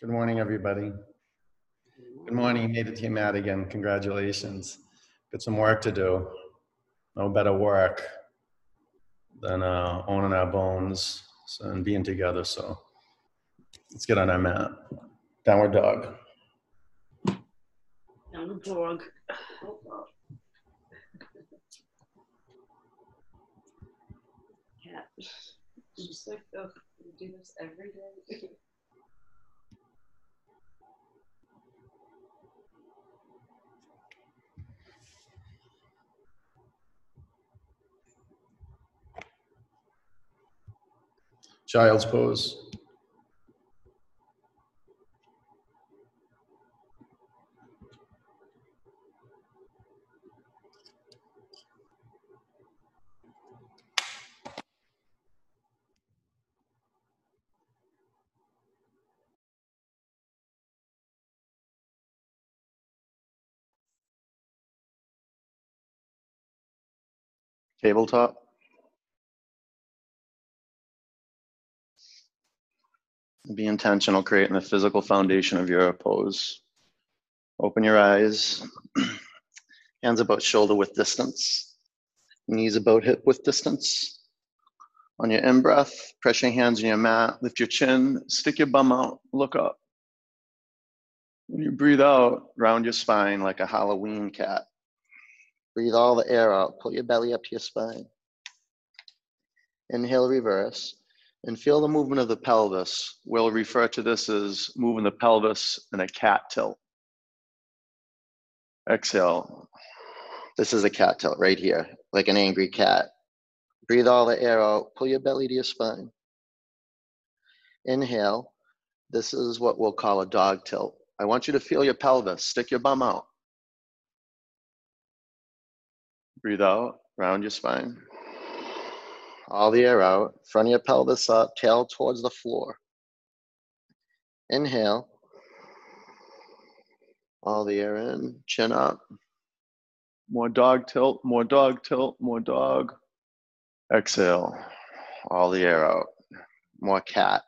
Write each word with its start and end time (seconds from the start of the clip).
Good 0.00 0.10
morning, 0.10 0.38
everybody. 0.38 0.92
Good 2.24 2.32
morning. 2.32 2.62
You 2.62 2.68
made 2.68 2.86
it 2.86 2.94
to 2.94 3.02
your 3.02 3.10
mat 3.10 3.34
again. 3.34 3.64
Congratulations. 3.64 4.78
Got 5.32 5.42
some 5.42 5.56
work 5.56 5.80
to 5.80 5.90
do. 5.90 6.28
No 7.16 7.28
better 7.28 7.52
work 7.52 8.06
than 9.42 9.64
uh, 9.64 10.04
owning 10.06 10.32
our 10.32 10.46
bones 10.46 11.24
and 11.62 11.84
being 11.84 12.04
together. 12.04 12.44
So 12.44 12.78
let's 13.90 14.06
get 14.06 14.18
on 14.18 14.30
our 14.30 14.38
mat. 14.38 14.70
Downward 15.44 15.72
dog. 15.72 16.14
Downward 18.32 18.62
dog. 18.62 19.02
Cat. 24.80 25.08
Just 25.96 26.28
like 26.28 26.38
the, 26.52 26.70
we 27.04 27.10
do 27.18 27.32
this 27.36 27.52
every 27.60 27.90
day. 27.90 28.50
Child's 41.68 42.06
pose. 42.06 42.64
Tabletop. 67.82 68.47
Be 73.54 73.66
intentional, 73.66 74.22
creating 74.22 74.54
the 74.54 74.60
physical 74.60 75.00
foundation 75.00 75.58
of 75.58 75.70
your 75.70 75.90
pose. 75.94 76.60
Open 77.58 77.82
your 77.82 77.98
eyes. 77.98 78.62
Hands 80.02 80.20
about 80.20 80.42
shoulder 80.42 80.74
width 80.74 80.94
distance. 80.94 81.76
Knees 82.46 82.76
about 82.76 83.04
hip 83.04 83.22
width 83.24 83.42
distance. 83.44 84.20
On 85.18 85.30
your 85.30 85.40
in 85.40 85.62
breath, 85.62 86.12
press 86.20 86.42
your 86.42 86.52
hands 86.52 86.78
on 86.78 86.86
your 86.86 86.96
mat, 86.96 87.38
lift 87.42 87.58
your 87.58 87.66
chin, 87.66 88.22
stick 88.28 88.58
your 88.58 88.68
bum 88.68 88.92
out, 88.92 89.18
look 89.32 89.56
up. 89.56 89.76
When 91.48 91.60
you 91.60 91.72
breathe 91.72 92.00
out, 92.00 92.50
round 92.56 92.84
your 92.84 92.92
spine 92.92 93.40
like 93.42 93.58
a 93.58 93.66
Halloween 93.66 94.30
cat. 94.30 94.66
Breathe 95.74 95.94
all 95.94 96.14
the 96.14 96.30
air 96.30 96.54
out, 96.54 96.78
pull 96.78 96.94
your 96.94 97.02
belly 97.02 97.32
up 97.32 97.42
to 97.42 97.48
your 97.50 97.58
spine. 97.58 98.06
Inhale, 99.90 100.28
reverse 100.28 100.94
and 101.44 101.58
feel 101.58 101.80
the 101.80 101.88
movement 101.88 102.20
of 102.20 102.28
the 102.28 102.36
pelvis. 102.36 103.18
We'll 103.24 103.50
refer 103.50 103.88
to 103.88 104.02
this 104.02 104.28
as 104.28 104.70
moving 104.76 105.04
the 105.04 105.10
pelvis 105.10 105.78
in 105.92 106.00
a 106.00 106.08
cat 106.08 106.42
tilt. 106.50 106.78
Exhale. 108.90 109.68
This 110.56 110.72
is 110.72 110.84
a 110.84 110.90
cat 110.90 111.18
tilt 111.18 111.38
right 111.38 111.58
here, 111.58 111.86
like 112.12 112.28
an 112.28 112.36
angry 112.36 112.68
cat. 112.68 113.06
Breathe 113.86 114.08
all 114.08 114.26
the 114.26 114.40
air 114.42 114.60
out, 114.60 114.94
pull 114.96 115.06
your 115.06 115.20
belly 115.20 115.46
to 115.46 115.54
your 115.54 115.64
spine. 115.64 116.10
Inhale. 117.84 118.52
This 119.10 119.32
is 119.32 119.60
what 119.60 119.78
we'll 119.78 119.92
call 119.92 120.20
a 120.20 120.26
dog 120.26 120.64
tilt. 120.64 120.96
I 121.20 121.24
want 121.24 121.46
you 121.46 121.52
to 121.52 121.60
feel 121.60 121.84
your 121.84 121.94
pelvis, 121.94 122.44
stick 122.44 122.70
your 122.70 122.80
bum 122.80 123.02
out. 123.02 123.26
Breathe 126.42 126.60
out, 126.60 126.98
round 127.16 127.42
your 127.42 127.50
spine 127.50 127.96
all 129.50 129.70
the 129.70 129.84
air 129.84 130.02
out, 130.02 130.34
front 130.50 130.68
of 130.68 130.70
your 130.70 130.78
pelvis 130.80 131.30
up, 131.30 131.54
tail 131.56 131.86
towards 131.86 132.22
the 132.22 132.30
floor. 132.30 132.76
Inhale, 134.50 135.08
all 137.42 137.64
the 137.64 137.80
air 137.80 137.96
in, 137.96 138.40
chin 138.46 138.72
up. 138.72 139.00
More 140.30 140.48
dog 140.48 140.86
tilt, 140.86 141.20
more 141.24 141.44
dog 141.44 141.82
tilt, 141.82 142.16
more 142.20 142.40
dog. 142.40 142.94
Exhale, 143.92 144.54
all 145.30 145.50
the 145.50 145.62
air 145.62 145.84
out. 145.90 146.08
More 146.80 147.00
cat. 147.00 147.42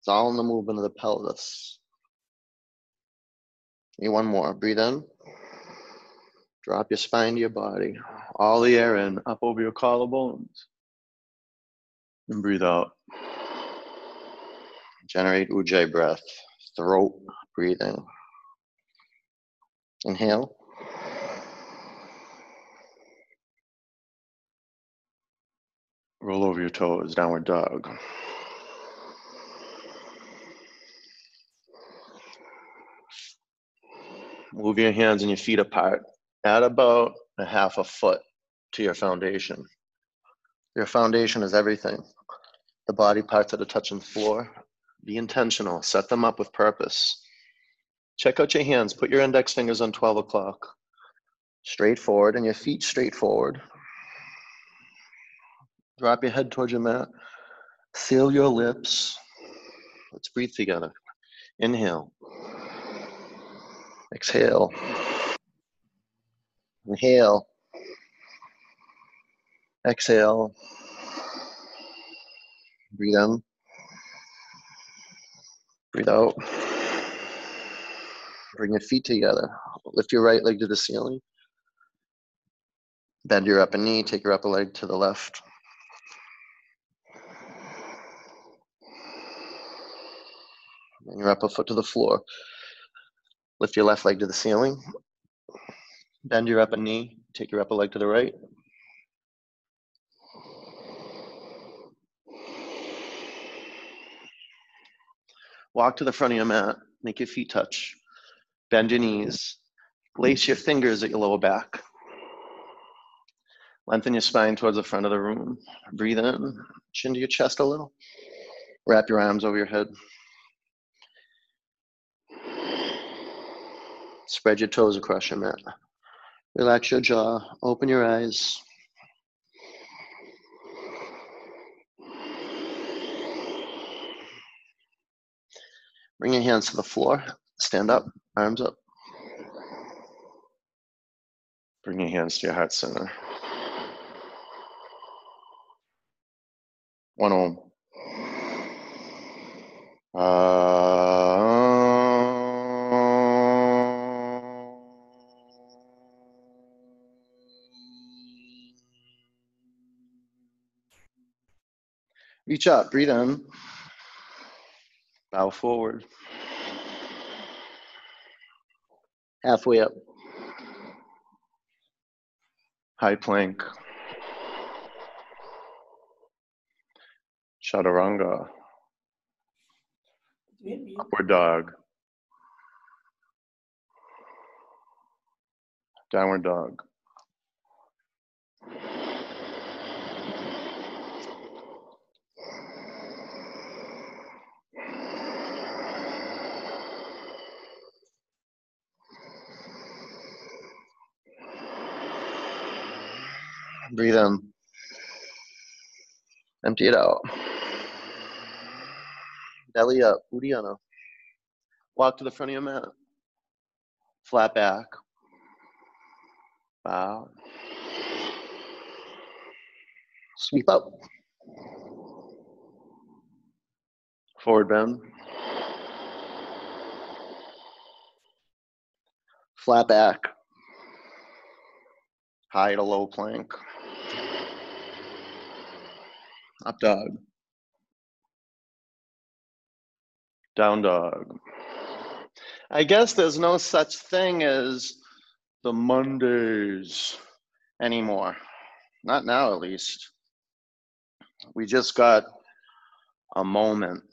It's 0.00 0.08
all 0.08 0.30
in 0.30 0.36
the 0.36 0.42
movement 0.42 0.78
of 0.78 0.82
the 0.82 0.90
pelvis. 0.90 1.78
Need 3.98 4.08
one 4.08 4.26
more. 4.26 4.52
Breathe 4.52 4.80
in. 4.80 5.04
Drop 6.64 6.88
your 6.90 6.98
spine 6.98 7.34
to 7.34 7.40
your 7.40 7.48
body. 7.48 7.94
All 8.36 8.60
the 8.60 8.76
air 8.76 8.96
in, 8.96 9.20
up 9.26 9.38
over 9.42 9.60
your 9.60 9.72
collarbones. 9.72 10.64
And 12.28 12.42
breathe 12.42 12.62
out. 12.62 12.92
Generate 15.08 15.50
ujjayi 15.50 15.90
breath, 15.92 16.22
throat 16.76 17.12
breathing. 17.56 18.04
Inhale. 20.04 20.56
Roll 26.22 26.44
over 26.44 26.60
your 26.60 26.70
toes, 26.70 27.14
downward 27.14 27.44
dog. 27.44 27.88
Move 34.52 34.78
your 34.78 34.92
hands 34.92 35.22
and 35.22 35.30
your 35.30 35.36
feet 35.38 35.58
apart. 35.58 36.02
Add 36.44 36.62
about 36.62 37.14
a 37.38 37.44
half 37.44 37.78
a 37.78 37.84
foot 37.84 38.20
to 38.72 38.82
your 38.82 38.94
foundation. 38.94 39.64
Your 40.74 40.86
foundation 40.86 41.42
is 41.42 41.54
everything. 41.54 42.02
The 42.86 42.94
body 42.94 43.22
parts 43.22 43.50
that 43.50 43.60
are 43.60 43.66
touching 43.66 43.98
the 43.98 44.04
floor. 44.04 44.50
Be 45.04 45.16
intentional. 45.16 45.82
Set 45.82 46.08
them 46.08 46.24
up 46.24 46.38
with 46.38 46.52
purpose. 46.52 47.22
Check 48.16 48.40
out 48.40 48.54
your 48.54 48.62
hands. 48.62 48.94
Put 48.94 49.10
your 49.10 49.20
index 49.20 49.52
fingers 49.52 49.80
on 49.80 49.92
12 49.92 50.16
o'clock. 50.18 50.66
Straight 51.64 51.98
forward 51.98 52.36
and 52.36 52.44
your 52.44 52.54
feet 52.54 52.82
straight 52.82 53.14
forward. 53.14 53.60
Drop 55.98 56.22
your 56.22 56.32
head 56.32 56.50
towards 56.50 56.72
your 56.72 56.80
mat. 56.80 57.08
Seal 57.94 58.32
your 58.32 58.48
lips. 58.48 59.16
Let's 60.12 60.28
breathe 60.28 60.52
together. 60.52 60.92
Inhale. 61.58 62.12
Exhale. 64.14 64.70
Inhale. 66.86 67.46
Exhale. 69.86 70.54
Breathe 72.92 73.16
in. 73.16 73.42
Breathe 75.92 76.08
out. 76.08 76.34
Bring 78.56 78.72
your 78.72 78.80
feet 78.80 79.04
together. 79.04 79.48
Lift 79.86 80.12
your 80.12 80.22
right 80.22 80.42
leg 80.44 80.58
to 80.60 80.66
the 80.66 80.76
ceiling. 80.76 81.20
Bend 83.24 83.46
your 83.46 83.60
upper 83.60 83.78
knee. 83.78 84.02
Take 84.02 84.24
your 84.24 84.32
upper 84.32 84.48
leg 84.48 84.74
to 84.74 84.86
the 84.86 84.96
left. 84.96 85.42
And 91.06 91.18
your 91.18 91.30
upper 91.30 91.48
foot 91.48 91.66
to 91.66 91.74
the 91.74 91.82
floor. 91.82 92.22
Lift 93.58 93.76
your 93.76 93.84
left 93.84 94.04
leg 94.04 94.20
to 94.20 94.26
the 94.26 94.32
ceiling. 94.32 94.80
Bend 96.24 96.46
your 96.46 96.60
upper 96.60 96.76
knee. 96.76 97.16
Take 97.34 97.50
your 97.50 97.60
upper 97.60 97.74
leg 97.74 97.92
to 97.92 97.98
the 97.98 98.06
right. 98.06 98.34
Walk 105.74 105.96
to 105.96 106.04
the 106.04 106.12
front 106.12 106.32
of 106.32 106.36
your 106.36 106.44
mat. 106.44 106.76
Make 107.02 107.20
your 107.20 107.26
feet 107.26 107.50
touch. 107.50 107.96
Bend 108.70 108.90
your 108.90 109.00
knees. 109.00 109.56
Lace 110.18 110.46
your 110.46 110.56
fingers 110.56 111.02
at 111.02 111.10
your 111.10 111.18
lower 111.20 111.38
back. 111.38 111.82
Lengthen 113.86 114.14
your 114.14 114.20
spine 114.20 114.54
towards 114.54 114.76
the 114.76 114.82
front 114.82 115.06
of 115.06 115.10
the 115.10 115.18
room. 115.18 115.58
Breathe 115.92 116.18
in. 116.18 116.58
Chin 116.92 117.14
to 117.14 117.18
your 117.18 117.28
chest 117.28 117.60
a 117.60 117.64
little. 117.64 117.92
Wrap 118.86 119.08
your 119.08 119.20
arms 119.20 119.44
over 119.44 119.56
your 119.56 119.66
head. 119.66 119.88
Spread 124.26 124.60
your 124.60 124.68
toes 124.68 124.96
across 124.96 125.30
your 125.30 125.38
mat. 125.38 125.58
Relax 126.54 126.90
your 126.90 127.00
jaw. 127.00 127.40
Open 127.62 127.88
your 127.88 128.04
eyes. 128.04 128.62
Bring 136.22 136.34
your 136.34 136.42
hands 136.44 136.70
to 136.70 136.76
the 136.76 136.84
floor. 136.84 137.24
Stand 137.58 137.90
up, 137.90 138.06
arms 138.36 138.60
up. 138.60 138.76
Bring 141.82 141.98
your 141.98 142.10
hands 142.10 142.38
to 142.38 142.46
your 142.46 142.54
heart 142.54 142.72
center. 142.72 143.10
One 147.16 147.32
Om. 147.32 147.58
Uh, 150.14 150.22
reach 162.46 162.68
up, 162.68 162.92
breathe 162.92 163.10
in. 163.10 163.44
Bow 165.32 165.48
forward. 165.48 166.04
Halfway 169.42 169.80
up. 169.80 169.92
High 172.96 173.16
plank. 173.16 173.62
Chaturanga. 177.64 178.46
Upward 181.00 181.28
dog. 181.28 181.72
Downward 186.12 186.44
dog. 186.44 186.82
Breathe 203.94 204.16
in. 204.16 204.40
Empty 206.64 206.88
it 206.88 206.96
out. 206.96 207.20
Belly 209.74 210.02
up, 210.02 210.22
Uddiyana. 210.32 210.76
Walk 211.96 212.16
to 212.16 212.24
the 212.24 212.30
front 212.30 212.48
of 212.50 212.54
your 212.54 212.62
mat. 212.62 212.84
Flat 214.24 214.54
back. 214.54 214.86
Bow. 216.84 217.28
Sweep 220.38 220.70
up. 220.70 220.90
Forward 224.40 224.70
bend. 224.70 225.00
Flat 229.56 229.86
back. 229.86 230.18
High 232.52 232.74
to 232.74 232.82
low 232.82 233.06
plank. 233.06 233.52
Up 236.64 236.78
dog. 236.78 237.08
Down 240.54 240.82
dog. 240.82 241.38
I 242.70 242.84
guess 242.84 243.14
there's 243.14 243.38
no 243.38 243.58
such 243.58 243.96
thing 243.96 244.42
as 244.42 244.92
the 245.64 245.72
Mondays 245.72 247.16
anymore. 247.80 248.36
Not 249.04 249.24
now, 249.24 249.52
at 249.52 249.60
least. 249.60 250.10
We 251.54 251.66
just 251.66 251.94
got 251.96 252.24
a 253.34 253.42
moment. 253.42 254.04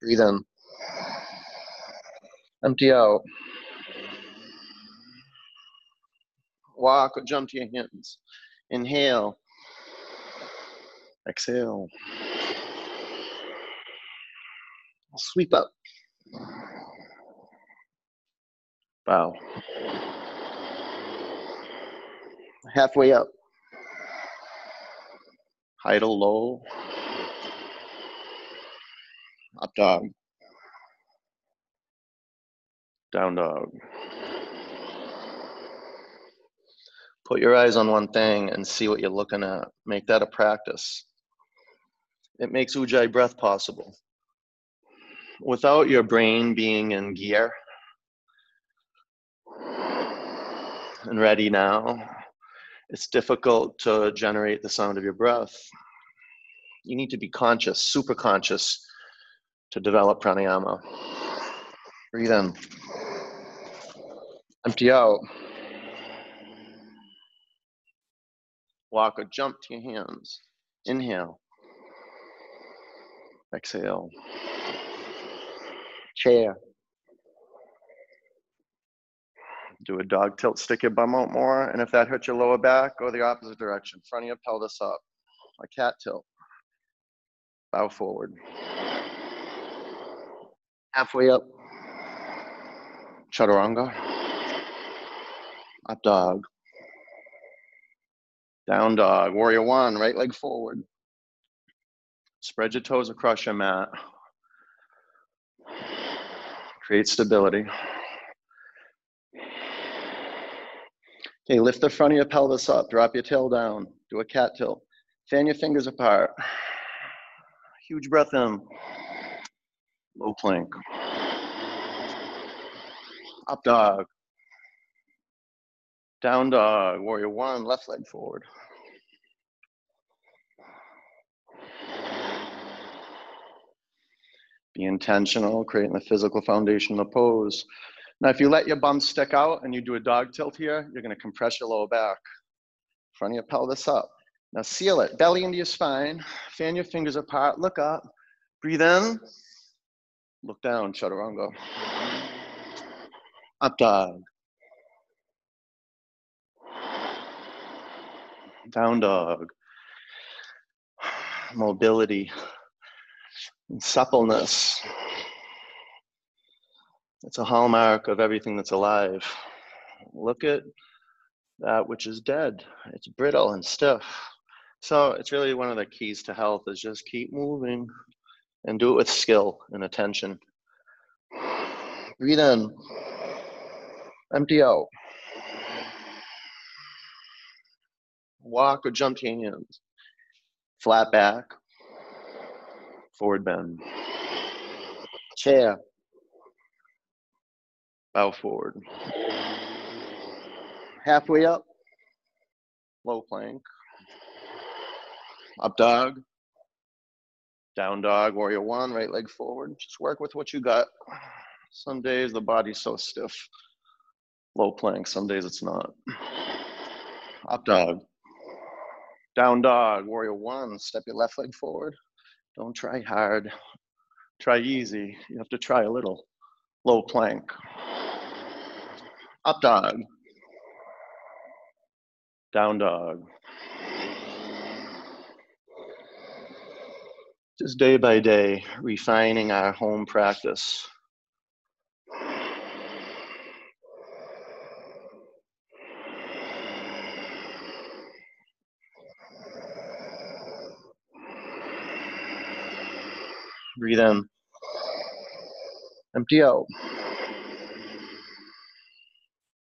Breathe 0.00 0.20
in. 0.20 0.44
Empty 2.64 2.92
out. 2.92 3.22
Walk 6.76 7.16
or 7.16 7.24
jump 7.24 7.50
to 7.50 7.58
your 7.58 7.68
hands. 7.74 8.18
Inhale. 8.70 9.38
Exhale. 11.28 11.86
Sweep 15.16 15.52
up. 15.52 15.70
Bow. 19.04 19.34
Halfway 22.72 23.12
up. 23.12 23.28
To 25.84 26.06
low. 26.06 26.62
Up 29.60 29.74
dog. 29.74 30.08
Down 33.12 33.34
dog. 33.34 33.70
Put 37.26 37.40
your 37.40 37.54
eyes 37.54 37.76
on 37.76 37.88
one 37.88 38.08
thing 38.08 38.50
and 38.50 38.66
see 38.66 38.88
what 38.88 39.00
you're 39.00 39.10
looking 39.10 39.42
at. 39.42 39.68
Make 39.84 40.06
that 40.06 40.22
a 40.22 40.26
practice. 40.26 41.04
It 42.38 42.50
makes 42.50 42.74
Ujjayi 42.74 43.12
breath 43.12 43.36
possible. 43.36 43.94
Without 45.42 45.88
your 45.88 46.02
brain 46.02 46.54
being 46.54 46.92
in 46.92 47.14
gear 47.14 47.52
and 51.04 51.20
ready 51.20 51.50
now, 51.50 52.08
it's 52.88 53.08
difficult 53.08 53.78
to 53.80 54.10
generate 54.12 54.62
the 54.62 54.68
sound 54.68 54.96
of 54.96 55.04
your 55.04 55.12
breath. 55.12 55.54
You 56.82 56.96
need 56.96 57.10
to 57.10 57.18
be 57.18 57.28
conscious, 57.28 57.80
super 57.80 58.14
conscious, 58.14 58.86
to 59.72 59.80
develop 59.80 60.22
pranayama. 60.22 60.80
Breathe 62.12 62.32
in. 62.32 62.54
Empty 64.66 64.90
out. 64.90 65.20
Walk 68.90 69.18
or 69.18 69.24
jump 69.24 69.56
to 69.62 69.74
your 69.74 69.82
hands. 69.82 70.40
Inhale. 70.86 71.40
Exhale. 73.54 74.10
Chair. 76.16 76.56
Do 79.86 79.98
a 79.98 80.04
dog 80.04 80.36
tilt, 80.36 80.58
stick 80.58 80.82
your 80.82 80.90
bum 80.90 81.14
out 81.14 81.30
more. 81.32 81.70
And 81.70 81.80
if 81.80 81.90
that 81.92 82.08
hurts 82.08 82.26
your 82.26 82.36
lower 82.36 82.58
back, 82.58 82.98
go 82.98 83.10
the 83.10 83.22
opposite 83.22 83.58
direction. 83.58 84.00
Front 84.08 84.24
of 84.24 84.26
your 84.26 84.36
pelvis 84.44 84.78
up. 84.80 85.00
A 85.62 85.68
cat 85.68 85.94
tilt. 86.02 86.24
Bow 87.72 87.88
forward. 87.88 88.34
Halfway 90.92 91.30
up. 91.30 91.46
Chaturanga. 93.32 93.94
Up 95.88 96.02
dog. 96.02 96.44
Down 98.68 98.96
dog. 98.96 99.34
Warrior 99.34 99.62
one, 99.62 99.96
right 99.96 100.16
leg 100.16 100.34
forward. 100.34 100.82
Spread 102.40 102.74
your 102.74 102.82
toes 102.82 103.10
across 103.10 103.46
your 103.46 103.54
mat. 103.54 103.88
Create 106.86 107.06
stability. 107.06 107.64
Okay, 111.48 111.60
lift 111.60 111.80
the 111.80 111.90
front 111.90 112.12
of 112.12 112.16
your 112.16 112.26
pelvis 112.26 112.68
up. 112.68 112.90
Drop 112.90 113.14
your 113.14 113.22
tail 113.22 113.48
down. 113.48 113.86
Do 114.10 114.20
a 114.20 114.24
cat 114.24 114.52
tilt. 114.56 114.82
Fan 115.28 115.46
your 115.46 115.54
fingers 115.54 115.86
apart. 115.86 116.30
Huge 117.86 118.08
breath 118.08 118.34
in. 118.34 118.60
Low 120.18 120.34
plank. 120.34 120.68
Up 123.48 123.62
dog. 123.64 124.06
Down 126.22 126.50
dog. 126.50 127.00
Warrior 127.00 127.28
one, 127.28 127.64
left 127.64 127.88
leg 127.88 128.06
forward. 128.06 128.44
Be 134.74 134.84
intentional, 134.84 135.64
creating 135.64 135.92
the 135.92 136.00
physical 136.00 136.40
foundation 136.42 136.98
of 136.98 137.06
the 137.06 137.12
pose. 137.12 137.64
Now, 138.20 138.28
if 138.28 138.38
you 138.38 138.48
let 138.48 138.66
your 138.66 138.76
bum 138.76 139.00
stick 139.00 139.34
out 139.34 139.64
and 139.64 139.74
you 139.74 139.80
do 139.80 139.94
a 139.94 140.00
dog 140.00 140.32
tilt 140.32 140.56
here, 140.56 140.88
you're 140.92 141.02
going 141.02 141.14
to 141.14 141.20
compress 141.20 141.58
your 141.58 141.70
lower 141.70 141.88
back. 141.88 142.18
Front 143.14 143.32
of 143.32 143.36
your 143.36 143.44
pelvis 143.44 143.88
up. 143.88 144.10
Now, 144.52 144.62
seal 144.62 145.00
it. 145.00 145.16
Belly 145.18 145.44
into 145.44 145.56
your 145.56 145.66
spine. 145.66 146.24
Fan 146.52 146.76
your 146.76 146.84
fingers 146.84 147.16
apart. 147.16 147.58
Look 147.58 147.78
up. 147.78 148.02
Breathe 148.62 148.82
in. 148.82 149.18
Look 150.42 150.62
down. 150.62 150.92
Chaturanga. 150.92 151.48
Up 153.60 153.76
dog. 153.76 154.22
Down 158.70 159.00
dog. 159.00 159.48
Mobility 161.54 162.30
and 163.68 163.82
suppleness. 163.82 164.80
It's 167.22 167.38
a 167.38 167.44
hallmark 167.44 168.08
of 168.08 168.18
everything 168.18 168.56
that's 168.56 168.70
alive. 168.70 169.24
Look 170.14 170.42
at 170.42 170.62
that 171.58 171.86
which 171.86 172.06
is 172.06 172.22
dead. 172.22 172.64
It's 172.94 173.08
brittle 173.08 173.52
and 173.52 173.64
stiff. 173.64 174.02
So 174.80 175.12
it's 175.12 175.32
really 175.32 175.52
one 175.52 175.70
of 175.70 175.76
the 175.76 175.84
keys 175.84 176.22
to 176.24 176.34
health 176.34 176.62
is 176.66 176.80
just 176.80 177.04
keep 177.04 177.30
moving 177.30 177.86
and 178.64 178.78
do 178.78 178.92
it 178.92 178.96
with 178.96 179.08
skill 179.08 179.58
and 179.72 179.84
attention. 179.84 180.38
Breathe 182.18 182.40
in. 182.40 182.70
Empty 184.34 184.62
out. 184.62 184.86
Walk 188.42 188.84
or 188.84 188.90
jump 188.90 189.18
hands. 189.20 189.80
Flat 190.78 191.10
back. 191.12 191.44
Forward 193.18 193.44
bend. 193.44 193.80
Chair. 195.36 195.78
Bow 198.12 198.32
forward. 198.32 198.82
Halfway 201.04 201.46
up. 201.46 201.64
Low 203.04 203.22
plank. 203.22 203.62
Up 205.60 205.76
dog. 205.76 206.20
Down 207.80 208.02
dog, 208.02 208.34
warrior 208.34 208.60
one, 208.60 208.92
right 208.92 209.10
leg 209.10 209.30
forward. 209.30 209.74
Just 209.80 210.00
work 210.00 210.20
with 210.20 210.34
what 210.34 210.52
you 210.52 210.60
got. 210.60 210.88
Some 211.72 212.02
days 212.02 212.30
the 212.30 212.38
body's 212.38 212.78
so 212.78 212.94
stiff. 212.96 213.34
Low 214.54 214.70
plank, 214.70 215.06
some 215.06 215.26
days 215.26 215.46
it's 215.46 215.62
not. 215.62 215.94
Up 217.48 217.64
dog. 217.64 218.00
Down 219.34 219.62
dog, 219.62 220.04
warrior 220.04 220.34
one. 220.34 220.78
Step 220.78 221.04
your 221.06 221.16
left 221.16 221.38
leg 221.38 221.54
forward. 221.54 221.96
Don't 222.54 222.74
try 222.74 223.00
hard. 223.00 223.50
Try 224.42 224.58
easy. 224.58 225.16
You 225.30 225.38
have 225.38 225.48
to 225.48 225.56
try 225.56 225.84
a 225.84 225.90
little. 225.90 226.26
Low 226.84 227.00
plank. 227.00 227.50
Up 229.46 229.62
dog. 229.62 230.02
Down 232.52 232.76
dog. 232.76 233.22
Just 237.60 237.76
day 237.76 237.98
by 237.98 238.20
day, 238.20 238.64
refining 238.80 239.52
our 239.52 239.70
home 239.72 240.06
practice. 240.06 240.88
Breathe 253.76 254.00
in. 254.00 254.26
Empty 256.16 256.42
out. 256.42 256.64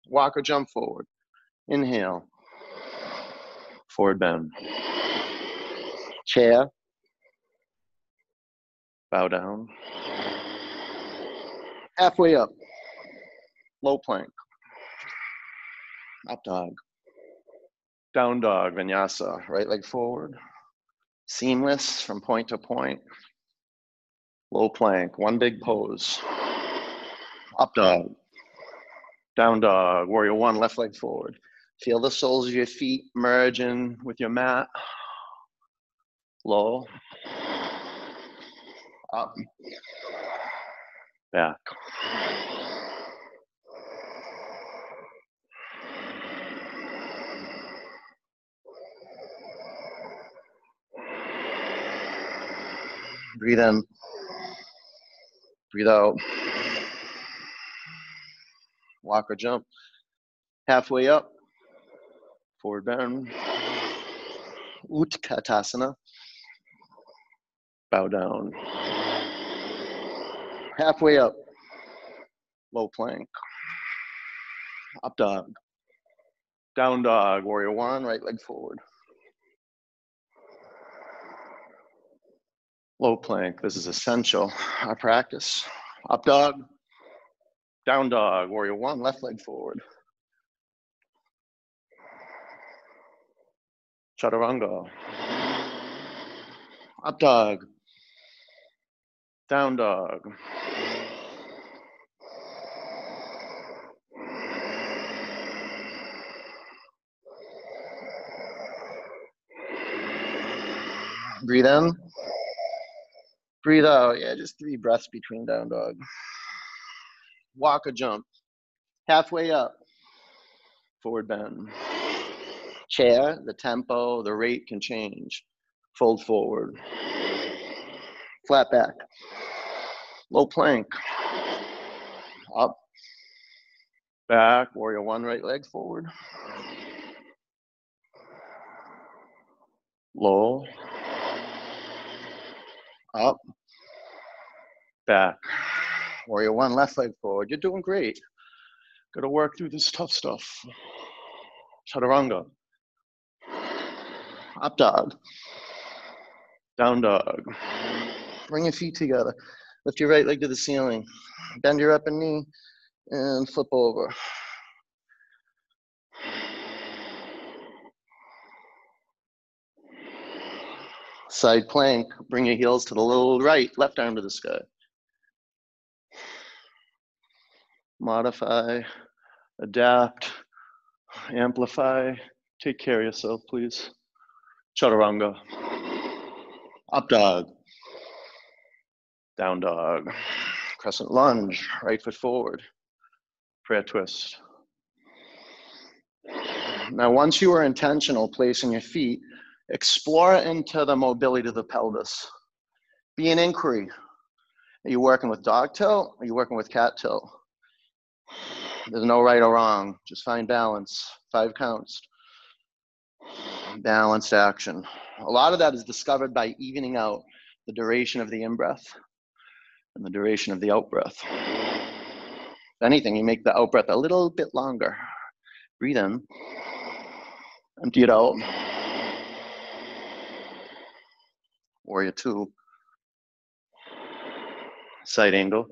Walk 0.07 0.35
or 0.35 0.41
jump 0.41 0.67
forward. 0.71 1.05
Inhale. 1.67 2.25
Forward 3.87 4.17
bend. 4.17 4.49
Chair. 6.25 6.71
Bow 9.13 9.27
down. 9.27 9.67
Halfway 11.97 12.35
up. 12.35 12.49
Low 13.83 13.99
plank. 13.99 14.31
Up 16.31 16.43
dog. 16.43 16.73
Down 18.15 18.39
dog, 18.39 18.73
vinyasa. 18.73 19.47
Right 19.47 19.69
leg 19.69 19.85
forward. 19.85 20.35
Seamless 21.27 22.01
from 22.01 22.21
point 22.21 22.47
to 22.47 22.57
point. 22.57 23.01
Low 24.49 24.67
plank, 24.67 25.19
one 25.19 25.37
big 25.37 25.61
pose. 25.61 26.19
Up 27.59 27.71
dog. 27.75 28.15
Down 29.35 29.59
dog, 29.59 30.07
warrior 30.07 30.33
one, 30.33 30.55
left 30.55 30.79
leg 30.79 30.95
forward. 30.95 31.37
Feel 31.83 31.99
the 31.99 32.09
soles 32.09 32.47
of 32.47 32.55
your 32.55 32.65
feet 32.65 33.03
merging 33.13 33.95
with 34.03 34.19
your 34.19 34.29
mat. 34.29 34.65
Low. 36.43 36.87
Um, 39.13 39.19
up. 39.19 39.35
Back. 41.31 41.57
Breathe 53.37 53.59
in. 53.59 53.83
Breathe 55.71 55.87
out. 55.87 56.17
Walk 59.03 59.29
or 59.29 59.35
jump. 59.35 59.65
Halfway 60.67 61.07
up. 61.07 61.29
Forward 62.61 62.85
bend. 62.85 63.29
Utkatasana. 64.89 65.93
Bow 67.91 68.07
down. 68.07 68.53
Halfway 70.77 71.17
up. 71.17 71.35
Low 72.73 72.89
plank. 72.95 73.27
Up 75.03 75.15
dog. 75.17 75.51
Down 76.75 77.03
dog. 77.03 77.43
Warrior 77.43 77.71
one. 77.71 78.03
Right 78.03 78.23
leg 78.23 78.41
forward. 78.41 78.79
Low 82.99 83.17
plank. 83.17 83.61
This 83.61 83.75
is 83.75 83.85
essential. 83.85 84.51
Our 84.81 84.95
practice. 84.95 85.63
Up 86.09 86.23
dog. 86.25 86.55
Down 87.85 88.09
dog. 88.09 88.49
Warrior 88.49 88.75
one. 88.75 88.99
Left 88.99 89.21
leg 89.21 89.41
forward. 89.41 89.79
Chaturanga. 94.19 94.87
Up 97.03 97.19
dog. 97.19 97.65
Down 99.49 99.75
dog. 99.75 100.21
Breathe 111.45 111.65
in. 111.65 111.91
Breathe 113.63 113.85
out. 113.85 114.19
Yeah, 114.19 114.35
just 114.35 114.57
three 114.57 114.77
breaths 114.77 115.07
between 115.11 115.45
down 115.45 115.69
dog. 115.69 115.95
Walk 117.55 117.85
a 117.85 117.91
jump. 117.91 118.25
Halfway 119.07 119.51
up. 119.51 119.75
Forward 121.01 121.27
bend. 121.27 121.67
Chair, 122.89 123.39
the 123.45 123.53
tempo, 123.53 124.23
the 124.23 124.33
rate 124.33 124.67
can 124.67 124.79
change. 124.79 125.43
Fold 125.99 126.23
forward. 126.23 126.79
Flat 128.47 128.69
back. 128.71 128.93
Low 130.29 130.45
plank. 130.45 130.87
Up. 132.55 132.77
Back. 134.27 134.75
Warrior 134.75 135.01
one, 135.01 135.23
right 135.23 135.43
leg 135.43 135.65
forward. 135.65 136.07
Low. 140.15 140.65
Up. 143.13 143.37
Back. 145.07 145.37
Warrior 146.27 146.53
one, 146.53 146.73
left 146.73 146.97
leg 146.97 147.11
forward. 147.21 147.49
You're 147.49 147.59
doing 147.59 147.81
great. 147.81 148.19
Got 149.13 149.21
to 149.21 149.29
work 149.29 149.57
through 149.57 149.69
this 149.69 149.91
tough 149.91 150.11
stuff. 150.11 150.65
Chaturanga. 151.87 152.45
Up 154.61 154.77
dog. 154.77 155.15
Down 156.77 157.01
dog. 157.01 157.43
Bring 158.53 158.65
your 158.65 158.71
feet 158.71 158.93
together. 158.93 159.33
Lift 159.83 159.99
your 159.99 160.09
right 160.09 160.27
leg 160.27 160.39
to 160.41 160.47
the 160.47 160.55
ceiling. 160.55 161.03
Bend 161.63 161.79
your 161.79 161.91
upper 161.91 162.11
knee 162.11 162.45
and 163.09 163.49
flip 163.49 163.65
over. 163.71 164.13
Side 171.31 171.67
plank. 171.67 172.05
Bring 172.29 172.45
your 172.45 172.55
heels 172.55 172.85
to 172.85 172.93
the 172.93 173.01
little 173.01 173.39
right, 173.39 173.71
left 173.75 173.97
arm 173.97 174.15
to 174.17 174.21
the 174.21 174.29
sky. 174.29 174.59
Modify, 177.99 178.81
adapt, 179.63 180.31
amplify. 181.31 182.13
Take 182.61 182.77
care 182.77 182.99
of 182.99 183.05
yourself, 183.05 183.41
please. 183.49 183.89
Chaturanga. 184.79 185.33
Up 186.91 187.09
dog. 187.09 187.47
Down 189.37 189.59
dog. 189.59 190.13
Crescent 190.77 191.09
lunge. 191.09 191.67
Right 191.81 192.01
foot 192.01 192.13
forward. 192.13 192.61
Prayer 193.63 193.81
twist. 193.81 194.37
Now, 196.91 197.11
once 197.11 197.41
you 197.41 197.51
are 197.53 197.63
intentional 197.63 198.27
placing 198.27 198.73
your 198.73 198.81
feet, 198.81 199.21
explore 199.69 200.35
into 200.35 200.85
the 200.85 200.95
mobility 200.95 201.49
of 201.49 201.55
the 201.55 201.63
pelvis. 201.63 202.29
Be 203.17 203.31
an 203.31 203.39
inquiry. 203.39 203.89
Are 204.85 204.91
you 204.91 204.99
working 204.99 205.29
with 205.29 205.41
dog 205.41 205.73
tilt? 205.73 206.15
Are 206.19 206.25
you 206.25 206.35
working 206.35 206.57
with 206.57 206.69
cat 206.69 206.93
tilt? 206.97 207.27
There's 208.91 209.05
no 209.05 209.21
right 209.21 209.41
or 209.41 209.53
wrong. 209.53 209.97
Just 210.07 210.23
find 210.23 210.47
balance. 210.47 211.09
Five 211.31 211.55
counts. 211.55 212.01
Balanced 213.77 214.33
action. 214.33 214.85
A 215.19 215.31
lot 215.31 215.53
of 215.53 215.59
that 215.59 215.73
is 215.73 215.83
discovered 215.83 216.33
by 216.33 216.53
evening 216.59 216.97
out 216.97 217.23
the 217.65 217.73
duration 217.73 218.21
of 218.21 218.29
the 218.29 218.43
in 218.43 218.55
breath 218.55 218.85
and 219.95 220.05
the 220.05 220.09
duration 220.09 220.53
of 220.53 220.59
the 220.59 220.71
out 220.71 220.89
breath. 220.89 221.17
If 221.23 222.81
anything, 222.83 223.15
you 223.15 223.23
make 223.23 223.43
the 223.43 223.55
out 223.55 223.71
breath 223.71 223.89
a 223.89 223.95
little 223.95 224.29
bit 224.29 224.47
longer. 224.53 224.97
Breathe 225.79 225.97
in, 225.97 226.21
empty 227.83 228.03
it 228.03 228.09
out. 228.09 228.35
Warrior 231.85 232.11
two. 232.11 232.51
Side 235.05 235.33
angle. 235.33 235.67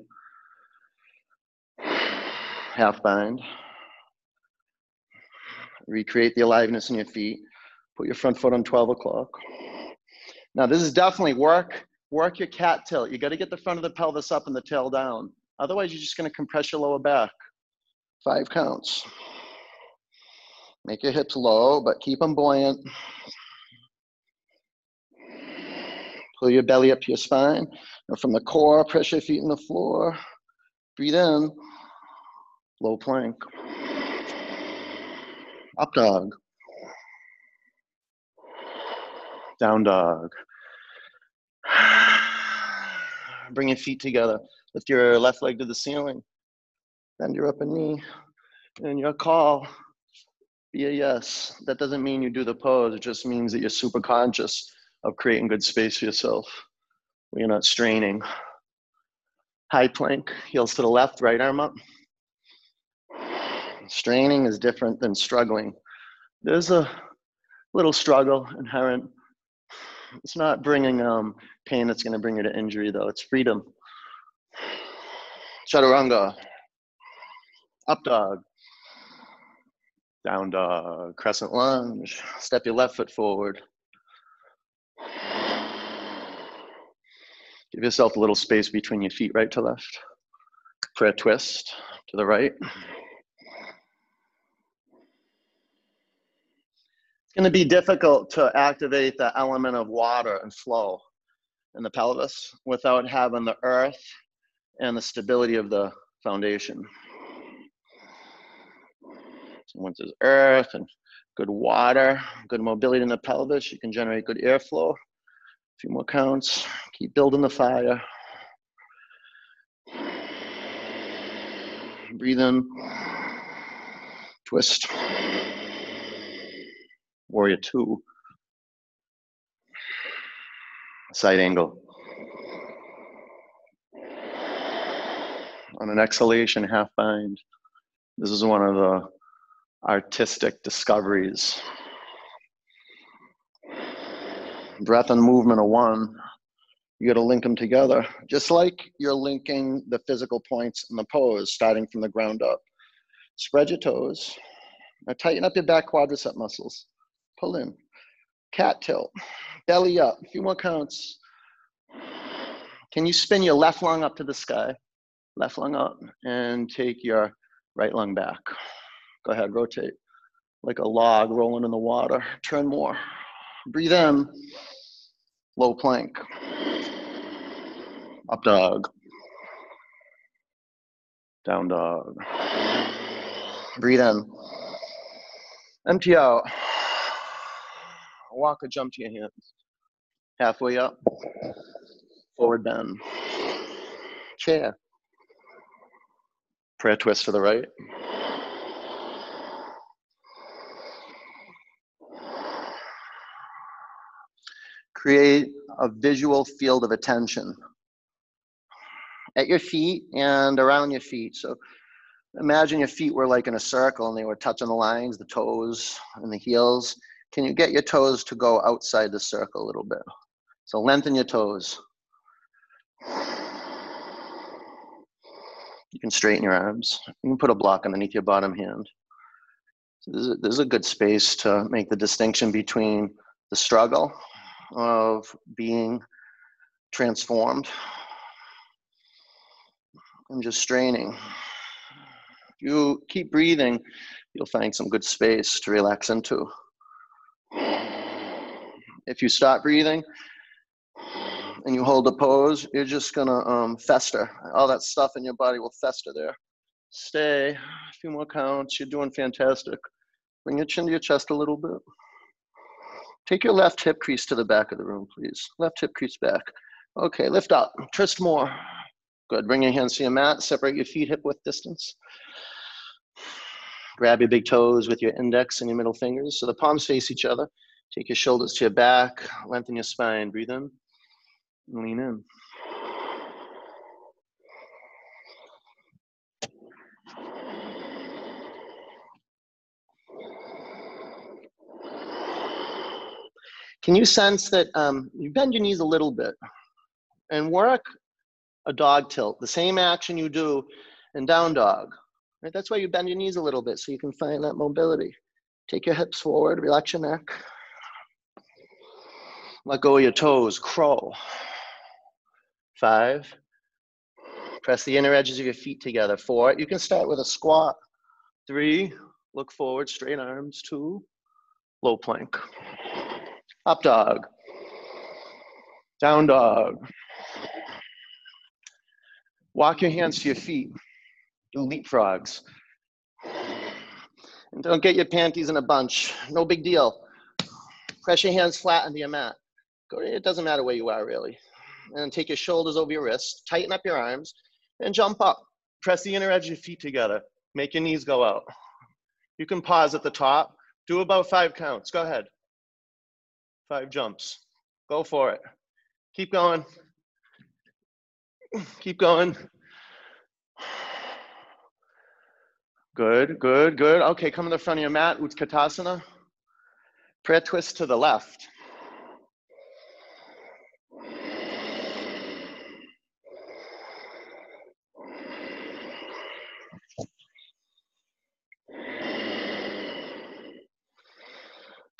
Half 1.78 3.02
bind. 3.02 3.40
Recreate 5.86 6.34
the 6.34 6.42
aliveness 6.42 6.90
in 6.90 6.96
your 6.96 7.06
feet. 7.06 7.40
Put 7.96 8.06
your 8.06 8.14
front 8.14 8.38
foot 8.38 8.52
on 8.52 8.62
12 8.62 8.90
o'clock. 8.90 9.28
Now, 10.54 10.66
this 10.66 10.82
is 10.82 10.92
definitely 10.92 11.34
work. 11.34 11.86
Work 12.12 12.38
your 12.38 12.48
cat 12.48 12.84
tilt. 12.86 13.10
You 13.10 13.16
got 13.16 13.30
to 13.30 13.38
get 13.38 13.48
the 13.48 13.56
front 13.56 13.78
of 13.78 13.82
the 13.82 13.88
pelvis 13.88 14.30
up 14.30 14.46
and 14.46 14.54
the 14.54 14.60
tail 14.60 14.90
down. 14.90 15.32
Otherwise, 15.58 15.92
you're 15.92 16.00
just 16.00 16.14
going 16.14 16.28
to 16.28 16.34
compress 16.34 16.70
your 16.70 16.82
lower 16.82 16.98
back. 16.98 17.30
Five 18.22 18.50
counts. 18.50 19.02
Make 20.84 21.02
your 21.02 21.12
hips 21.12 21.36
low, 21.36 21.80
but 21.80 22.00
keep 22.00 22.18
them 22.18 22.34
buoyant. 22.34 22.86
Pull 26.38 26.50
your 26.50 26.62
belly 26.64 26.92
up 26.92 27.00
to 27.00 27.12
your 27.12 27.16
spine. 27.16 27.66
And 28.10 28.20
from 28.20 28.32
the 28.32 28.40
core, 28.40 28.84
press 28.84 29.10
your 29.10 29.22
feet 29.22 29.40
in 29.40 29.48
the 29.48 29.56
floor. 29.56 30.14
Breathe 30.98 31.14
in. 31.14 31.50
Low 32.82 32.98
plank. 32.98 33.36
Up 35.78 35.94
dog. 35.94 36.34
Down 39.58 39.84
dog. 39.84 40.28
Bring 43.54 43.68
your 43.68 43.76
feet 43.76 44.00
together. 44.00 44.38
Lift 44.74 44.88
your 44.88 45.18
left 45.18 45.42
leg 45.42 45.58
to 45.58 45.64
the 45.64 45.74
ceiling. 45.74 46.22
Bend 47.18 47.34
your 47.34 47.48
upper 47.48 47.64
knee. 47.64 48.02
And 48.82 48.98
your 48.98 49.12
call. 49.12 49.66
Be 50.72 50.86
a 50.86 50.90
yes. 50.90 51.54
That 51.66 51.78
doesn't 51.78 52.02
mean 52.02 52.22
you 52.22 52.30
do 52.30 52.44
the 52.44 52.54
pose. 52.54 52.94
It 52.94 53.02
just 53.02 53.26
means 53.26 53.52
that 53.52 53.60
you're 53.60 53.70
super 53.70 54.00
conscious 54.00 54.70
of 55.04 55.16
creating 55.16 55.48
good 55.48 55.62
space 55.62 55.98
for 55.98 56.06
yourself. 56.06 56.46
You're 57.36 57.48
not 57.48 57.64
straining. 57.64 58.22
High 59.70 59.88
plank, 59.88 60.32
heels 60.50 60.74
to 60.74 60.82
the 60.82 60.88
left, 60.88 61.20
right 61.20 61.40
arm 61.40 61.60
up. 61.60 61.74
Straining 63.88 64.46
is 64.46 64.58
different 64.58 65.00
than 65.00 65.14
struggling. 65.14 65.74
There's 66.42 66.70
a 66.70 66.90
little 67.74 67.92
struggle 67.92 68.46
inherent. 68.58 69.10
It's 70.24 70.36
not 70.36 70.62
bringing 70.62 71.00
um, 71.00 71.34
pain 71.66 71.86
that's 71.86 72.02
going 72.02 72.12
to 72.12 72.18
bring 72.18 72.36
you 72.36 72.42
to 72.42 72.56
injury, 72.56 72.90
though. 72.90 73.08
It's 73.08 73.22
freedom. 73.22 73.64
Chaturanga. 75.72 76.34
Up 77.88 78.02
dog. 78.04 78.42
Down 80.24 80.50
dog. 80.50 81.16
Crescent 81.16 81.52
lunge. 81.52 82.20
Step 82.38 82.64
your 82.64 82.74
left 82.74 82.96
foot 82.96 83.10
forward. 83.10 83.60
Give 87.74 87.84
yourself 87.84 88.16
a 88.16 88.20
little 88.20 88.34
space 88.34 88.68
between 88.68 89.00
your 89.00 89.10
feet, 89.10 89.32
right 89.34 89.50
to 89.52 89.62
left. 89.62 89.98
Prayer 90.94 91.12
twist 91.12 91.74
to 92.08 92.16
the 92.16 92.26
right. 92.26 92.52
It's 97.32 97.40
going 97.40 97.50
to 97.50 97.58
be 97.58 97.64
difficult 97.64 98.28
to 98.32 98.52
activate 98.54 99.16
the 99.16 99.32
element 99.38 99.74
of 99.74 99.88
water 99.88 100.40
and 100.42 100.52
flow 100.52 101.00
in 101.74 101.82
the 101.82 101.88
pelvis 101.88 102.54
without 102.66 103.08
having 103.08 103.46
the 103.46 103.56
earth 103.62 103.96
and 104.80 104.94
the 104.94 105.00
stability 105.00 105.54
of 105.54 105.70
the 105.70 105.90
foundation. 106.22 106.84
So 109.64 109.80
once 109.80 109.96
there's 109.98 110.12
earth 110.22 110.68
and 110.74 110.86
good 111.38 111.48
water, 111.48 112.20
good 112.48 112.60
mobility 112.60 113.00
in 113.00 113.08
the 113.08 113.16
pelvis, 113.16 113.72
you 113.72 113.78
can 113.78 113.92
generate 113.92 114.26
good 114.26 114.42
airflow. 114.44 114.90
A 114.90 114.96
few 115.80 115.88
more 115.88 116.04
counts. 116.04 116.66
Keep 116.92 117.14
building 117.14 117.40
the 117.40 117.48
fire. 117.48 118.02
Breathe 122.12 122.40
in. 122.40 122.68
Twist. 124.44 124.86
Warrior 127.32 127.56
two. 127.56 128.02
Side 131.14 131.40
angle. 131.40 131.82
On 135.80 135.88
an 135.88 135.98
exhalation, 135.98 136.62
half 136.62 136.90
bind. 136.94 137.40
This 138.18 138.30
is 138.30 138.44
one 138.44 138.60
of 138.62 138.74
the 138.74 139.08
artistic 139.88 140.62
discoveries. 140.62 141.58
Breath 144.82 145.08
and 145.08 145.22
movement 145.22 145.58
are 145.58 145.66
one. 145.66 146.14
You 147.00 147.08
got 147.08 147.14
to 147.14 147.22
link 147.22 147.44
them 147.44 147.56
together, 147.56 148.06
just 148.28 148.50
like 148.50 148.92
you're 148.98 149.14
linking 149.14 149.82
the 149.88 150.00
physical 150.06 150.42
points 150.46 150.84
in 150.90 150.96
the 150.96 151.06
pose, 151.10 151.54
starting 151.54 151.86
from 151.90 152.02
the 152.02 152.10
ground 152.10 152.42
up. 152.42 152.60
Spread 153.36 153.70
your 153.70 153.78
toes. 153.78 154.36
Now 155.06 155.14
tighten 155.14 155.44
up 155.44 155.56
your 155.56 155.64
back 155.64 155.88
quadricep 155.88 156.36
muscles. 156.36 156.86
Pull 157.42 157.56
in. 157.56 157.74
Cat 158.52 158.80
tilt. 158.80 159.10
Belly 159.66 159.98
up. 159.98 160.18
A 160.24 160.28
few 160.30 160.42
more 160.42 160.54
counts. 160.54 161.18
Can 162.92 163.04
you 163.04 163.12
spin 163.12 163.42
your 163.42 163.54
left 163.54 163.82
lung 163.82 164.04
up 164.04 164.14
to 164.16 164.24
the 164.24 164.32
sky? 164.32 164.74
Left 165.36 165.58
lung 165.58 165.74
up 165.74 165.98
and 166.24 166.70
take 166.70 167.02
your 167.02 167.32
right 167.74 167.92
lung 167.92 168.14
back. 168.14 168.38
Go 169.26 169.32
ahead, 169.32 169.52
rotate 169.52 169.94
like 170.62 170.78
a 170.78 170.88
log 170.88 171.30
rolling 171.30 171.64
in 171.64 171.70
the 171.70 171.76
water. 171.76 172.24
Turn 172.46 172.66
more. 172.66 172.96
Breathe 173.66 173.92
in. 173.92 174.28
Low 175.56 175.74
plank. 175.74 176.18
Up 178.30 178.42
dog. 178.44 178.88
Down 181.44 181.68
dog. 181.68 182.16
Breathe 183.78 184.00
in. 184.00 184.30
Empty 185.88 186.16
out. 186.16 186.44
Walk 188.34 188.58
a 188.62 188.68
jump 188.68 188.92
to 188.94 189.02
your 189.02 189.10
hands. 189.10 189.54
Halfway 190.40 190.78
up. 190.78 190.98
Forward 192.36 192.64
bend. 192.64 192.98
Chair. 194.38 194.76
Prayer 196.78 196.96
twist 196.96 197.24
to 197.26 197.32
the 197.32 197.40
right. 197.40 197.64
Create 204.94 205.48
a 205.78 205.88
visual 205.88 206.44
field 206.44 206.84
of 206.84 206.90
attention 206.90 207.56
at 209.36 209.48
your 209.48 209.58
feet 209.58 210.04
and 210.14 210.58
around 210.58 210.90
your 210.90 211.00
feet. 211.00 211.36
So 211.36 211.56
imagine 212.40 212.78
your 212.78 212.88
feet 212.88 213.14
were 213.14 213.26
like 213.26 213.46
in 213.46 213.54
a 213.54 213.60
circle 213.60 214.08
and 214.08 214.16
they 214.16 214.24
were 214.24 214.36
touching 214.36 214.68
the 214.68 214.74
lines, 214.74 215.18
the 215.18 215.24
toes 215.24 215.98
and 216.16 216.32
the 216.32 216.38
heels. 216.38 216.96
Can 217.32 217.44
you 217.44 217.54
get 217.54 217.72
your 217.72 217.82
toes 217.82 218.24
to 218.24 218.34
go 218.34 218.60
outside 218.62 219.10
the 219.10 219.20
circle 219.20 219.64
a 219.64 219.66
little 219.66 219.84
bit? 219.84 220.02
So 220.66 220.80
lengthen 220.80 221.14
your 221.14 221.24
toes. 221.24 221.80
You 225.92 226.00
can 226.00 226.10
straighten 226.10 226.44
your 226.44 226.52
arms. 226.52 227.00
You 227.22 227.30
can 227.30 227.38
put 227.38 227.50
a 227.50 227.54
block 227.54 227.86
underneath 227.86 228.14
your 228.14 228.22
bottom 228.22 228.54
hand. 228.54 228.88
So 230.00 230.10
this, 230.12 230.26
is, 230.26 230.36
this 230.42 230.52
is 230.54 230.58
a 230.58 230.64
good 230.64 230.84
space 230.84 231.36
to 231.36 231.66
make 231.70 231.88
the 231.88 231.96
distinction 231.96 232.50
between 232.50 233.14
the 233.50 233.56
struggle 233.56 234.12
of 234.74 235.34
being 235.56 236.02
transformed 236.92 237.68
and 240.30 240.42
just 240.42 240.60
straining. 240.60 241.16
If 242.48 242.56
you 242.60 243.02
keep 243.08 243.30
breathing, 243.30 243.80
you'll 244.34 244.46
find 244.46 244.74
some 244.74 244.88
good 244.88 245.04
space 245.04 245.60
to 245.60 245.70
relax 245.70 246.10
into. 246.10 246.50
If 249.06 249.20
you 249.20 249.28
stop 249.28 249.62
breathing 249.62 250.02
and 251.64 251.74
you 251.74 251.84
hold 251.84 252.06
the 252.06 252.12
pose, 252.12 252.66
you're 252.72 252.84
just 252.84 253.14
gonna 253.14 253.46
um, 253.46 253.76
fester. 253.76 254.30
All 254.54 254.68
that 254.68 254.82
stuff 254.82 255.12
in 255.16 255.24
your 255.24 255.34
body 255.34 255.58
will 255.58 255.72
fester 255.80 256.12
there. 256.14 256.36
Stay, 256.90 257.50
a 257.50 257.92
few 258.00 258.10
more 258.10 258.26
counts. 258.26 258.78
You're 258.78 258.88
doing 258.88 259.10
fantastic. 259.10 259.78
Bring 260.44 260.58
your 260.58 260.66
chin 260.66 260.84
to 260.86 260.90
your 260.90 261.00
chest 261.00 261.30
a 261.30 261.34
little 261.34 261.56
bit. 261.56 261.80
Take 263.26 263.44
your 263.44 263.52
left 263.52 263.82
hip 263.82 263.98
crease 264.00 264.26
to 264.26 264.34
the 264.34 264.44
back 264.44 264.72
of 264.72 264.78
the 264.78 264.84
room, 264.84 265.06
please. 265.14 265.48
Left 265.58 265.80
hip 265.80 265.94
crease 265.94 266.16
back. 266.20 266.42
Okay, 267.00 267.28
lift 267.28 267.52
up, 267.52 267.72
twist 267.94 268.20
more. 268.20 268.54
Good, 269.30 269.46
bring 269.46 269.62
your 269.62 269.72
hands 269.72 269.96
to 269.96 270.02
your 270.02 270.12
mat, 270.12 270.42
separate 270.42 270.76
your 270.76 270.84
feet 270.84 271.08
hip 271.08 271.20
width 271.24 271.42
distance. 271.44 271.94
Grab 274.02 274.20
your 274.20 274.28
big 274.28 274.44
toes 274.44 274.88
with 274.88 275.00
your 275.00 275.12
index 275.12 275.60
and 275.60 275.70
your 275.70 275.76
middle 275.76 275.92
fingers 275.92 276.40
so 276.40 276.44
the 276.44 276.54
palms 276.54 276.84
face 276.84 277.12
each 277.12 277.24
other. 277.24 277.46
Take 277.96 278.08
your 278.08 278.16
shoulders 278.16 278.52
to 278.54 278.64
your 278.64 278.72
back, 278.72 279.22
lengthen 279.46 279.76
your 279.76 279.84
spine, 279.84 280.30
breathe 280.30 280.50
in, 280.50 280.68
lean 281.68 282.00
in. 282.00 282.24
Can 293.82 293.94
you 293.94 294.04
sense 294.04 294.50
that 294.50 294.66
um, 294.74 295.12
you 295.16 295.30
bend 295.30 295.54
your 295.54 295.62
knees 295.62 295.78
a 295.78 295.84
little 295.84 296.10
bit 296.10 296.34
and 297.30 297.52
work 297.52 297.84
a 298.66 298.72
dog 298.72 299.10
tilt, 299.10 299.38
the 299.38 299.46
same 299.46 299.78
action 299.78 300.18
you 300.18 300.28
do 300.28 300.64
in 301.14 301.24
down 301.24 301.54
dog. 301.54 301.94
Right? 302.42 302.52
That's 302.52 302.70
why 302.70 302.78
you 302.78 302.88
bend 302.88 303.08
your 303.08 303.18
knees 303.18 303.36
a 303.36 303.42
little 303.42 303.62
bit 303.62 303.78
so 303.78 303.92
you 303.92 303.98
can 303.98 304.12
find 304.12 304.42
that 304.44 304.54
mobility. 304.54 305.14
Take 305.68 305.86
your 305.86 305.94
hips 305.94 306.20
forward, 306.20 306.60
relax 306.60 306.92
your 306.92 307.02
neck. 307.02 307.22
Let 309.64 309.80
go 309.80 309.96
of 309.96 310.02
your 310.02 310.12
toes, 310.12 310.58
crow. 310.58 311.12
Five. 312.74 313.32
Press 314.64 314.84
the 314.84 314.96
inner 314.96 315.14
edges 315.14 315.38
of 315.38 315.44
your 315.44 315.54
feet 315.54 315.80
together. 315.80 316.16
Four. 316.16 316.54
You 316.58 316.66
can 316.66 316.80
start 316.80 317.08
with 317.08 317.20
a 317.20 317.24
squat. 317.24 317.76
Three. 318.48 318.92
Look 319.34 319.52
forward, 319.52 319.88
straight 319.88 320.18
arms. 320.18 320.62
Two. 320.62 321.04
Low 321.82 321.96
plank. 321.96 322.36
Up 323.66 323.82
dog. 323.82 324.26
Down 326.00 326.26
dog. 326.26 326.84
Walk 329.54 329.82
your 329.82 329.92
hands 329.92 330.20
to 330.20 330.28
your 330.28 330.34
feet. 330.34 330.72
Leapfrogs. 331.56 332.40
And 334.52 334.62
don't 334.62 334.82
get 334.82 334.96
your 334.96 335.06
panties 335.06 335.48
in 335.48 335.56
a 335.56 335.62
bunch. 335.62 336.12
No 336.30 336.44
big 336.44 336.62
deal. 336.62 337.06
Press 338.02 338.24
your 338.24 338.32
hands 338.32 338.56
flat 338.56 338.84
on 338.84 338.96
your 338.96 339.08
mat. 339.08 339.36
It 339.92 340.24
doesn't 340.24 340.44
matter 340.44 340.62
where 340.62 340.74
you 340.74 340.88
are 340.88 341.06
really. 341.06 341.38
And 341.94 342.12
take 342.12 342.28
your 342.28 342.36
shoulders 342.36 342.76
over 342.76 342.92
your 342.92 343.02
wrists. 343.02 343.42
Tighten 343.48 343.72
up 343.72 343.82
your 343.84 343.96
arms 343.96 344.34
and 344.80 344.94
jump 344.94 345.20
up. 345.20 345.42
Press 345.82 346.02
the 346.02 346.14
inner 346.14 346.30
edge 346.30 346.44
of 346.44 346.50
your 346.50 346.56
feet 346.56 346.80
together. 346.80 347.20
Make 347.54 347.74
your 347.74 347.82
knees 347.82 348.04
go 348.04 348.24
out. 348.24 348.44
You 349.38 349.46
can 349.46 349.60
pause 349.60 349.94
at 349.94 350.02
the 350.02 350.10
top. 350.10 350.54
Do 350.86 351.00
about 351.00 351.28
five 351.28 351.54
counts. 351.54 351.90
Go 351.90 352.02
ahead. 352.02 352.24
Five 353.68 353.90
jumps. 353.90 354.38
Go 354.88 355.02
for 355.02 355.32
it. 355.32 355.40
Keep 356.14 356.32
going. 356.32 356.64
Keep 358.80 358.98
going. 358.98 359.36
Good, 362.94 363.38
good, 363.38 363.78
good. 363.78 364.02
Okay, 364.02 364.30
come 364.30 364.44
to 364.44 364.50
the 364.50 364.58
front 364.58 364.78
of 364.78 364.82
your 364.82 364.90
mat, 364.90 365.18
Utkatasana. 365.18 366.02
Prayer 367.24 367.40
twist 367.40 367.78
to 367.78 367.86
the 367.86 367.96
left. 367.96 368.48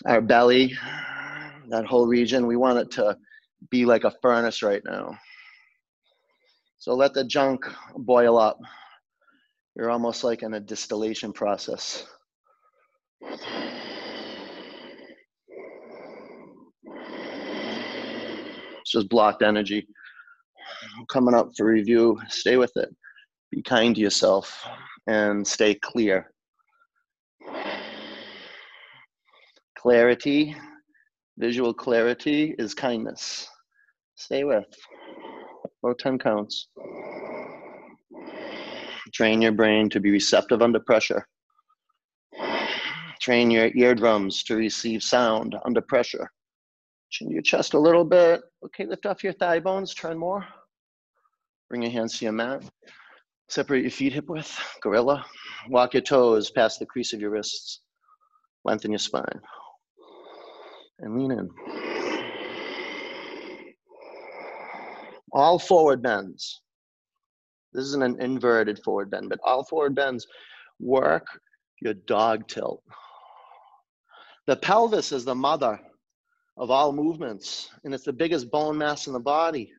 Our 0.04 0.20
belly, 0.20 0.74
that 1.70 1.86
whole 1.86 2.06
region, 2.06 2.46
we 2.46 2.56
want 2.56 2.78
it 2.78 2.90
to 2.92 3.16
be 3.70 3.86
like 3.86 4.04
a 4.04 4.12
furnace 4.20 4.62
right 4.62 4.82
now. 4.84 5.16
So 6.78 6.94
let 6.94 7.14
the 7.14 7.24
junk 7.24 7.64
boil 7.96 8.38
up. 8.38 8.58
You're 9.76 9.90
almost 9.90 10.22
like 10.22 10.42
in 10.42 10.54
a 10.54 10.60
distillation 10.60 11.32
process. 11.32 12.06
It's 18.80 18.90
just 18.90 19.08
blocked 19.08 19.42
energy. 19.42 19.86
Coming 21.10 21.34
up 21.34 21.50
for 21.56 21.66
review, 21.66 22.18
stay 22.28 22.58
with 22.58 22.72
it. 22.76 22.94
Be 23.50 23.62
kind 23.62 23.94
to 23.94 24.00
yourself 24.00 24.66
and 25.06 25.46
stay 25.46 25.74
clear. 25.74 26.32
Clarity, 29.78 30.54
visual 31.38 31.72
clarity 31.72 32.54
is 32.58 32.74
kindness. 32.74 33.48
Stay 34.16 34.44
with. 34.44 34.66
About 35.82 35.98
10 35.98 36.18
counts. 36.18 36.68
Train 39.12 39.42
your 39.42 39.52
brain 39.52 39.90
to 39.90 40.00
be 40.00 40.10
receptive 40.10 40.62
under 40.62 40.80
pressure. 40.80 41.26
Train 43.20 43.50
your 43.50 43.70
eardrums 43.74 44.42
to 44.44 44.56
receive 44.56 45.02
sound 45.02 45.54
under 45.64 45.80
pressure. 45.80 46.30
Chin 47.10 47.30
your 47.30 47.42
chest 47.42 47.74
a 47.74 47.78
little 47.78 48.04
bit. 48.04 48.40
Okay, 48.64 48.86
lift 48.86 49.06
off 49.06 49.22
your 49.22 49.34
thigh 49.34 49.60
bones, 49.60 49.94
turn 49.94 50.18
more. 50.18 50.46
Bring 51.68 51.82
your 51.82 51.92
hands 51.92 52.18
to 52.18 52.24
your 52.24 52.32
mat. 52.32 52.64
Separate 53.48 53.82
your 53.82 53.90
feet 53.90 54.14
hip 54.14 54.28
width, 54.28 54.58
gorilla. 54.82 55.24
Walk 55.68 55.92
your 55.92 56.02
toes 56.02 56.50
past 56.50 56.78
the 56.78 56.86
crease 56.86 57.12
of 57.12 57.20
your 57.20 57.30
wrists. 57.30 57.80
Lengthen 58.64 58.90
your 58.90 58.98
spine. 58.98 59.40
And 61.00 61.18
lean 61.18 61.32
in. 61.32 61.50
All 65.32 65.58
forward 65.58 66.02
bends. 66.02 66.62
This 67.72 67.84
isn't 67.86 68.02
an 68.02 68.20
inverted 68.20 68.82
forward 68.82 69.10
bend, 69.10 69.28
but 69.28 69.40
all 69.44 69.64
forward 69.64 69.94
bends 69.94 70.26
work 70.78 71.26
your 71.80 71.94
dog 71.94 72.46
tilt. 72.48 72.82
The 74.46 74.56
pelvis 74.56 75.12
is 75.12 75.24
the 75.24 75.34
mother 75.34 75.80
of 76.56 76.70
all 76.70 76.92
movements, 76.92 77.70
and 77.84 77.94
it's 77.94 78.04
the 78.04 78.12
biggest 78.12 78.50
bone 78.50 78.76
mass 78.76 79.06
in 79.06 79.12
the 79.12 79.20
body. 79.20 79.72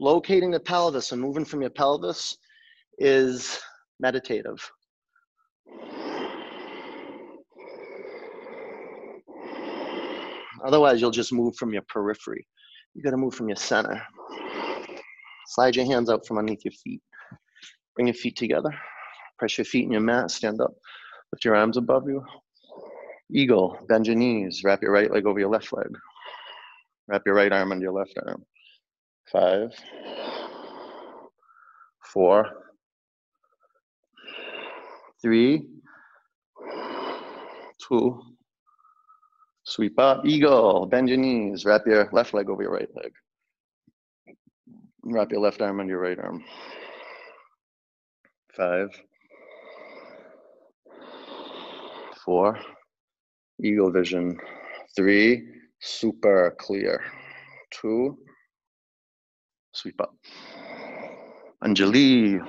Locating 0.00 0.50
the 0.50 0.60
pelvis 0.60 1.12
and 1.12 1.20
moving 1.20 1.44
from 1.44 1.60
your 1.60 1.70
pelvis 1.70 2.36
is 2.98 3.60
meditative. 4.00 4.58
Otherwise, 10.64 11.00
you'll 11.00 11.10
just 11.10 11.32
move 11.32 11.54
from 11.56 11.72
your 11.72 11.82
periphery. 11.82 12.46
You 12.94 13.02
got 13.02 13.10
to 13.10 13.16
move 13.16 13.34
from 13.34 13.48
your 13.48 13.56
center. 13.56 14.02
Slide 15.48 15.76
your 15.76 15.86
hands 15.86 16.10
out 16.10 16.26
from 16.26 16.38
underneath 16.38 16.64
your 16.64 16.72
feet. 16.72 17.02
Bring 18.00 18.06
your 18.06 18.14
feet 18.14 18.36
together. 18.36 18.74
Press 19.38 19.58
your 19.58 19.66
feet 19.66 19.84
in 19.84 19.92
your 19.92 20.00
mat. 20.00 20.30
Stand 20.30 20.58
up. 20.62 20.72
Lift 21.34 21.44
your 21.44 21.54
arms 21.54 21.76
above 21.76 22.08
you. 22.08 22.24
Eagle. 23.30 23.76
Bend 23.90 24.06
your 24.06 24.16
knees. 24.16 24.62
Wrap 24.64 24.80
your 24.80 24.90
right 24.90 25.10
leg 25.10 25.26
over 25.26 25.38
your 25.38 25.50
left 25.50 25.70
leg. 25.70 25.94
Wrap 27.08 27.20
your 27.26 27.34
right 27.34 27.52
arm 27.52 27.72
under 27.72 27.84
your 27.84 27.92
left 27.92 28.18
arm. 28.26 28.42
Five, 29.30 29.74
four, 32.02 32.46
three, 35.20 35.66
two, 37.86 38.22
sweep 39.64 39.98
up, 39.98 40.24
eagle, 40.24 40.86
bend 40.86 41.10
your 41.10 41.18
knees, 41.18 41.66
wrap 41.66 41.82
your 41.84 42.08
left 42.12 42.32
leg 42.32 42.48
over 42.48 42.62
your 42.62 42.72
right 42.72 42.88
leg. 42.96 43.12
Wrap 45.02 45.30
your 45.30 45.42
left 45.42 45.60
arm 45.60 45.80
under 45.80 45.92
your 45.92 46.00
right 46.00 46.18
arm. 46.18 46.42
Five, 48.56 48.88
four, 52.24 52.58
eagle 53.62 53.90
vision. 53.92 54.38
Three, 54.96 55.46
super 55.80 56.56
clear. 56.58 57.00
Two, 57.70 58.18
sweep 59.72 60.00
up. 60.00 60.14
Anjali, 61.62 62.40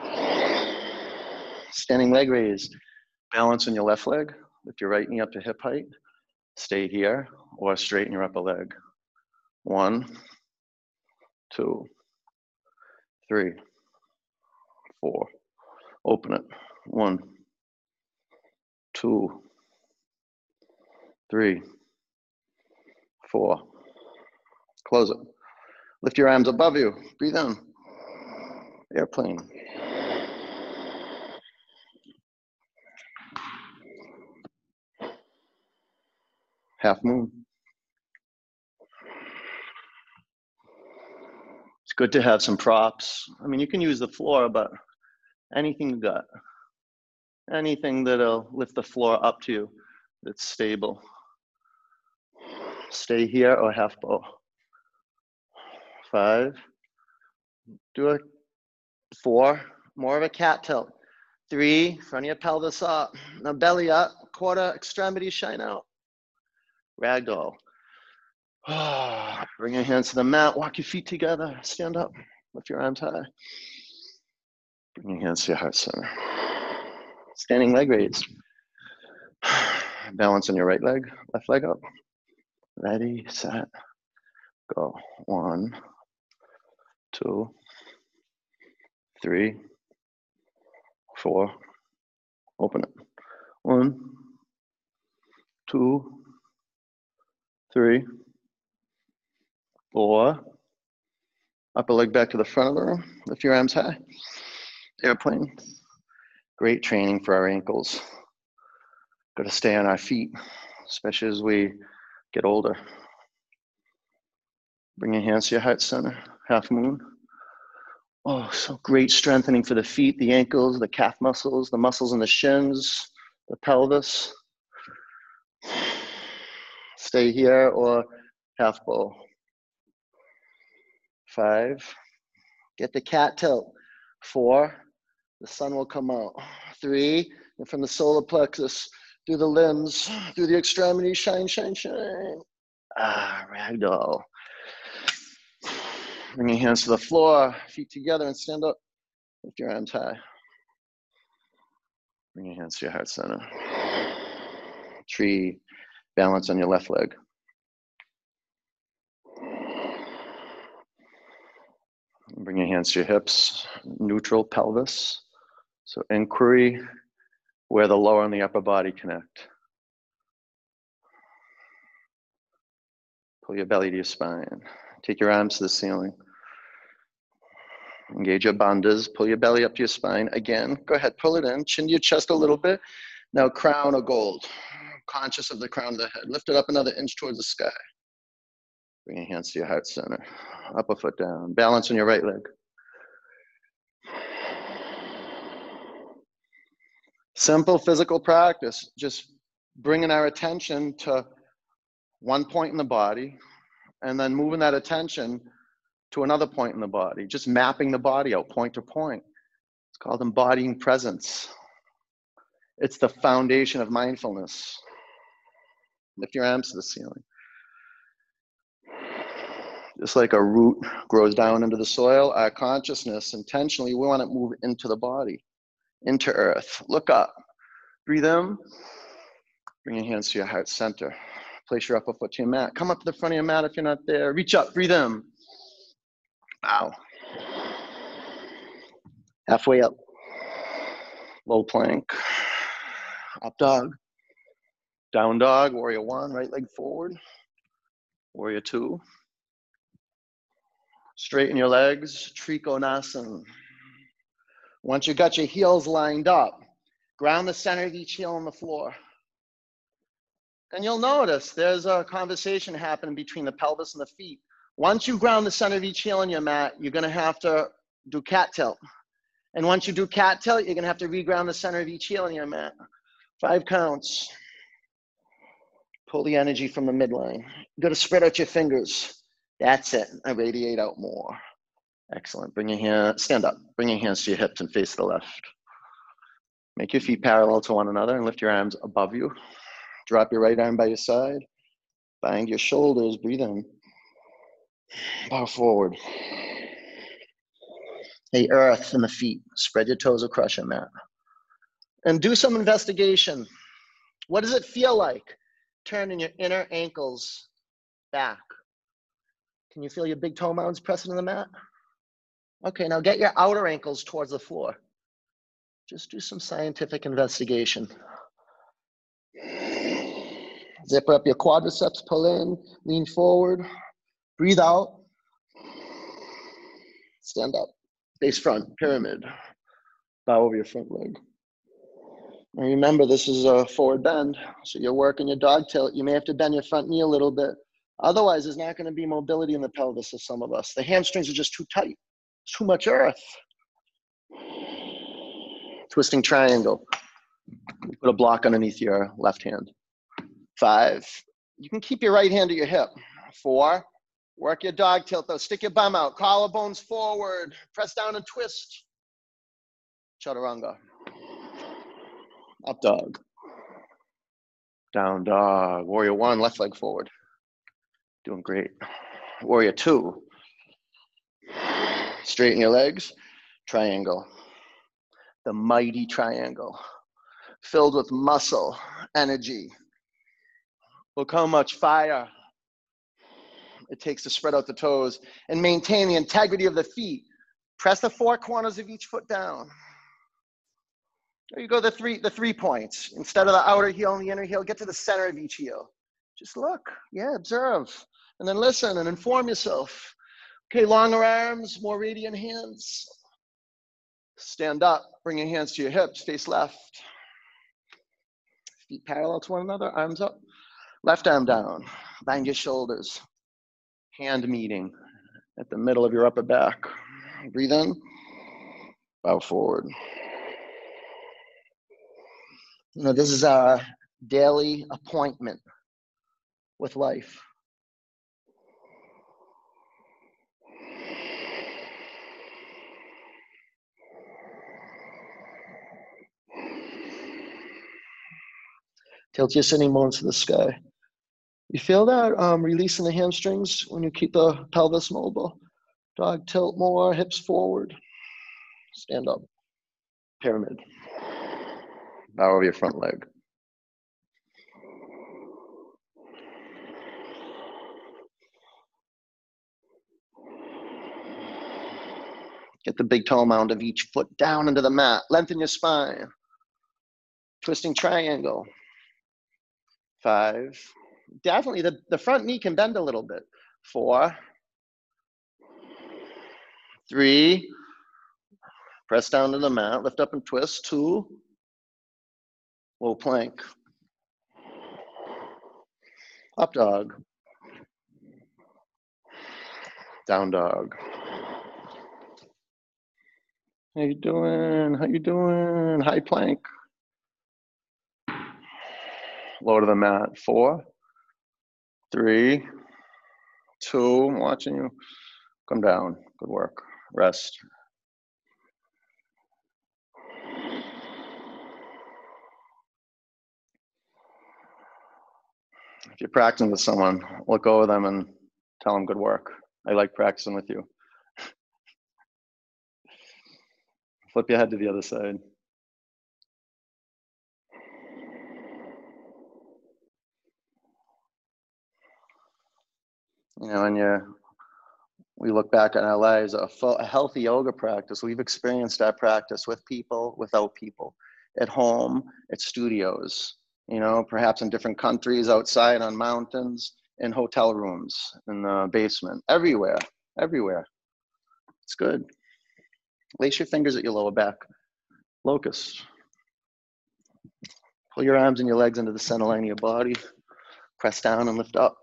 standing 1.72 2.12
leg 2.12 2.30
raise. 2.30 2.70
Balance 3.34 3.68
on 3.68 3.76
your 3.76 3.84
left 3.84 4.08
leg. 4.08 4.34
Lift 4.66 4.82
your 4.82 4.90
right 4.90 5.08
knee 5.08 5.22
up 5.22 5.32
to 5.34 5.40
hip 5.40 5.58
height. 5.62 5.86
Stay 6.56 6.88
here 6.88 7.28
or 7.58 7.76
straighten 7.76 8.12
your 8.12 8.24
upper 8.24 8.42
leg. 8.42 8.74
One, 9.64 10.18
two, 11.54 11.86
three, 13.30 13.52
four. 15.00 15.28
Open 16.06 16.34
it. 16.34 16.42
One, 16.88 17.20
two, 18.94 19.42
three, 21.30 21.62
four. 23.32 23.62
Close 24.88 25.10
it. 25.10 25.18
Lift 26.02 26.18
your 26.18 26.28
arms 26.28 26.48
above 26.48 26.76
you. 26.76 26.94
Breathe 27.20 27.38
in. 27.38 27.56
Airplane. 28.96 29.38
Half 36.80 36.98
moon. 37.04 37.32
It's 41.84 41.94
good 41.96 42.12
to 42.14 42.22
have 42.22 42.42
some 42.42 42.58
props. 42.58 43.30
I 43.44 43.48
mean, 43.48 43.60
you 43.60 43.68
can 43.68 43.82
use 43.82 44.00
the 44.00 44.08
floor, 44.08 44.50
but 44.50 44.72
anything 45.56 45.90
you 45.90 45.98
got. 45.98 46.26
Anything 47.52 48.04
that'll 48.04 48.48
lift 48.52 48.76
the 48.76 48.84
floor 48.84 49.24
up 49.26 49.42
to 49.42 49.52
you 49.52 49.72
that's 50.24 50.44
stable. 50.44 51.02
Stay 52.90 53.26
here 53.26 53.56
or 53.56 53.72
half 53.72 54.00
bow. 54.02 54.22
Five. 56.12 56.56
Do 57.96 58.10
a 58.10 58.18
four. 59.24 59.62
More 59.96 60.18
of 60.18 60.24
a 60.24 60.30
cat 60.30 60.64
tilt. 60.64 60.92
Three. 61.50 61.98
Front 62.10 62.26
of 62.26 62.28
your 62.28 62.36
pelvis 62.36 62.82
up. 62.82 63.16
Now 63.42 63.54
belly 63.54 63.90
up. 63.90 64.12
Quarter 64.34 64.74
extremities 64.76 65.34
shine 65.34 65.62
out. 65.62 65.86
Ragdoll. 67.02 67.54
Bring 69.58 69.74
your 69.74 69.84
hands 69.84 70.10
to 70.10 70.16
the 70.16 70.24
mat. 70.24 70.56
Walk 70.58 70.78
your 70.78 70.86
feet 70.86 71.08
together. 71.08 71.58
Stand 71.64 71.98
up. 71.98 72.12
Lift 72.54 72.70
your 72.70 72.82
arms 72.82 73.00
high. 73.00 73.24
Bring 74.96 75.20
your 75.20 75.28
hands 75.28 75.46
to 75.46 75.52
your 75.52 75.58
heart 75.58 75.76
center. 75.76 76.08
Standing 77.36 77.74
leg 77.74 77.90
raised. 77.90 78.26
Balance 80.14 80.50
on 80.50 80.56
your 80.56 80.66
right 80.66 80.84
leg, 80.84 81.10
left 81.34 81.48
leg 81.48 81.64
up. 81.64 81.80
Ready, 82.78 83.26
set, 83.30 83.68
go. 84.76 84.94
One, 85.26 85.76
two, 87.14 87.50
three, 89.22 89.56
four. 91.18 91.52
Open 92.60 92.82
it. 92.82 92.90
One, 93.64 94.00
two, 95.70 96.24
three, 97.74 98.04
four. 99.94 100.40
Upper 101.76 101.94
leg 101.94 102.12
back 102.12 102.30
to 102.32 102.38
the 102.38 102.44
front 102.46 102.70
of 102.70 102.76
the 102.76 102.82
room. 102.82 103.04
Lift 103.28 103.44
your 103.44 103.54
arms 103.56 103.74
high. 103.74 103.98
Airplane. 105.04 105.56
Great 106.58 106.84
training 106.84 107.24
for 107.24 107.34
our 107.34 107.48
ankles. 107.48 108.02
Got 109.36 109.46
to 109.46 109.52
stay 109.52 109.76
on 109.76 109.88
our 109.88 109.98
feet, 109.98 110.30
especially 110.88 111.30
as 111.30 111.42
we 111.42 111.74
get 112.34 112.46
older. 112.46 112.78
Bring 114.98 115.14
your 115.14 115.24
hands 115.24 115.48
to 115.48 115.56
your 115.56 115.62
heart 115.62 115.82
center, 115.82 116.16
half 116.48 116.70
moon. 116.70 117.00
Oh, 118.26 118.48
so 118.52 118.80
great 118.84 119.10
strengthening 119.10 119.64
for 119.64 119.74
the 119.74 119.84
feet, 119.84 120.20
the 120.20 120.32
ankles, 120.32 120.80
the 120.80 120.88
calf 120.88 121.16
muscles, 121.20 121.72
the 121.72 121.78
muscles 121.78 122.14
in 122.14 122.20
the 122.20 122.28
shins, 122.28 123.10
the 123.50 123.58
pelvis. 123.58 124.32
Stay 126.98 127.32
here 127.32 127.70
or 127.70 128.06
half 128.60 128.86
bow. 128.86 129.16
Five. 131.26 131.96
Get 132.78 132.94
the 132.94 133.02
cat 133.02 133.38
tilt. 133.38 133.74
Four. 134.22 134.76
The 135.42 135.48
sun 135.48 135.76
will 135.76 135.88
come 135.88 136.12
out. 136.12 136.36
Three. 136.82 137.32
And 137.58 137.68
from 137.68 137.82
the 137.82 137.88
solar 137.88 138.22
plexus 138.22 138.90
through 139.26 139.38
the 139.38 139.48
limbs, 139.48 140.10
through 140.36 140.48
the 140.48 140.58
extremities, 140.58 141.18
shine, 141.18 141.48
shine, 141.48 141.74
shine. 141.74 142.40
Ah, 142.98 143.46
ragdoll. 143.52 144.22
Bring 146.36 146.50
your 146.50 146.58
hands 146.60 146.84
to 146.84 146.92
the 146.92 146.98
floor, 146.98 147.56
feet 147.68 147.90
together, 147.90 148.26
and 148.26 148.38
stand 148.38 148.64
up. 148.64 148.78
Lift 149.44 149.60
your 149.60 149.72
arms 149.72 149.92
high. 149.92 150.18
Bring 152.34 152.48
your 152.48 152.56
hands 152.56 152.78
to 152.78 152.86
your 152.86 152.94
heart 152.94 153.10
center. 153.10 153.40
Tree, 155.10 155.60
balance 156.16 156.50
on 156.50 156.58
your 156.58 156.68
left 156.68 156.90
leg. 156.90 157.16
Bring 162.38 162.58
your 162.58 162.68
hands 162.68 162.92
to 162.94 163.00
your 163.00 163.08
hips, 163.08 163.68
neutral 164.00 164.44
pelvis. 164.44 165.22
So 165.92 166.04
inquiry, 166.10 166.80
where 167.68 167.90
the 167.90 167.98
lower 167.98 168.24
and 168.24 168.34
the 168.34 168.44
upper 168.44 168.62
body 168.62 168.94
connect. 168.94 169.50
Pull 173.46 173.58
your 173.58 173.66
belly 173.66 173.90
to 173.90 173.98
your 173.98 174.06
spine. 174.06 174.62
Take 175.04 175.20
your 175.20 175.30
arms 175.30 175.58
to 175.58 175.66
the 175.66 175.70
ceiling. 175.70 176.14
Engage 178.16 178.46
your 178.46 178.54
bandhas. 178.54 179.14
Pull 179.14 179.28
your 179.28 179.36
belly 179.36 179.66
up 179.66 179.76
to 179.76 179.80
your 179.80 179.90
spine. 179.90 180.30
Again, 180.32 180.78
go 180.86 180.96
ahead, 180.96 181.18
pull 181.18 181.36
it 181.36 181.44
in. 181.44 181.66
Chin 181.66 181.88
to 181.88 181.92
your 181.92 182.00
chest 182.00 182.30
a 182.30 182.34
little 182.34 182.56
bit. 182.56 182.80
Now, 183.34 183.50
crown 183.50 183.94
or 183.94 184.02
gold. 184.02 184.46
Conscious 185.08 185.52
of 185.52 185.60
the 185.60 185.68
crown 185.68 185.96
of 185.96 185.98
the 185.98 186.08
head. 186.08 186.24
Lift 186.28 186.48
it 186.48 186.56
up 186.56 186.70
another 186.70 186.94
inch 186.98 187.18
towards 187.18 187.36
the 187.36 187.44
sky. 187.44 187.70
Bring 189.06 189.18
your 189.18 189.26
hands 189.26 189.52
to 189.52 189.60
your 189.60 189.68
heart 189.68 189.86
center. 189.86 190.26
Upper 190.74 190.96
foot 190.96 191.18
down. 191.18 191.54
Balance 191.54 191.92
on 191.92 191.98
your 191.98 192.06
right 192.06 192.24
leg. 192.24 192.48
Simple 197.36 197.78
physical 197.78 198.20
practice. 198.20 198.92
Just 198.98 199.34
bringing 199.78 200.12
our 200.12 200.28
attention 200.28 200.96
to 200.98 201.26
one 202.20 202.46
point 202.46 202.72
in 202.72 202.78
the 202.78 202.84
body 202.84 203.38
and 204.04 204.20
then 204.20 204.36
moving 204.36 204.60
that 204.60 204.74
attention 204.74 205.42
to 206.12 206.24
another 206.24 206.48
point 206.48 206.76
in 206.76 206.82
the 206.82 206.88
body, 206.88 207.26
just 207.26 207.48
mapping 207.48 207.92
the 207.92 208.00
body 208.00 208.36
out 208.36 208.50
point 208.50 208.74
to 208.74 208.82
point. 208.82 209.24
It's 209.90 209.98
called 209.98 210.22
embodying 210.22 210.78
presence. 210.78 211.50
It's 212.80 212.98
the 212.98 213.10
foundation 213.10 213.82
of 213.82 213.90
mindfulness. 213.90 214.78
Lift 216.18 216.36
your 216.36 216.46
arms 216.46 216.72
to 216.72 216.76
the 216.76 216.84
ceiling. 216.84 217.24
Just 220.00 220.16
like 220.16 220.34
a 220.34 220.44
root 220.44 220.78
grows 221.08 221.36
down 221.36 221.64
into 221.64 221.78
the 221.78 221.86
soil, 221.86 222.32
our 222.36 222.50
consciousness 222.50 223.34
intentionally, 223.34 223.94
we 223.94 224.08
want 224.08 224.22
to 224.22 224.26
move 224.26 224.54
into 224.64 224.88
the 224.88 224.98
body, 224.98 225.44
into 226.04 226.32
earth. 226.32 226.82
Look 226.88 227.10
up, 227.10 227.34
breathe 228.06 228.26
in, 228.26 228.58
bring 229.86 229.98
your 229.98 230.06
hands 230.06 230.32
to 230.32 230.40
your 230.40 230.48
heart 230.48 230.70
center. 230.70 231.16
Place 231.68 231.88
your 231.88 231.98
upper 231.98 232.14
foot 232.14 232.34
to 232.34 232.42
your 232.42 232.50
mat. 232.50 232.76
Come 232.76 232.92
up 232.92 233.00
to 233.00 233.06
the 233.06 233.14
front 233.14 233.34
of 233.34 233.36
your 233.36 233.44
mat 233.44 233.64
if 233.64 233.78
you're 233.78 233.84
not 233.84 234.00
there. 234.06 234.34
Reach 234.34 234.56
up, 234.56 234.74
breathe 234.74 234.92
in. 234.92 235.24
Wow. 236.64 236.92
Halfway 239.48 239.82
up. 239.82 239.96
Low 241.46 241.64
plank. 241.64 242.12
Up 243.42 243.58
dog. 243.58 243.96
Down 245.14 245.40
dog, 245.40 245.74
warrior 245.74 246.02
one, 246.02 246.32
right 246.32 246.52
leg 246.52 246.70
forward. 246.76 247.18
Warrior 248.34 248.62
two. 248.62 249.00
Straighten 251.16 251.58
your 251.58 251.68
legs, 251.68 252.34
Trikonasana. 252.36 253.44
Once 254.84 255.08
you 255.08 255.14
got 255.14 255.38
your 255.38 255.46
heels 255.46 255.86
lined 255.86 256.28
up, 256.28 256.62
ground 257.18 257.48
the 257.48 257.54
center 257.54 257.84
of 257.84 257.94
each 257.94 258.14
heel 258.14 258.32
on 258.32 258.46
the 258.46 258.52
floor. 258.52 258.96
And 260.74 260.84
you'll 260.84 261.00
notice 261.00 261.52
there's 261.52 261.86
a 261.86 262.04
conversation 262.04 262.74
happening 262.74 263.14
between 263.14 263.46
the 263.46 263.52
pelvis 263.52 263.94
and 263.94 264.02
the 264.02 264.06
feet. 264.06 264.40
Once 264.78 265.08
you 265.08 265.18
ground 265.18 265.46
the 265.46 265.52
center 265.52 265.76
of 265.76 265.84
each 265.84 266.02
heel 266.02 266.20
on 266.20 266.30
your 266.30 266.42
mat, 266.42 266.74
you're 266.80 266.92
gonna 266.92 267.10
have 267.10 267.38
to 267.40 267.70
do 268.10 268.22
cat 268.22 268.50
tilt. 268.54 268.78
And 269.54 269.66
once 269.66 269.86
you 269.86 269.94
do 269.94 270.08
cat 270.08 270.42
tilt, 270.42 270.66
you're 270.66 270.76
gonna 270.76 270.88
have 270.88 270.98
to 270.98 271.10
reground 271.10 271.48
the 271.48 271.54
center 271.54 271.80
of 271.80 271.88
each 271.88 272.06
heel 272.06 272.24
on 272.24 272.34
your 272.34 272.48
mat. 272.48 272.74
Five 273.40 273.66
counts. 273.66 274.32
Pull 276.08 276.24
the 276.24 276.38
energy 276.38 276.68
from 276.68 276.86
the 276.86 276.92
midline. 276.92 277.44
You 277.76 277.82
gotta 277.82 277.96
spread 277.96 278.24
out 278.24 278.40
your 278.40 278.48
fingers. 278.48 279.22
That's 279.60 279.94
it. 279.94 280.08
I 280.26 280.32
radiate 280.32 280.80
out 280.80 280.98
more. 280.98 281.38
Excellent. 282.16 282.54
Bring 282.54 282.70
your 282.70 282.80
hand, 282.80 283.20
stand 283.20 283.46
up. 283.46 283.58
Bring 283.76 283.90
your 283.90 284.00
hands 284.00 284.24
to 284.26 284.32
your 284.32 284.38
hips 284.38 284.60
and 284.60 284.72
face 284.72 284.96
the 284.96 285.04
left. 285.04 285.42
Make 286.78 286.94
your 286.94 287.02
feet 287.02 287.22
parallel 287.22 287.62
to 287.62 287.74
one 287.74 287.88
another 287.88 288.16
and 288.16 288.26
lift 288.26 288.42
your 288.42 288.52
arms 288.52 288.76
above 288.84 289.16
you. 289.16 289.32
Drop 290.08 290.30
your 290.32 290.42
right 290.42 290.60
arm 290.60 290.76
by 290.76 290.88
your 290.88 290.98
side. 290.98 291.42
Bind 292.22 292.50
your 292.50 292.58
shoulders. 292.58 293.18
Breathe 293.18 293.42
in. 293.42 293.66
Bow 295.30 295.46
forward. 295.46 295.96
Hey, 298.32 298.48
earth 298.52 298.94
in 298.94 299.02
the 299.02 299.08
feet. 299.08 299.42
Spread 299.56 299.88
your 299.88 299.96
toes 299.96 300.24
across 300.24 300.58
your 300.58 300.66
mat. 300.66 300.88
And 302.06 302.22
do 302.22 302.36
some 302.36 302.56
investigation. 302.56 303.46
What 304.28 304.42
does 304.42 304.54
it 304.54 304.66
feel 304.66 304.98
like 304.98 305.38
turning 305.86 306.20
your 306.20 306.30
inner 306.40 306.68
ankles 306.72 307.50
back? 308.12 308.40
Can 309.72 309.84
you 309.84 309.90
feel 309.90 310.06
your 310.06 310.18
big 310.18 310.36
toe 310.36 310.54
mounds 310.54 310.80
pressing 310.80 311.12
on 311.12 311.18
the 311.18 311.22
mat? 311.22 311.48
Okay, 312.64 312.88
now 312.88 313.00
get 313.00 313.18
your 313.18 313.32
outer 313.38 313.68
ankles 313.68 314.04
towards 314.04 314.32
the 314.32 314.40
floor. 314.40 314.76
Just 315.90 316.12
do 316.12 316.20
some 316.20 316.40
scientific 316.40 317.06
investigation. 317.06 317.88
Zip 320.88 321.10
up 321.10 321.26
your 321.26 321.36
quadriceps, 321.36 322.06
pull 322.08 322.42
in, 322.42 322.58
lean 322.86 323.06
forward, 323.06 323.66
breathe 324.38 324.60
out. 324.60 325.00
Stand 327.22 327.56
up, 327.56 327.70
face 328.20 328.38
front, 328.38 328.78
pyramid. 328.78 329.24
Bow 330.28 330.42
over 330.42 330.56
your 330.56 330.66
front 330.66 330.92
leg. 330.92 331.18
And 332.58 332.66
remember, 332.66 333.06
this 333.06 333.28
is 333.28 333.46
a 333.46 333.66
forward 333.66 334.04
bend, 334.04 334.38
so 334.66 334.80
you're 334.80 334.94
working 334.94 335.28
your 335.28 335.38
dog 335.38 335.64
tilt. 335.70 335.94
You 335.94 336.04
may 336.04 336.12
have 336.12 336.26
to 336.26 336.34
bend 336.34 336.54
your 336.54 336.64
front 336.64 336.90
knee 336.90 337.02
a 337.02 337.08
little 337.08 337.32
bit. 337.32 337.56
Otherwise, 338.02 338.44
there's 338.44 338.58
not 338.58 338.76
going 338.78 338.88
to 338.88 338.92
be 338.92 339.06
mobility 339.06 339.54
in 339.54 339.62
the 339.62 339.70
pelvis 339.70 340.14
of 340.14 340.22
some 340.22 340.44
of 340.44 340.52
us. 340.54 340.74
The 340.74 340.84
hamstrings 340.84 341.30
are 341.30 341.34
just 341.34 341.54
too 341.54 341.66
tight. 341.74 341.98
Too 342.46 342.66
much 342.66 342.88
earth. 342.88 343.22
Twisting 345.92 346.22
triangle. 346.22 346.86
Put 348.02 348.10
a 348.10 348.14
block 348.14 348.46
underneath 348.46 348.80
your 348.80 349.12
left 349.18 349.44
hand. 349.44 349.72
Five. 350.58 351.06
You 351.58 351.70
can 351.70 351.80
keep 351.80 352.02
your 352.02 352.14
right 352.14 352.32
hand 352.32 352.52
at 352.52 352.58
your 352.58 352.66
hip. 352.66 352.90
Four. 353.42 353.86
Work 354.38 354.64
your 354.64 354.72
dog 354.72 355.06
tilt 355.06 355.28
though. 355.28 355.38
Stick 355.38 355.62
your 355.62 355.72
bum 355.72 355.96
out. 355.96 356.18
Collarbones 356.18 356.82
forward. 356.82 357.54
Press 357.74 357.94
down 357.94 358.16
and 358.16 358.26
twist. 358.26 358.86
Chaturanga. 360.26 360.78
Up 362.68 362.82
dog. 362.82 363.20
Down 364.94 365.24
dog. 365.24 365.86
Warrior 365.86 366.14
one, 366.14 366.40
left 366.40 366.60
leg 366.60 366.76
forward. 366.76 367.10
Doing 368.24 368.42
great. 368.42 368.72
Warrior 369.42 369.72
two. 369.72 370.24
Straighten 372.24 372.62
your 372.62 372.70
legs. 372.70 373.14
Triangle. 373.68 374.28
The 375.46 375.54
mighty 375.54 376.06
triangle. 376.06 376.80
Filled 377.62 377.96
with 377.96 378.12
muscle, 378.12 378.78
energy. 379.16 379.72
Look 381.16 381.32
how 381.32 381.46
much 381.46 381.76
fire 381.76 382.28
it 383.90 384.00
takes 384.00 384.24
to 384.24 384.30
spread 384.30 384.56
out 384.56 384.66
the 384.66 384.74
toes 384.74 385.20
and 385.50 385.62
maintain 385.62 386.08
the 386.08 386.16
integrity 386.16 386.66
of 386.66 386.76
the 386.76 386.84
feet. 386.84 387.24
Press 387.78 388.00
the 388.00 388.10
four 388.10 388.38
corners 388.38 388.80
of 388.80 388.90
each 388.90 389.08
foot 389.08 389.28
down. 389.28 389.70
There 391.52 391.62
you 391.62 391.68
go, 391.68 391.82
the 391.82 391.92
three, 391.92 392.18
the 392.18 392.30
three 392.30 392.54
points. 392.54 393.12
Instead 393.18 393.48
of 393.48 393.54
the 393.54 393.70
outer 393.70 393.90
heel 393.90 394.16
and 394.16 394.24
the 394.24 394.32
inner 394.32 394.46
heel, 394.46 394.64
get 394.64 394.78
to 394.78 394.86
the 394.86 394.94
center 394.94 395.26
of 395.26 395.38
each 395.38 395.56
heel. 395.56 395.92
Just 396.40 396.56
look, 396.56 396.90
yeah, 397.12 397.36
observe, 397.36 398.06
and 398.40 398.48
then 398.48 398.56
listen 398.56 398.98
and 398.98 399.10
inform 399.10 399.50
yourself. 399.50 400.16
Okay, 400.74 400.86
longer 400.86 401.22
arms, 401.22 401.82
more 401.82 402.00
radiant 402.00 402.38
hands. 402.38 403.06
Stand 404.38 404.84
up, 404.84 405.04
bring 405.22 405.38
your 405.38 405.48
hands 405.48 405.74
to 405.74 405.82
your 405.82 405.92
hips, 405.92 406.24
face 406.24 406.48
left. 406.48 407.02
Feet 408.88 409.06
parallel 409.06 409.42
to 409.42 409.52
one 409.52 409.62
another, 409.64 409.90
arms 409.90 410.22
up. 410.22 410.40
Left 411.04 411.28
arm 411.28 411.44
down, 411.44 411.84
bind 412.24 412.46
your 412.46 412.56
shoulders. 412.56 413.20
Hand 414.18 414.48
meeting 414.48 414.94
at 415.60 415.70
the 415.70 415.78
middle 415.78 416.06
of 416.06 416.14
your 416.14 416.26
upper 416.26 416.42
back. 416.42 416.88
Breathe 417.52 417.74
in, 417.74 417.94
bow 419.24 419.40
forward. 419.40 419.88
You 422.94 423.04
know, 423.04 423.12
this 423.12 423.30
is 423.30 423.44
our 423.44 423.82
daily 424.26 424.86
appointment 424.90 425.60
with 426.80 426.96
life. 426.96 427.42
Tilt 439.34 439.56
your 439.56 439.64
sitting 439.64 439.94
bones 439.94 440.20
to 440.20 440.26
the 440.26 440.34
sky. 440.34 440.78
You 441.70 441.80
feel 441.80 442.06
that 442.08 442.38
um, 442.38 442.64
releasing 442.64 443.06
the 443.06 443.14
hamstrings 443.14 443.86
when 443.88 444.04
you 444.04 444.12
keep 444.12 444.34
the 444.34 444.66
pelvis 444.74 445.10
mobile? 445.10 445.58
Dog 446.18 446.46
tilt 446.46 446.78
more, 446.78 447.14
hips 447.14 447.40
forward. 447.40 447.96
Stand 448.94 449.30
up. 449.30 449.42
Pyramid. 450.42 450.78
Bow 452.36 452.52
over 452.52 452.64
your 452.64 452.74
front 452.74 452.98
leg. 452.98 453.26
Get 462.84 462.98
the 462.98 463.04
big 463.04 463.26
toe 463.26 463.46
mound 463.46 463.72
of 463.72 463.82
each 463.82 464.10
foot 464.14 464.36
down 464.38 464.68
into 464.68 464.82
the 464.82 464.90
mat. 464.90 465.22
Lengthen 465.30 465.60
your 465.60 465.68
spine. 465.68 466.28
Twisting 467.64 467.94
triangle. 467.94 468.66
Five. 470.22 470.80
Definitely, 471.44 471.82
the, 471.82 471.98
the 472.10 472.18
front 472.18 472.46
knee 472.46 472.60
can 472.60 472.76
bend 472.76 472.98
a 472.98 473.02
little 473.02 473.24
bit. 473.24 473.44
Four. 473.84 474.36
Three. 477.10 477.70
Press 479.08 479.30
down 479.30 479.52
to 479.52 479.60
the 479.60 479.70
mat. 479.70 480.04
Lift 480.04 480.20
up 480.20 480.34
and 480.34 480.46
twist. 480.46 480.86
Two. 480.86 481.28
Low 483.00 483.16
plank. 483.16 483.62
Up 486.58 486.74
dog. 486.74 487.14
Down 490.28 490.52
dog. 490.52 490.96
How 493.96 494.04
you 494.04 494.16
doing? 494.16 494.94
How 494.94 495.06
you 495.06 495.20
doing? 495.20 496.00
High 496.00 496.20
plank. 496.22 496.60
Low 499.64 499.80
to 499.80 499.86
the 499.86 499.96
mat. 499.96 500.38
Four, 500.38 500.84
three, 502.12 502.66
two. 503.80 504.28
I'm 504.28 504.40
watching 504.40 504.76
you. 504.76 504.90
Come 505.70 505.82
down. 505.82 506.18
Good 506.40 506.50
work. 506.50 506.82
Rest. 507.14 507.58
If 516.06 516.20
you're 516.20 516.30
practicing 516.30 516.72
with 516.72 516.82
someone, 516.82 517.22
look 517.48 517.68
over 517.68 517.86
them 517.86 518.06
and 518.06 518.26
tell 518.82 518.94
them 518.94 519.06
good 519.06 519.18
work. 519.18 519.52
I 519.88 519.94
like 519.94 520.14
practicing 520.14 520.56
with 520.56 520.70
you. 520.70 520.88
Flip 524.34 524.50
your 524.50 524.58
head 524.58 524.72
to 524.72 524.78
the 524.78 524.88
other 524.88 525.02
side. 525.02 525.38
You 533.62 533.68
know, 533.68 533.86
and 533.86 533.96
you, 533.96 534.36
we 535.38 535.52
look 535.52 535.72
back 535.72 535.96
on 535.96 536.04
our 536.04 536.18
lives, 536.18 536.56
a, 536.56 536.68
full, 536.68 536.98
a 536.98 537.06
healthy 537.06 537.42
yoga 537.42 537.72
practice. 537.72 538.24
We've 538.24 538.40
experienced 538.40 538.98
that 539.00 539.18
practice 539.18 539.68
with 539.68 539.86
people, 539.86 540.34
without 540.38 540.74
people, 540.74 541.14
at 541.60 541.70
home, 541.70 542.24
at 542.52 542.60
studios. 542.60 543.56
You 543.88 544.00
know, 544.00 544.24
perhaps 544.28 544.64
in 544.64 544.72
different 544.72 544.98
countries, 544.98 545.48
outside 545.48 546.02
on 546.02 546.16
mountains, 546.16 546.94
in 547.20 547.32
hotel 547.32 547.76
rooms, 547.76 548.20
in 548.48 548.64
the 548.64 548.90
basement, 548.92 549.44
everywhere, 549.48 550.00
everywhere. 550.40 550.86
It's 551.84 551.94
good. 551.94 552.24
Lace 553.40 553.60
your 553.60 553.68
fingers 553.68 553.96
at 553.96 554.04
your 554.04 554.14
lower 554.14 554.32
back. 554.32 554.56
Locust. 555.46 556.02
Pull 558.16 558.24
your 558.24 558.38
arms 558.38 558.60
and 558.60 558.68
your 558.68 558.78
legs 558.78 558.98
into 558.98 559.12
the 559.12 559.20
center 559.20 559.46
line 559.46 559.60
of 559.60 559.66
your 559.66 559.76
body. 559.76 560.16
Press 561.00 561.22
down 561.22 561.48
and 561.48 561.58
lift 561.58 561.76
up. 561.76 561.98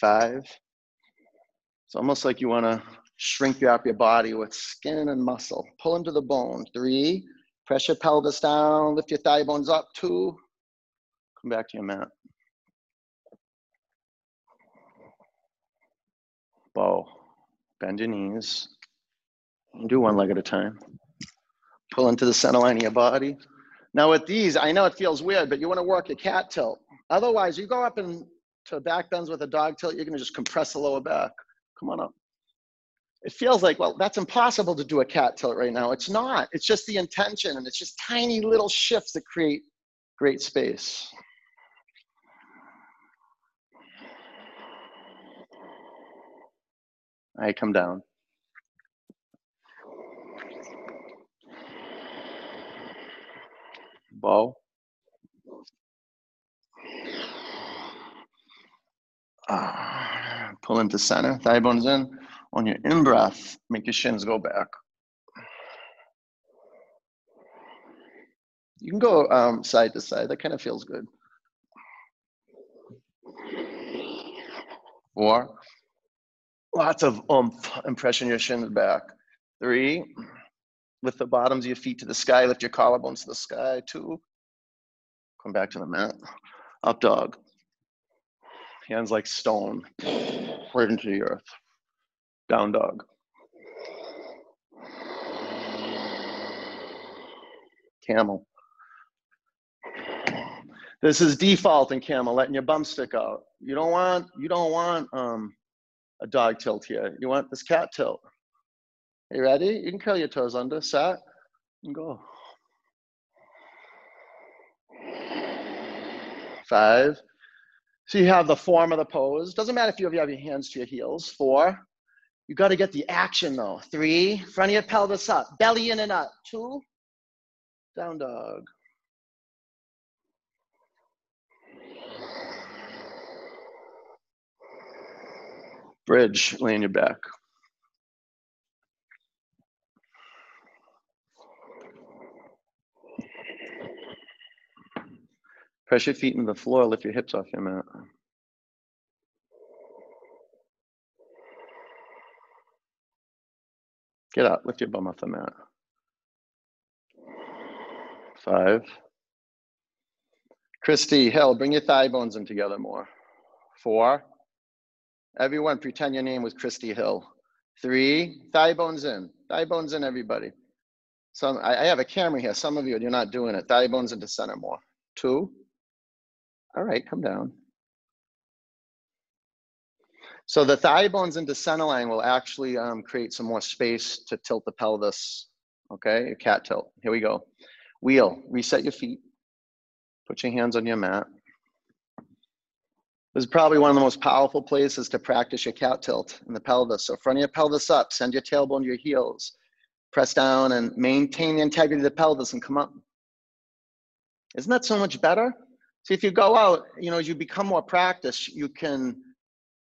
Five. 0.00 0.42
It's 1.86 1.94
almost 1.94 2.24
like 2.24 2.40
you 2.40 2.48
want 2.48 2.64
to 2.64 2.82
shrink 3.16 3.62
up 3.62 3.86
your 3.86 3.94
body 3.94 4.34
with 4.34 4.52
skin 4.52 5.08
and 5.08 5.22
muscle. 5.22 5.66
Pull 5.80 5.96
into 5.96 6.10
the 6.10 6.22
bone. 6.22 6.66
Three. 6.74 7.24
Press 7.64 7.88
your 7.88 7.96
pelvis 7.96 8.40
down. 8.40 8.96
Lift 8.96 9.10
your 9.10 9.18
thigh 9.18 9.44
bones 9.44 9.68
up. 9.68 9.88
Two. 9.94 10.36
Come 11.40 11.50
back 11.50 11.68
to 11.68 11.76
your 11.76 11.84
mat. 11.84 12.08
Bow. 16.74 17.06
Bend 17.80 18.00
your 18.00 18.08
knees. 18.08 18.68
Do 19.86 20.00
one 20.00 20.16
leg 20.16 20.30
at 20.30 20.38
a 20.38 20.42
time. 20.42 20.78
Pull 21.92 22.08
into 22.08 22.26
the 22.26 22.34
center 22.34 22.58
line 22.58 22.76
of 22.76 22.82
your 22.82 22.90
body. 22.90 23.36
Now 23.94 24.10
with 24.10 24.26
these, 24.26 24.56
I 24.56 24.72
know 24.72 24.86
it 24.86 24.94
feels 24.94 25.22
weird, 25.22 25.48
but 25.48 25.60
you 25.60 25.68
want 25.68 25.78
to 25.78 25.84
work 25.84 26.08
your 26.08 26.16
cat 26.16 26.50
tilt. 26.50 26.80
Otherwise, 27.10 27.56
you 27.56 27.66
go 27.66 27.84
up 27.84 27.98
into 27.98 28.26
back 28.82 29.08
bends 29.08 29.30
with 29.30 29.42
a 29.42 29.46
dog 29.46 29.78
tilt, 29.78 29.94
you're 29.94 30.04
going 30.04 30.12
to 30.12 30.18
just 30.18 30.34
compress 30.34 30.72
the 30.72 30.78
lower 30.80 31.00
back. 31.00 31.30
Come 31.78 31.90
on 31.90 32.00
up. 32.00 32.12
It 33.22 33.32
feels 33.32 33.62
like, 33.62 33.78
well, 33.78 33.96
that's 33.98 34.18
impossible 34.18 34.74
to 34.76 34.84
do 34.84 35.00
a 35.00 35.04
cat 35.04 35.36
tilt 35.36 35.56
right 35.56 35.72
now. 35.72 35.90
It's 35.90 36.08
not. 36.08 36.48
It's 36.52 36.66
just 36.66 36.86
the 36.86 36.96
intention, 36.96 37.56
and 37.56 37.66
it's 37.66 37.78
just 37.78 37.98
tiny 37.98 38.40
little 38.40 38.68
shifts 38.68 39.12
that 39.12 39.24
create 39.26 39.62
great 40.18 40.40
space. 40.40 41.08
I 47.38 47.52
come 47.52 47.72
down. 47.72 48.02
bow. 54.26 54.56
Ah, 59.48 59.95
pull 60.66 60.80
into 60.80 60.98
center, 60.98 61.38
thigh 61.38 61.60
bones 61.60 61.86
in. 61.86 62.18
On 62.52 62.66
your 62.66 62.76
in 62.84 63.04
breath, 63.04 63.56
make 63.70 63.86
your 63.86 63.92
shins 63.92 64.24
go 64.24 64.38
back. 64.38 64.66
You 68.78 68.90
can 68.90 68.98
go 68.98 69.28
um, 69.28 69.62
side 69.62 69.92
to 69.92 70.00
side. 70.00 70.28
That 70.28 70.38
kind 70.38 70.54
of 70.54 70.60
feels 70.60 70.84
good. 70.84 71.06
Four. 75.14 75.54
Lots 76.74 77.02
of 77.02 77.22
oomph 77.30 77.70
and 77.84 77.96
pressing 77.96 78.28
your 78.28 78.38
shins 78.38 78.68
back. 78.70 79.02
Three. 79.62 80.04
Lift 81.02 81.18
the 81.18 81.26
bottoms 81.26 81.64
of 81.64 81.68
your 81.68 81.76
feet 81.76 81.98
to 82.00 82.06
the 82.06 82.14
sky. 82.14 82.44
Lift 82.44 82.62
your 82.62 82.70
collarbones 82.70 83.20
to 83.20 83.26
the 83.28 83.34
sky. 83.34 83.82
Two. 83.86 84.20
Come 85.42 85.52
back 85.52 85.70
to 85.70 85.78
the 85.78 85.86
mat. 85.86 86.14
Up 86.82 87.00
dog. 87.00 87.36
Hands 88.88 89.10
like 89.10 89.26
stone. 89.26 89.84
Right 90.76 90.90
into 90.90 91.08
the 91.08 91.22
earth. 91.22 91.48
Down 92.50 92.70
dog. 92.70 93.02
Camel. 98.06 98.46
This 101.00 101.22
is 101.22 101.38
default 101.38 101.92
in 101.92 102.00
camel, 102.00 102.34
letting 102.34 102.52
your 102.52 102.62
bum 102.62 102.84
stick 102.84 103.14
out. 103.14 103.44
You 103.58 103.74
don't 103.74 103.90
want 103.90 104.26
you 104.38 104.48
don't 104.48 104.70
want 104.70 105.08
um, 105.14 105.54
a 106.20 106.26
dog 106.26 106.58
tilt 106.58 106.84
here. 106.84 107.16
You 107.20 107.30
want 107.30 107.48
this 107.48 107.62
cat 107.62 107.88
tilt. 107.96 108.20
Are 109.30 109.36
you 109.38 109.42
ready? 109.42 109.80
You 109.82 109.90
can 109.90 109.98
curl 109.98 110.18
your 110.18 110.28
toes 110.28 110.54
under, 110.54 110.82
set, 110.82 111.20
and 111.84 111.94
go. 111.94 112.20
Five. 116.68 117.18
So 118.06 118.18
you 118.18 118.26
have 118.26 118.46
the 118.46 118.56
form 118.56 118.92
of 118.92 118.98
the 118.98 119.04
pose. 119.04 119.52
Doesn't 119.52 119.74
matter 119.74 119.92
if 119.92 119.98
you 119.98 120.06
have 120.06 120.14
your 120.14 120.38
hands 120.38 120.70
to 120.70 120.78
your 120.78 120.86
heels. 120.86 121.28
Four. 121.28 121.78
You 122.46 122.54
got 122.54 122.68
to 122.68 122.76
get 122.76 122.92
the 122.92 123.08
action 123.08 123.56
though. 123.56 123.80
Three. 123.90 124.38
Front 124.38 124.70
of 124.70 124.74
your 124.74 124.82
pelvis 124.82 125.28
up. 125.28 125.58
Belly 125.58 125.90
in 125.90 125.98
and 125.98 126.12
up. 126.12 126.30
Two. 126.48 126.80
Down 127.96 128.18
dog. 128.18 128.62
Bridge, 136.06 136.56
lay 136.60 136.76
on 136.76 136.82
your 136.82 136.88
back. 136.88 137.16
Press 145.86 146.06
your 146.06 146.14
feet 146.14 146.34
into 146.34 146.52
the 146.52 146.58
floor, 146.58 146.84
lift 146.84 147.04
your 147.04 147.12
hips 147.12 147.34
off 147.34 147.46
your 147.52 147.62
mat. 147.62 147.84
Get 154.34 154.46
up, 154.46 154.62
lift 154.66 154.80
your 154.80 154.90
bum 154.90 155.06
off 155.06 155.16
the 155.16 155.28
mat. 155.28 155.52
Five. 158.44 158.82
Christy, 160.82 161.30
Hill, 161.30 161.54
bring 161.54 161.72
your 161.72 161.80
thigh 161.80 162.08
bones 162.08 162.36
in 162.36 162.46
together 162.46 162.78
more. 162.78 163.08
Four. 163.82 164.24
Everyone, 165.38 165.78
pretend 165.78 166.14
your 166.14 166.22
name 166.22 166.42
was 166.42 166.54
Christy 166.54 166.94
Hill. 166.94 167.26
Three, 167.80 168.40
thigh 168.52 168.74
bones 168.74 169.04
in. 169.04 169.30
Thigh 169.48 169.64
bones 169.64 169.92
in, 169.92 170.04
everybody. 170.04 170.50
Some, 171.32 171.58
I, 171.58 171.82
I 171.82 171.84
have 171.84 171.98
a 171.98 172.04
camera 172.04 172.40
here. 172.40 172.54
Some 172.54 172.76
of 172.76 172.86
you, 172.86 172.98
you're 172.98 173.10
not 173.10 173.30
doing 173.30 173.54
it. 173.54 173.68
Thigh 173.68 173.88
bones 173.88 174.12
into 174.12 174.28
center 174.28 174.56
more. 174.56 174.78
Two. 175.16 175.50
All 176.74 176.84
right, 176.84 177.08
come 177.08 177.20
down. 177.20 177.52
So 180.46 180.64
the 180.64 180.76
thigh 180.76 181.08
bones 181.08 181.36
into 181.36 181.54
center 181.54 181.84
line 181.84 182.08
will 182.08 182.22
actually 182.22 182.78
um, 182.78 183.02
create 183.02 183.32
some 183.32 183.46
more 183.46 183.60
space 183.60 184.18
to 184.28 184.36
tilt 184.36 184.64
the 184.64 184.72
pelvis. 184.72 185.48
Okay, 185.92 186.30
a 186.30 186.34
cat 186.34 186.64
tilt. 186.64 186.90
Here 187.02 187.10
we 187.10 187.20
go. 187.20 187.44
Wheel, 188.00 188.42
reset 188.48 188.84
your 188.84 188.92
feet. 188.92 189.20
Put 190.26 190.42
your 190.42 190.52
hands 190.52 190.76
on 190.76 190.86
your 190.86 190.96
mat. 190.96 191.26
This 193.34 193.44
is 193.44 193.50
probably 193.50 193.78
one 193.78 193.90
of 193.90 193.96
the 193.96 194.00
most 194.00 194.20
powerful 194.20 194.62
places 194.62 195.08
to 195.10 195.18
practice 195.18 195.64
your 195.64 195.72
cat 195.72 196.00
tilt 196.00 196.40
in 196.46 196.54
the 196.54 196.60
pelvis. 196.60 197.06
So 197.06 197.16
front 197.16 197.38
of 197.38 197.40
your 197.40 197.48
pelvis 197.48 197.90
up, 197.90 198.12
send 198.12 198.32
your 198.32 198.42
tailbone 198.42 198.80
to 198.80 198.86
your 198.86 198.96
heels. 198.96 199.52
Press 200.12 200.32
down 200.32 200.72
and 200.72 200.96
maintain 200.96 201.56
the 201.56 201.62
integrity 201.62 202.00
of 202.00 202.04
the 202.04 202.10
pelvis 202.10 202.52
and 202.52 202.62
come 202.62 202.78
up. 202.78 202.92
Isn't 204.56 204.70
that 204.70 204.84
so 204.84 204.98
much 204.98 205.20
better? 205.20 205.52
See, 206.06 206.14
if 206.14 206.22
you 206.22 206.30
go 206.30 206.54
out, 206.54 206.86
you 207.00 207.10
know, 207.10 207.18
as 207.18 207.26
you 207.26 207.34
become 207.34 207.66
more 207.66 207.82
practiced, 207.82 208.54
you 208.54 208.68
can 208.68 209.16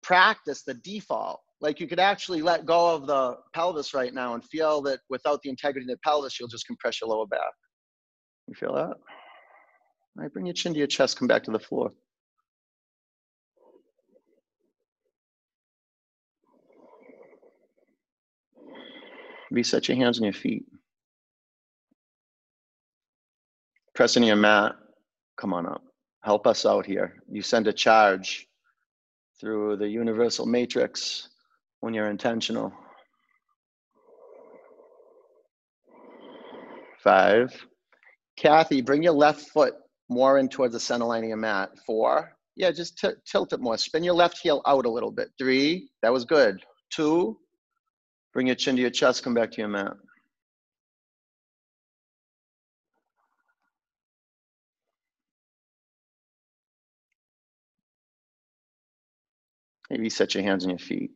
practice 0.04 0.64
the 0.64 0.74
default. 0.74 1.40
Like 1.62 1.80
you 1.80 1.88
could 1.88 2.00
actually 2.00 2.42
let 2.42 2.66
go 2.66 2.94
of 2.94 3.08
the 3.08 3.38
pelvis 3.54 3.94
right 3.94 4.14
now 4.14 4.34
and 4.34 4.44
feel 4.44 4.82
that 4.82 5.00
without 5.10 5.42
the 5.44 5.50
integrity 5.50 5.86
of 5.86 5.96
the 5.96 6.00
pelvis, 6.04 6.38
you'll 6.38 6.50
just 6.50 6.68
compress 6.68 7.00
your 7.00 7.10
lower 7.10 7.26
back. 7.26 7.40
You 8.48 8.54
feel 8.54 8.74
that? 8.74 8.90
All 8.90 8.98
right, 10.18 10.34
bring 10.34 10.46
your 10.46 10.54
chin 10.54 10.74
to 10.74 10.78
your 10.78 10.88
chest, 10.88 11.18
come 11.18 11.30
back 11.30 11.44
to 11.46 11.52
the 11.52 11.60
floor. 11.60 11.92
Reset 19.52 19.88
your 19.88 19.96
hands 19.96 20.20
on 20.20 20.26
your 20.26 20.34
feet. 20.34 20.66
Press 23.96 24.18
into 24.18 24.28
your 24.28 24.36
mat. 24.36 24.76
Come 25.38 25.54
on 25.54 25.66
up. 25.66 25.89
Help 26.24 26.48
us 26.48 26.66
out 26.66 26.86
here. 26.86 27.22
You 27.30 27.42
send 27.42 27.68
a 27.68 27.74
charge 27.74 28.48
through 29.40 29.78
the 29.78 29.88
universal 29.88 30.46
matrix 30.46 31.30
when 31.80 31.94
you're 31.94 32.10
intentional. 32.10 32.74
Five. 37.04 37.66
Kathy, 38.38 38.82
bring 38.82 39.02
your 39.04 39.14
left 39.14 39.50
foot 39.50 39.74
more 40.10 40.38
in 40.40 40.50
towards 40.50 40.74
the 40.74 40.80
center 40.80 41.06
line 41.06 41.24
of 41.24 41.30
your 41.30 41.38
mat. 41.38 41.70
Four. 41.86 42.32
Yeah, 42.56 42.72
just 42.72 43.02
tilt 43.26 43.54
it 43.54 43.62
more. 43.62 43.78
Spin 43.78 44.04
your 44.04 44.14
left 44.14 44.40
heel 44.40 44.62
out 44.66 44.86
a 44.86 44.90
little 44.90 45.12
bit. 45.12 45.30
Three. 45.38 45.90
That 46.02 46.12
was 46.12 46.26
good. 46.26 46.62
Two. 46.92 47.38
Bring 48.34 48.48
your 48.48 48.56
chin 48.58 48.76
to 48.76 48.82
your 48.82 48.92
chest. 48.92 49.24
Come 49.24 49.34
back 49.34 49.52
to 49.52 49.62
your 49.62 49.70
mat. 49.70 49.94
Maybe 59.90 60.10
set 60.10 60.36
your 60.36 60.44
hands 60.44 60.64
on 60.64 60.70
your 60.70 60.80
feet. 60.80 61.12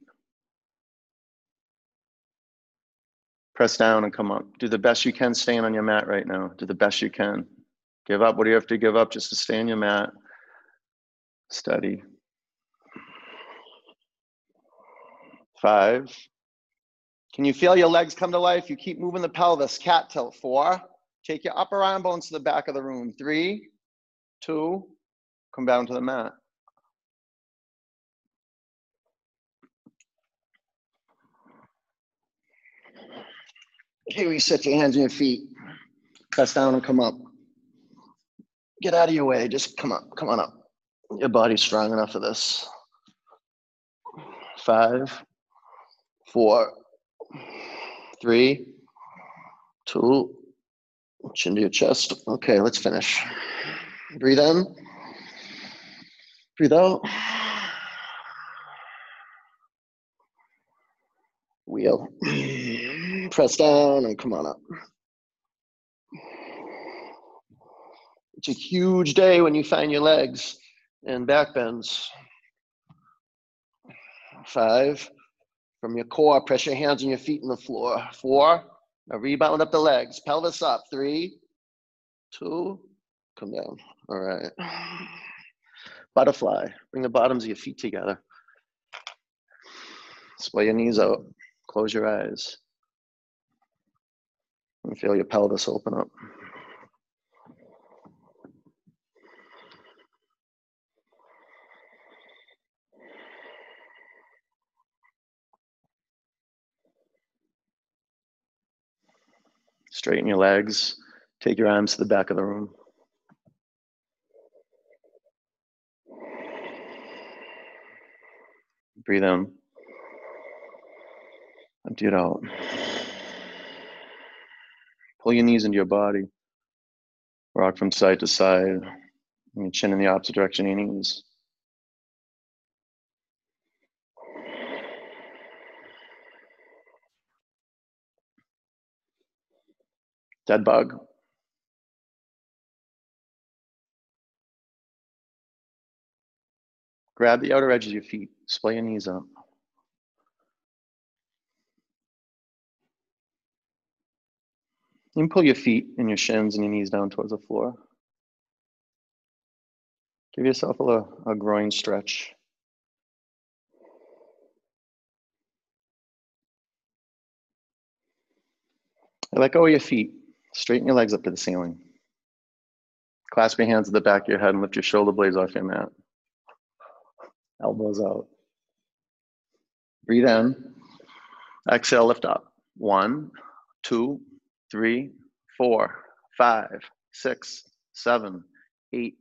Press 3.55 3.77
down 3.77 4.03
and 4.03 4.11
come 4.11 4.31
up. 4.31 4.45
Do 4.57 4.67
the 4.67 4.79
best 4.79 5.05
you 5.05 5.13
can 5.13 5.33
staying 5.33 5.63
on 5.63 5.73
your 5.73 5.83
mat 5.83 6.07
right 6.07 6.25
now. 6.25 6.51
Do 6.57 6.65
the 6.65 6.73
best 6.73 7.01
you 7.01 7.11
can. 7.11 7.45
Give 8.07 8.21
up 8.21 8.35
what 8.35 8.45
do 8.45 8.49
you 8.49 8.55
have 8.55 8.67
to 8.67 8.77
give 8.77 8.95
up 8.95 9.11
just 9.11 9.29
to 9.29 9.35
stay 9.35 9.59
on 9.59 9.67
your 9.67 9.77
mat. 9.77 10.09
Steady. 11.49 12.01
Five. 15.61 16.11
Can 17.33 17.45
you 17.45 17.53
feel 17.53 17.75
your 17.75 17.87
legs 17.87 18.13
come 18.15 18.31
to 18.31 18.39
life? 18.39 18.69
You 18.69 18.75
keep 18.75 18.99
moving 18.99 19.21
the 19.21 19.29
pelvis. 19.29 19.77
Cat 19.77 20.09
tilt. 20.09 20.35
Four. 20.35 20.81
Take 21.23 21.43
your 21.45 21.57
upper 21.57 21.83
arm 21.83 22.01
bones 22.01 22.27
to 22.27 22.33
the 22.33 22.39
back 22.39 22.67
of 22.67 22.73
the 22.73 22.83
room. 22.83 23.13
Three, 23.17 23.69
two, 24.41 24.83
come 25.55 25.65
down 25.65 25.85
to 25.87 25.93
the 25.93 26.01
mat. 26.01 26.33
Okay, 34.11 34.27
reset 34.27 34.65
your 34.65 34.75
hands 34.75 34.95
on 34.95 35.01
your 35.01 35.09
feet. 35.09 35.47
Press 36.31 36.53
down 36.53 36.73
and 36.73 36.83
come 36.83 36.99
up. 36.99 37.15
Get 38.81 38.93
out 38.93 39.07
of 39.09 39.15
your 39.15 39.25
way. 39.25 39.47
Just 39.47 39.77
come 39.77 39.91
up. 39.91 40.03
Come 40.17 40.29
on 40.29 40.39
up. 40.39 40.53
Your 41.19 41.29
body's 41.29 41.61
strong 41.61 41.93
enough 41.93 42.11
for 42.11 42.19
this. 42.19 42.67
Five, 44.57 45.23
four, 46.27 46.73
three, 48.21 48.73
two, 49.85 50.35
chin 51.33 51.55
to 51.55 51.61
your 51.61 51.69
chest. 51.69 52.13
Okay, 52.27 52.59
let's 52.59 52.77
finish. 52.77 53.23
Breathe 54.19 54.39
in. 54.39 54.75
Breathe 56.57 56.73
out. 56.73 57.01
Wheel. 61.65 62.07
Press 63.33 63.55
down 63.55 64.05
and 64.05 64.15
come 64.15 64.31
on 64.31 64.45
up. 64.45 64.59
It's 68.35 68.47
a 68.47 68.51
huge 68.51 69.15
day 69.15 69.41
when 69.41 69.55
you 69.55 69.63
find 69.63 69.91
your 69.91 70.01
legs 70.01 70.55
and 71.07 71.25
back 71.25 71.55
bends. 71.55 72.11
Five. 74.45 75.09
From 75.81 75.97
your 75.97 76.05
core, 76.05 76.45
press 76.45 76.67
your 76.67 76.75
hands 76.75 77.01
and 77.01 77.09
your 77.09 77.17
feet 77.17 77.41
on 77.41 77.49
the 77.49 77.57
floor. 77.57 78.07
Four. 78.13 78.65
Now 79.07 79.17
rebound 79.17 79.63
up 79.63 79.71
the 79.71 79.79
legs. 79.79 80.19
Pelvis 80.19 80.61
up. 80.61 80.83
Three, 80.91 81.39
two, 82.31 82.79
come 83.39 83.51
down. 83.51 83.77
All 84.09 84.19
right. 84.19 84.51
Butterfly. 86.13 86.67
Bring 86.91 87.01
the 87.01 87.09
bottoms 87.09 87.45
of 87.45 87.47
your 87.47 87.55
feet 87.55 87.79
together. 87.79 88.21
Splay 90.37 90.65
your 90.65 90.75
knees 90.75 90.99
out. 90.99 91.25
Close 91.67 91.91
your 91.95 92.07
eyes. 92.07 92.57
And 94.83 94.97
feel 94.97 95.15
your 95.15 95.25
pelvis 95.25 95.67
open 95.67 95.93
up. 95.93 96.09
Straighten 109.89 110.27
your 110.27 110.37
legs. 110.37 110.97
Take 111.39 111.57
your 111.57 111.67
arms 111.67 111.93
to 111.93 111.99
the 111.99 112.05
back 112.05 112.29
of 112.29 112.35
the 112.35 112.43
room. 112.43 112.73
Breathe 119.05 119.23
in. 119.23 119.51
Empty 121.85 122.07
it 122.07 122.13
out. 122.13 122.41
Pull 125.23 125.33
your 125.33 125.45
knees 125.45 125.63
into 125.63 125.77
your 125.77 125.85
body. 125.85 126.23
Rock 127.55 127.77
from 127.77 127.91
side 127.91 128.19
to 128.19 128.27
side. 128.27 128.81
Your 129.55 129.71
chin 129.71 129.93
in 129.93 129.99
the 129.99 130.07
opposite 130.07 130.35
direction 130.35 130.65
your 130.67 130.75
knees. 130.75 131.23
Dead 140.45 140.65
bug. 140.65 140.97
Grab 147.15 147.39
the 147.41 147.53
outer 147.53 147.71
edge 147.71 147.85
of 147.85 147.93
your 147.93 148.01
feet. 148.01 148.29
Splay 148.47 148.73
your 148.73 148.83
knees 148.83 149.07
up. 149.07 149.23
You 155.15 155.21
can 155.23 155.29
pull 155.29 155.43
your 155.43 155.55
feet 155.55 155.87
and 155.97 156.09
your 156.09 156.17
shins 156.17 156.55
and 156.55 156.63
your 156.63 156.73
knees 156.73 156.89
down 156.89 157.09
towards 157.09 157.31
the 157.31 157.37
floor. 157.37 157.75
Give 160.35 160.45
yourself 160.45 160.79
a, 160.79 161.05
a 161.29 161.35
groin 161.35 161.69
stretch. 161.69 162.33
Let 169.31 169.51
go 169.51 169.65
of 169.65 169.71
your 169.71 169.79
feet. 169.79 170.13
Straighten 170.53 170.87
your 170.87 170.95
legs 170.95 171.13
up 171.13 171.23
to 171.23 171.31
the 171.31 171.37
ceiling. 171.37 171.79
Clasp 173.33 173.57
your 173.57 173.67
hands 173.67 173.87
at 173.87 173.93
the 173.93 174.01
back 174.01 174.23
of 174.23 174.29
your 174.29 174.39
head 174.39 174.49
and 174.49 174.61
lift 174.61 174.75
your 174.75 174.83
shoulder 174.83 175.11
blades 175.11 175.35
off 175.35 175.55
your 175.55 175.63
mat. 175.63 175.89
Elbows 177.61 177.99
out. 177.99 178.27
Breathe 180.05 180.27
in. 180.27 180.75
Exhale, 181.71 182.05
lift 182.05 182.25
up. 182.25 182.53
One, 182.77 183.31
two, 183.83 184.19
three, 184.73 185.11
four, 185.55 185.93
five, 186.35 186.81
six, 187.13 187.63
seven, 187.93 188.43
eight, 188.91 189.17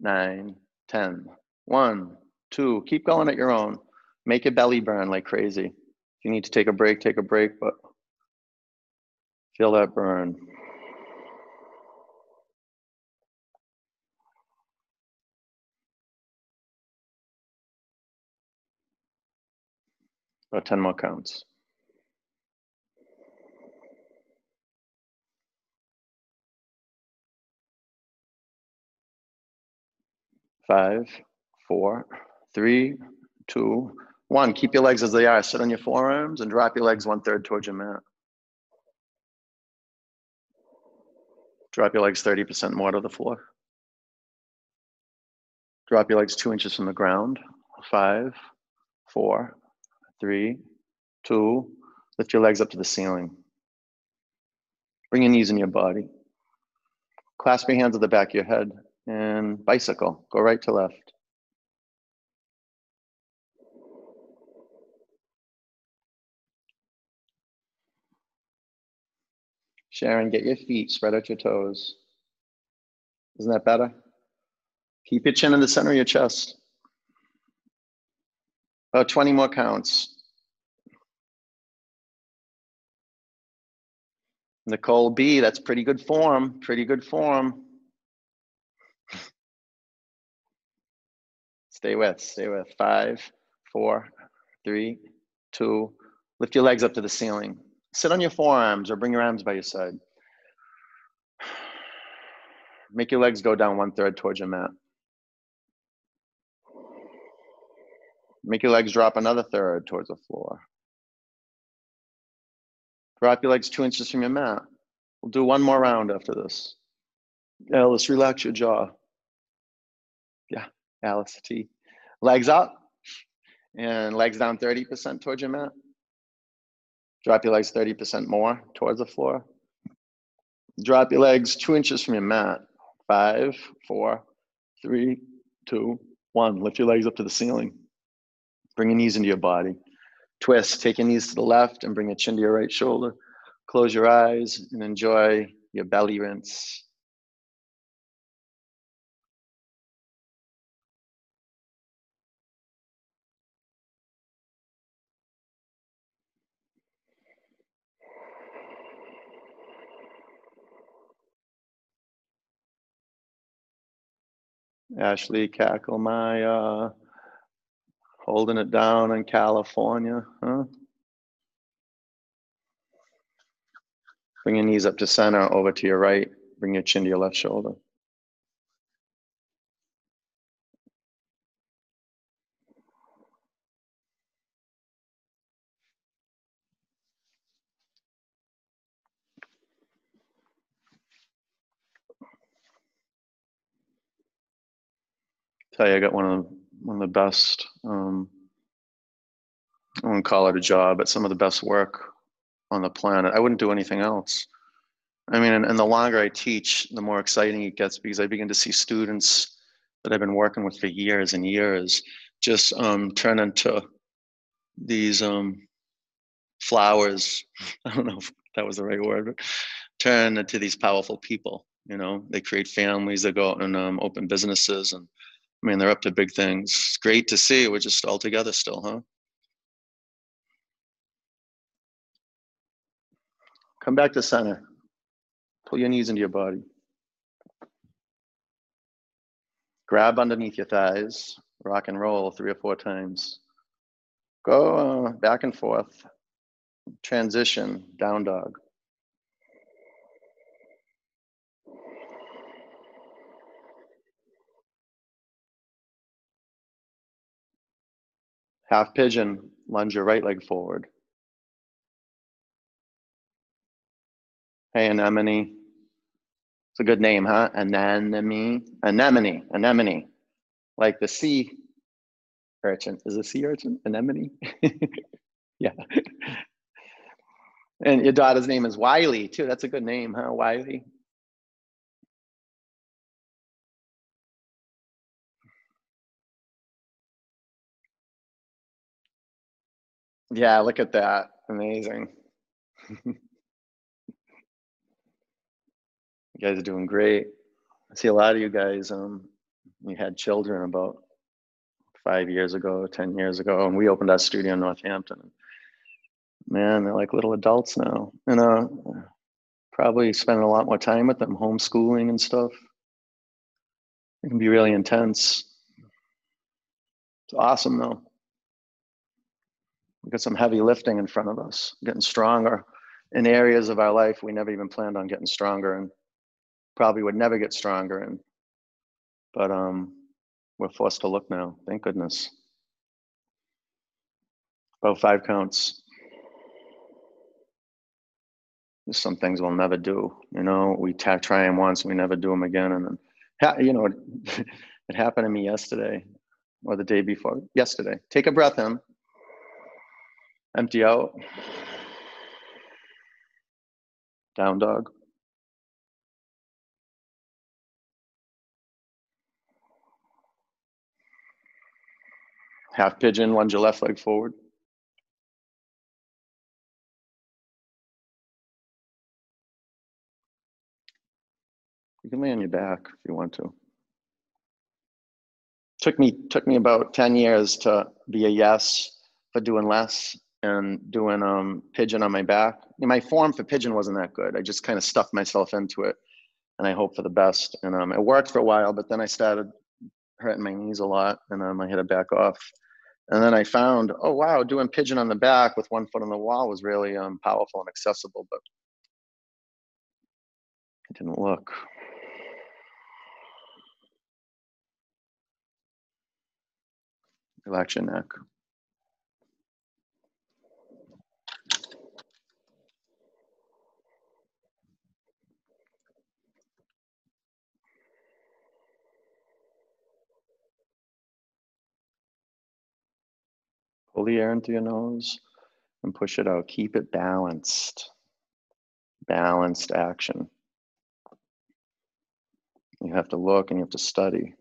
nine, 0.00 0.56
ten. 0.88 1.24
One, 1.66 2.16
two. 2.50 2.82
Keep 2.88 3.06
going 3.06 3.28
at 3.28 3.36
your 3.36 3.52
own. 3.52 3.78
Make 4.26 4.44
your 4.44 4.54
belly 4.54 4.80
burn 4.80 5.08
like 5.08 5.24
crazy. 5.24 5.66
If 5.66 6.24
you 6.24 6.32
need 6.32 6.42
to 6.44 6.50
take 6.50 6.66
a 6.66 6.72
break, 6.72 6.98
take 7.00 7.16
a 7.16 7.22
break, 7.22 7.60
but 7.60 7.74
feel 9.56 9.70
that 9.72 9.94
burn. 9.94 10.34
About 20.50 20.66
10 20.66 20.80
more 20.80 20.94
counts. 20.94 21.44
Five, 30.68 31.08
four, 31.66 32.06
three, 32.54 32.94
two, 33.46 33.96
one. 34.28 34.52
Keep 34.52 34.74
your 34.74 34.82
legs 34.82 35.02
as 35.02 35.12
they 35.12 35.24
are. 35.24 35.42
Sit 35.42 35.62
on 35.62 35.70
your 35.70 35.78
forearms 35.78 36.42
and 36.42 36.50
drop 36.50 36.76
your 36.76 36.84
legs 36.84 37.06
one 37.06 37.22
third 37.22 37.46
towards 37.46 37.66
your 37.66 37.74
mat. 37.74 38.00
Drop 41.72 41.94
your 41.94 42.02
legs 42.02 42.22
30% 42.22 42.72
more 42.72 42.90
to 42.90 43.00
the 43.00 43.08
floor. 43.08 43.44
Drop 45.88 46.10
your 46.10 46.18
legs 46.18 46.36
two 46.36 46.52
inches 46.52 46.74
from 46.74 46.86
the 46.86 46.92
ground. 46.92 47.38
Five, 47.90 48.34
four, 49.10 49.56
three, 50.20 50.58
two. 51.24 51.70
Lift 52.18 52.32
your 52.32 52.42
legs 52.42 52.60
up 52.60 52.70
to 52.70 52.76
the 52.76 52.84
ceiling. 52.84 53.30
Bring 55.10 55.22
your 55.22 55.32
knees 55.32 55.50
in 55.50 55.56
your 55.56 55.68
body. 55.68 56.08
Clasp 57.38 57.68
your 57.68 57.78
hands 57.78 57.94
at 57.94 58.02
the 58.02 58.08
back 58.08 58.28
of 58.28 58.34
your 58.34 58.44
head 58.44 58.72
and 59.08 59.64
bicycle. 59.64 60.26
Go 60.30 60.40
right 60.40 60.60
to 60.62 60.72
left. 60.72 61.12
Sharon, 69.90 70.30
get 70.30 70.44
your 70.44 70.56
feet, 70.56 70.92
spread 70.92 71.14
out 71.14 71.28
your 71.28 71.38
toes. 71.38 71.96
Isn't 73.40 73.50
that 73.50 73.64
better? 73.64 73.92
Keep 75.06 75.24
your 75.24 75.34
chin 75.34 75.54
in 75.54 75.60
the 75.60 75.66
center 75.66 75.90
of 75.90 75.96
your 75.96 76.04
chest. 76.04 76.56
About 78.92 79.08
20 79.08 79.32
more 79.32 79.48
counts. 79.48 80.14
Nicole 84.66 85.10
B, 85.10 85.40
that's 85.40 85.58
pretty 85.58 85.82
good 85.82 86.00
form, 86.00 86.60
pretty 86.60 86.84
good 86.84 87.02
form. 87.02 87.67
Stay 91.78 91.94
with, 91.94 92.20
stay 92.20 92.48
with. 92.48 92.66
Five, 92.76 93.22
four, 93.72 94.08
three, 94.64 94.98
two. 95.52 95.92
Lift 96.40 96.56
your 96.56 96.64
legs 96.64 96.82
up 96.82 96.92
to 96.94 97.00
the 97.00 97.08
ceiling. 97.08 97.56
Sit 97.94 98.10
on 98.10 98.20
your 98.20 98.30
forearms 98.30 98.90
or 98.90 98.96
bring 98.96 99.12
your 99.12 99.22
arms 99.22 99.44
by 99.44 99.52
your 99.52 99.62
side. 99.62 99.94
Make 102.92 103.12
your 103.12 103.20
legs 103.20 103.42
go 103.42 103.54
down 103.54 103.76
one 103.76 103.92
third 103.92 104.16
towards 104.16 104.40
your 104.40 104.48
mat. 104.48 104.70
Make 108.42 108.64
your 108.64 108.72
legs 108.72 108.90
drop 108.90 109.16
another 109.16 109.44
third 109.44 109.86
towards 109.86 110.08
the 110.08 110.16
floor. 110.16 110.58
Drop 113.22 113.40
your 113.40 113.52
legs 113.52 113.68
two 113.68 113.84
inches 113.84 114.10
from 114.10 114.22
your 114.22 114.30
mat. 114.30 114.62
We'll 115.22 115.30
do 115.30 115.44
one 115.44 115.62
more 115.62 115.78
round 115.78 116.10
after 116.10 116.34
this. 116.34 116.74
Now 117.60 117.86
let's 117.86 118.08
relax 118.08 118.42
your 118.42 118.52
jaw. 118.52 118.88
Yeah, 120.50 120.64
Alice 121.02 121.38
T. 121.44 121.68
Legs 122.20 122.48
up 122.48 122.74
and 123.76 124.16
legs 124.16 124.38
down 124.38 124.58
30% 124.58 125.20
towards 125.20 125.40
your 125.42 125.50
mat. 125.50 125.70
Drop 127.24 127.44
your 127.44 127.52
legs 127.52 127.72
30% 127.72 128.26
more 128.26 128.62
towards 128.74 128.98
the 128.98 129.06
floor. 129.06 129.44
Drop 130.84 131.10
your 131.10 131.20
legs 131.20 131.56
two 131.56 131.76
inches 131.76 132.02
from 132.02 132.14
your 132.14 132.22
mat. 132.22 132.60
Five, 133.06 133.56
four, 133.86 134.22
three, 134.82 135.18
two, 135.66 135.98
one. 136.32 136.60
Lift 136.60 136.78
your 136.78 136.88
legs 136.88 137.06
up 137.06 137.16
to 137.16 137.22
the 137.22 137.30
ceiling. 137.30 137.74
Bring 138.76 138.90
your 138.90 138.96
knees 138.96 139.16
into 139.16 139.28
your 139.28 139.36
body. 139.36 139.74
Twist. 140.40 140.82
Take 140.82 140.98
your 140.98 141.06
knees 141.06 141.28
to 141.28 141.34
the 141.34 141.42
left 141.42 141.84
and 141.84 141.94
bring 141.94 142.08
your 142.08 142.16
chin 142.16 142.36
to 142.36 142.42
your 142.42 142.52
right 142.52 142.70
shoulder. 142.70 143.14
Close 143.68 143.92
your 143.92 144.08
eyes 144.08 144.68
and 144.72 144.82
enjoy 144.82 145.46
your 145.72 145.84
belly 145.84 146.20
rinse. 146.20 146.84
Ashley 164.96 165.48
Kakelmeyer, 165.48 166.94
holding 168.24 168.58
it 168.58 168.70
down 168.70 169.12
in 169.12 169.24
California, 169.24 170.24
huh? 170.42 170.64
Bring 174.44 174.56
your 174.56 174.64
knees 174.64 174.86
up 174.86 174.98
to 174.98 175.06
center, 175.06 175.52
over 175.52 175.72
to 175.72 175.86
your 175.86 175.98
right. 175.98 176.30
Bring 176.58 176.74
your 176.74 176.82
chin 176.82 177.02
to 177.02 177.08
your 177.08 177.18
left 177.18 177.36
shoulder. 177.36 177.72
Tell 195.78 195.88
you, 195.88 195.94
I 195.94 196.00
got 196.00 196.12
one 196.12 196.24
of 196.24 196.42
the, 196.42 196.56
one 196.82 196.96
of 196.96 197.00
the 197.00 197.06
best. 197.06 197.64
Um, 197.84 198.28
I 200.02 200.08
wouldn't 200.08 200.24
call 200.24 200.48
it 200.48 200.56
a 200.56 200.60
job, 200.60 200.98
but 200.98 201.08
some 201.08 201.24
of 201.24 201.28
the 201.28 201.36
best 201.36 201.62
work 201.62 202.02
on 202.72 202.82
the 202.82 202.90
planet. 202.90 203.32
I 203.32 203.38
wouldn't 203.38 203.60
do 203.60 203.70
anything 203.70 204.00
else. 204.00 204.44
I 205.30 205.38
mean, 205.38 205.52
and, 205.52 205.64
and 205.64 205.78
the 205.78 205.86
longer 205.86 206.18
I 206.18 206.30
teach, 206.30 206.88
the 206.90 207.00
more 207.00 207.20
exciting 207.20 207.62
it 207.62 207.76
gets 207.76 207.96
because 208.00 208.18
I 208.18 208.26
begin 208.26 208.48
to 208.48 208.54
see 208.54 208.72
students 208.72 209.56
that 210.02 210.12
I've 210.12 210.18
been 210.18 210.34
working 210.34 210.64
with 210.64 210.80
for 210.80 210.88
years 210.88 211.34
and 211.34 211.46
years 211.46 212.02
just 212.40 212.72
um, 212.72 213.12
turn 213.12 213.38
into 213.38 213.80
these 214.84 215.22
um, 215.22 215.68
flowers. 216.60 217.44
I 217.84 217.94
don't 217.94 218.06
know 218.06 218.18
if 218.18 218.32
that 218.56 218.66
was 218.66 218.78
the 218.78 218.84
right 218.84 219.00
word, 219.00 219.26
but 219.26 219.46
turn 220.00 220.38
into 220.38 220.58
these 220.58 220.74
powerful 220.74 221.18
people. 221.18 221.66
You 221.86 221.98
know, 221.98 222.24
they 222.30 222.40
create 222.40 222.66
families, 222.66 223.22
they 223.22 223.30
go 223.30 223.50
out 223.50 223.62
and 223.62 223.76
um, 223.76 224.00
open 224.02 224.26
businesses, 224.26 224.92
and 224.92 225.06
I 225.62 225.66
mean, 225.66 225.78
they're 225.78 225.90
up 225.90 226.02
to 226.02 226.10
big 226.10 226.32
things. 226.32 226.70
It's 226.70 226.96
great 226.98 227.28
to 227.28 227.36
see. 227.36 227.66
We're 227.68 227.80
just 227.80 228.04
all 228.04 228.18
together 228.18 228.52
still, 228.52 228.80
huh? 228.82 229.00
Come 233.84 233.94
back 233.94 234.12
to 234.12 234.22
center. 234.22 234.62
Pull 235.66 235.80
your 235.80 235.88
knees 235.88 236.10
into 236.10 236.20
your 236.20 236.28
body. 236.28 236.62
Grab 239.88 240.18
underneath 240.18 240.58
your 240.58 240.66
thighs. 240.66 241.36
Rock 241.64 241.88
and 241.88 241.98
roll 241.98 242.30
three 242.30 242.50
or 242.50 242.54
four 242.54 242.76
times. 242.76 243.40
Go 244.44 245.06
uh, 245.06 245.12
back 245.12 245.42
and 245.42 245.56
forth. 245.56 246.04
Transition, 247.02 247.84
down 247.98 248.24
dog. 248.24 248.58
Half 258.68 258.94
pigeon, 258.94 259.50
lunge 259.68 259.94
your 259.94 260.04
right 260.04 260.24
leg 260.24 260.44
forward. 260.44 260.86
Hey, 264.74 264.88
anemone. 264.88 265.54
It's 266.72 266.80
a 266.80 266.84
good 266.84 267.00
name, 267.00 267.24
huh? 267.24 267.50
Anemone, 267.54 268.64
anemone, 268.84 269.44
anemone. 269.52 270.08
Like 270.76 271.00
the 271.00 271.08
sea 271.08 271.50
urchin. 272.64 272.98
Is 273.06 273.16
it 273.16 273.26
sea 273.26 273.46
urchin? 273.46 273.80
Anemone? 273.86 274.30
yeah. 275.58 275.70
And 277.84 278.02
your 278.04 278.12
daughter's 278.12 278.48
name 278.48 278.66
is 278.66 278.76
Wiley, 278.76 279.28
too. 279.28 279.46
That's 279.46 279.64
a 279.64 279.68
good 279.68 279.84
name, 279.84 280.14
huh? 280.14 280.32
Wiley. 280.32 280.84
Yeah, 290.30 290.58
look 290.60 290.78
at 290.78 290.92
that. 290.92 291.30
Amazing. 291.48 292.08
you 293.04 293.14
guys 296.40 296.58
are 296.58 296.62
doing 296.62 296.86
great. 296.86 297.26
I 297.90 297.94
see 297.94 298.08
a 298.08 298.12
lot 298.14 298.34
of 298.34 298.40
you 298.40 298.50
guys, 298.50 298.90
um, 298.90 299.24
you 299.86 299.96
had 299.96 300.16
children 300.16 300.62
about 300.64 300.96
five 302.04 302.28
years 302.28 302.54
ago, 302.54 302.86
10 302.86 303.16
years 303.16 303.40
ago, 303.40 303.66
and 303.66 303.76
we 303.76 303.88
opened 303.88 304.10
our 304.10 304.18
studio 304.18 304.52
in 304.54 304.60
Northampton. 304.60 305.30
Man, 306.48 306.84
they're 306.84 306.94
like 306.94 307.12
little 307.12 307.32
adults 307.32 307.76
now. 307.76 308.12
And 308.26 308.40
uh, 308.40 308.66
probably 309.72 310.12
spending 310.12 310.42
a 310.42 310.48
lot 310.50 310.66
more 310.66 310.78
time 310.78 311.06
with 311.06 311.18
them, 311.18 311.36
homeschooling 311.36 312.08
and 312.08 312.20
stuff. 312.20 312.50
It 314.22 314.28
can 314.28 314.38
be 314.38 314.48
really 314.48 314.72
intense. 314.72 315.44
It's 317.26 317.34
awesome 317.38 317.78
though. 317.78 318.02
We've 320.02 320.12
got 320.12 320.20
some 320.20 320.34
heavy 320.34 320.60
lifting 320.60 320.98
in 320.98 321.06
front 321.06 321.28
of 321.28 321.38
us, 321.38 321.74
getting 321.84 322.00
stronger 322.00 322.64
in 323.12 323.26
areas 323.26 323.68
of 323.68 323.78
our 323.78 323.92
life 323.92 324.22
we 324.22 324.32
never 324.32 324.50
even 324.50 324.68
planned 324.68 324.96
on 324.96 325.06
getting 325.06 325.26
stronger 325.26 325.76
and 325.76 325.90
probably 326.76 327.02
would 327.02 327.14
never 327.14 327.38
get 327.38 327.52
stronger 327.52 328.04
in. 328.04 328.20
But 329.34 329.50
um, 329.50 329.94
we're 330.58 330.68
forced 330.70 331.00
to 331.02 331.08
look 331.08 331.30
now, 331.30 331.56
thank 331.66 331.82
goodness. 331.82 332.30
About 334.82 335.00
five 335.00 335.24
counts. 335.24 335.82
There's 338.86 338.98
some 338.98 339.16
things 339.16 339.42
we'll 339.42 339.50
never 339.50 339.76
do. 339.76 340.16
You 340.30 340.42
know, 340.42 340.76
we 340.78 340.92
try 340.94 341.42
them 341.42 341.56
once, 341.56 341.84
we 341.84 341.94
never 341.94 342.16
do 342.16 342.30
them 342.30 342.42
again. 342.42 342.72
And 342.72 342.84
then, 342.86 342.98
ha- 343.40 343.56
you 343.58 343.72
know, 343.72 343.86
it, 343.86 343.92
it 344.88 344.96
happened 344.96 345.26
to 345.26 345.30
me 345.30 345.44
yesterday 345.44 346.04
or 346.64 346.76
the 346.76 346.84
day 346.84 347.02
before. 347.02 347.42
Yesterday. 347.54 347.98
Take 348.10 348.26
a 348.26 348.32
breath 348.32 348.58
in. 348.58 348.78
Empty 350.56 350.82
out. 350.82 351.12
Down 354.36 354.58
dog. 354.58 354.90
Half 362.72 363.00
pigeon, 363.00 363.32
lunge 363.32 363.52
your 363.52 363.62
left 363.62 363.82
leg 363.82 363.98
forward. 363.98 364.34
You 372.04 372.10
can 372.10 372.20
lay 372.22 372.32
on 372.32 372.40
your 372.40 372.48
back 372.48 372.80
if 372.86 373.08
you 373.08 373.14
want 373.14 373.34
to. 373.34 373.52
Took 375.80 375.98
me 375.98 376.14
took 376.30 376.46
me 376.46 376.56
about 376.56 376.94
10 376.94 377.16
years 377.16 377.56
to 377.58 377.88
be 378.08 378.24
a 378.24 378.28
yes 378.28 378.90
for 379.32 379.40
doing 379.40 379.68
less 379.68 380.16
and 380.42 380.78
doing 380.90 381.22
um, 381.22 381.62
pigeon 381.72 382.02
on 382.02 382.12
my 382.12 382.22
back. 382.22 382.60
My 382.78 383.00
form 383.00 383.32
for 383.32 383.44
pigeon 383.44 383.74
wasn't 383.74 383.98
that 383.98 384.14
good. 384.14 384.36
I 384.36 384.42
just 384.42 384.62
kind 384.62 384.76
of 384.76 384.84
stuffed 384.84 385.12
myself 385.12 385.52
into 385.52 385.82
it, 385.82 385.96
and 386.58 386.68
I 386.68 386.72
hope 386.72 386.94
for 386.94 387.02
the 387.02 387.08
best. 387.08 387.56
And 387.62 387.74
um, 387.74 387.92
it 387.92 388.02
worked 388.02 388.30
for 388.30 388.38
a 388.38 388.44
while, 388.44 388.72
but 388.72 388.88
then 388.88 389.00
I 389.00 389.06
started 389.06 389.50
hurting 390.18 390.42
my 390.42 390.54
knees 390.54 390.80
a 390.80 390.86
lot, 390.86 391.18
and 391.30 391.42
um, 391.42 391.60
I 391.60 391.68
had 391.68 391.76
to 391.76 391.84
back 391.84 392.12
off. 392.12 392.38
And 393.10 393.22
then 393.22 393.32
I 393.34 393.42
found, 393.42 393.92
oh 394.02 394.12
wow, 394.12 394.42
doing 394.42 394.68
pigeon 394.68 394.98
on 394.98 395.08
the 395.08 395.14
back 395.14 395.56
with 395.56 395.66
one 395.70 395.86
foot 395.86 396.02
on 396.02 396.10
the 396.10 396.18
wall 396.18 396.48
was 396.48 396.62
really 396.62 396.96
um, 396.96 397.18
powerful 397.24 397.60
and 397.60 397.68
accessible, 397.68 398.26
but 398.30 398.40
it 400.90 400.98
didn't 400.98 401.18
look. 401.18 401.50
Relax 407.46 407.76
your 407.76 407.84
neck. 407.84 408.04
Pull 423.98 424.04
the 424.04 424.18
air 424.18 424.30
into 424.32 424.52
your 424.52 424.60
nose 424.60 425.18
and 425.82 425.92
push 425.92 426.20
it 426.20 426.28
out. 426.28 426.46
Keep 426.46 426.76
it 426.76 426.92
balanced. 426.92 427.90
Balanced 429.08 429.72
action. 429.72 430.30
You 432.80 432.94
have 432.94 433.08
to 433.08 433.16
look 433.16 433.50
and 433.50 433.58
you 433.58 433.64
have 433.64 433.70
to 433.70 433.78
study. 433.78 434.36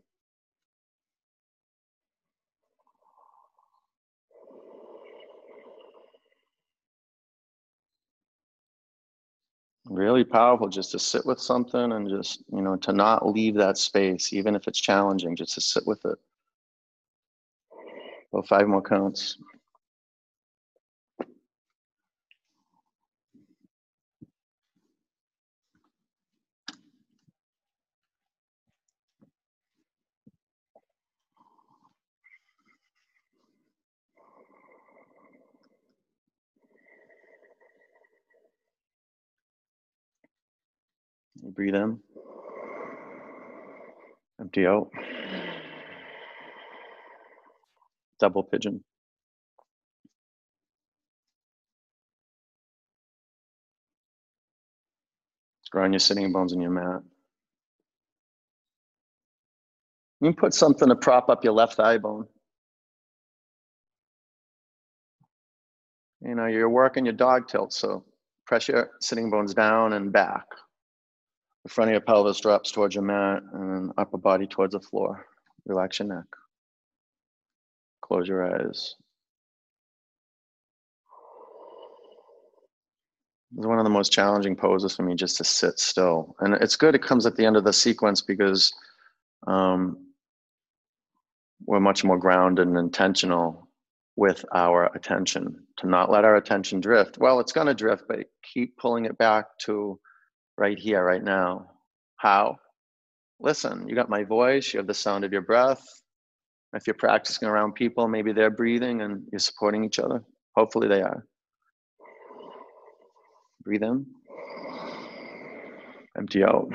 Really 9.89 10.24
powerful 10.24 10.70
just 10.70 10.91
to 10.91 10.99
sit 10.99 11.26
with 11.26 11.39
something 11.39 11.93
and 11.93 12.08
just, 12.08 12.43
you 12.53 12.62
know, 12.62 12.76
to 12.76 12.93
not 12.93 13.28
leave 13.28 13.55
that 13.55 13.80
space, 13.80 14.32
even 14.34 14.55
if 14.55 14.68
it's 14.68 14.80
challenging, 14.80 15.36
just 15.36 15.55
to 15.55 15.62
sit 15.62 15.88
with 15.88 16.05
it. 16.05 16.20
Well, 18.38 18.45
five 18.45 18.67
more 18.67 18.83
counts. 18.83 19.39
Breathe 41.55 41.73
in. 41.73 41.99
Empty 44.39 44.67
out. 44.67 44.91
Double 48.20 48.43
pigeon. 48.43 48.84
Ground 55.72 55.93
your 55.93 55.99
sitting 55.99 56.32
bones 56.32 56.53
in 56.53 56.61
your 56.61 56.72
mat. 56.72 57.01
You 60.22 60.32
can 60.32 60.36
put 60.36 60.53
something 60.53 60.88
to 60.88 60.95
prop 60.95 61.30
up 61.30 61.43
your 61.43 61.53
left 61.53 61.76
thigh 61.76 61.97
bone. 61.97 62.26
You 66.22 66.36
know, 66.36 66.47
you're 66.47 66.70
working 66.70 67.05
your 67.05 67.13
dog 67.13 67.47
tilt, 67.47 67.74
so 67.74 68.03
press 68.47 68.68
your 68.68 68.89
sitting 69.01 69.30
bones 69.30 69.53
down 69.53 69.93
and 69.93 70.11
back. 70.11 70.45
The 71.63 71.70
front 71.70 71.91
of 71.91 71.93
your 71.93 72.01
pelvis 72.01 72.39
drops 72.39 72.72
towards 72.72 72.95
your 72.95 73.03
mat 73.03 73.43
and 73.53 73.91
upper 73.97 74.18
body 74.18 74.47
towards 74.47 74.74
the 74.74 74.80
floor. 74.80 75.26
Relax 75.65 75.99
your 75.99 76.07
neck. 76.07 76.26
Close 78.08 78.28
your 78.28 78.45
eyes. 78.45 78.95
It's 83.58 83.66
one 83.66 83.80
of 83.80 83.84
the 83.84 83.89
most 83.89 84.12
challenging 84.12 84.55
poses 84.55 84.95
for 84.95 85.03
me 85.03 85.16
just 85.16 85.38
to 85.38 85.43
sit 85.43 85.80
still. 85.80 86.36
And 86.39 86.53
it's 86.55 86.76
good 86.76 86.95
it 86.95 87.03
comes 87.03 87.26
at 87.26 87.36
the 87.36 87.45
end 87.45 87.58
of 87.58 87.64
the 87.64 87.74
sequence 87.74 88.22
because 88.22 88.74
um, 89.45 89.97
we're 91.66 91.80
much 91.80 92.03
more 92.03 92.18
grounded 92.18 92.68
and 92.68 92.78
intentional 92.78 93.68
with 94.16 94.45
our 94.53 94.86
attention 94.95 95.66
to 95.78 95.88
not 95.88 96.10
let 96.10 96.26
our 96.26 96.38
attention 96.38 96.80
drift. 96.80 97.18
Well, 97.18 97.39
it's 97.39 97.51
going 97.51 97.68
to 97.68 97.74
drift, 97.74 98.03
but 98.08 98.20
keep 98.41 98.78
pulling 98.78 99.05
it 99.05 99.18
back 99.18 99.45
to 99.66 99.99
right 100.58 100.78
here, 100.78 101.03
right 101.03 101.24
now. 101.24 101.68
How? 102.16 102.58
Listen, 103.39 103.88
you 103.88 103.95
got 103.95 104.10
my 104.10 104.24
voice, 104.24 104.74
you 104.74 104.80
have 104.80 104.88
the 104.88 104.93
sound 104.93 105.24
of 105.24 105.32
your 105.32 105.43
breath. 105.43 105.86
If 106.74 106.86
you're 106.86 106.93
practicing 106.93 107.47
around 107.47 107.74
people, 107.74 108.07
maybe 108.07 108.34
they're 108.34 108.49
breathing 108.49 109.01
and 109.01 109.28
you're 109.32 109.39
supporting 109.39 109.84
each 109.84 109.99
other. 109.99 110.24
Hopefully, 110.55 110.88
they 110.88 111.01
are. 111.01 111.26
Breathe 113.63 113.84
in, 113.84 114.05
empty 116.18 116.43
out, 116.43 116.70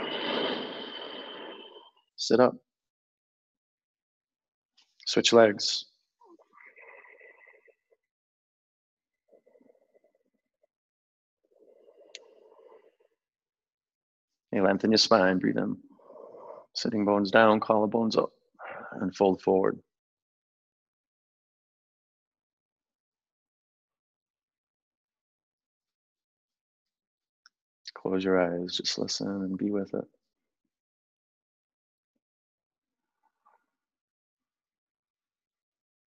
sit 2.16 2.38
up, 2.38 2.55
switch 5.07 5.32
legs. 5.32 5.86
You 14.53 14.62
lengthen 14.62 14.90
your 14.90 14.99
spine, 14.99 15.38
breathe 15.38 15.57
in. 15.57 15.78
Sitting 16.74 17.07
bones 17.07 17.30
down, 17.30 17.59
collarbones 17.59 18.18
up 18.18 18.32
and 19.01 19.14
fold 19.14 19.43
forward. 19.43 19.78
Close 27.95 28.24
your 28.24 28.40
eyes, 28.40 28.76
just 28.76 28.99
listen 28.99 29.28
and 29.28 29.57
be 29.57 29.70
with 29.70 29.95
it. 29.95 30.05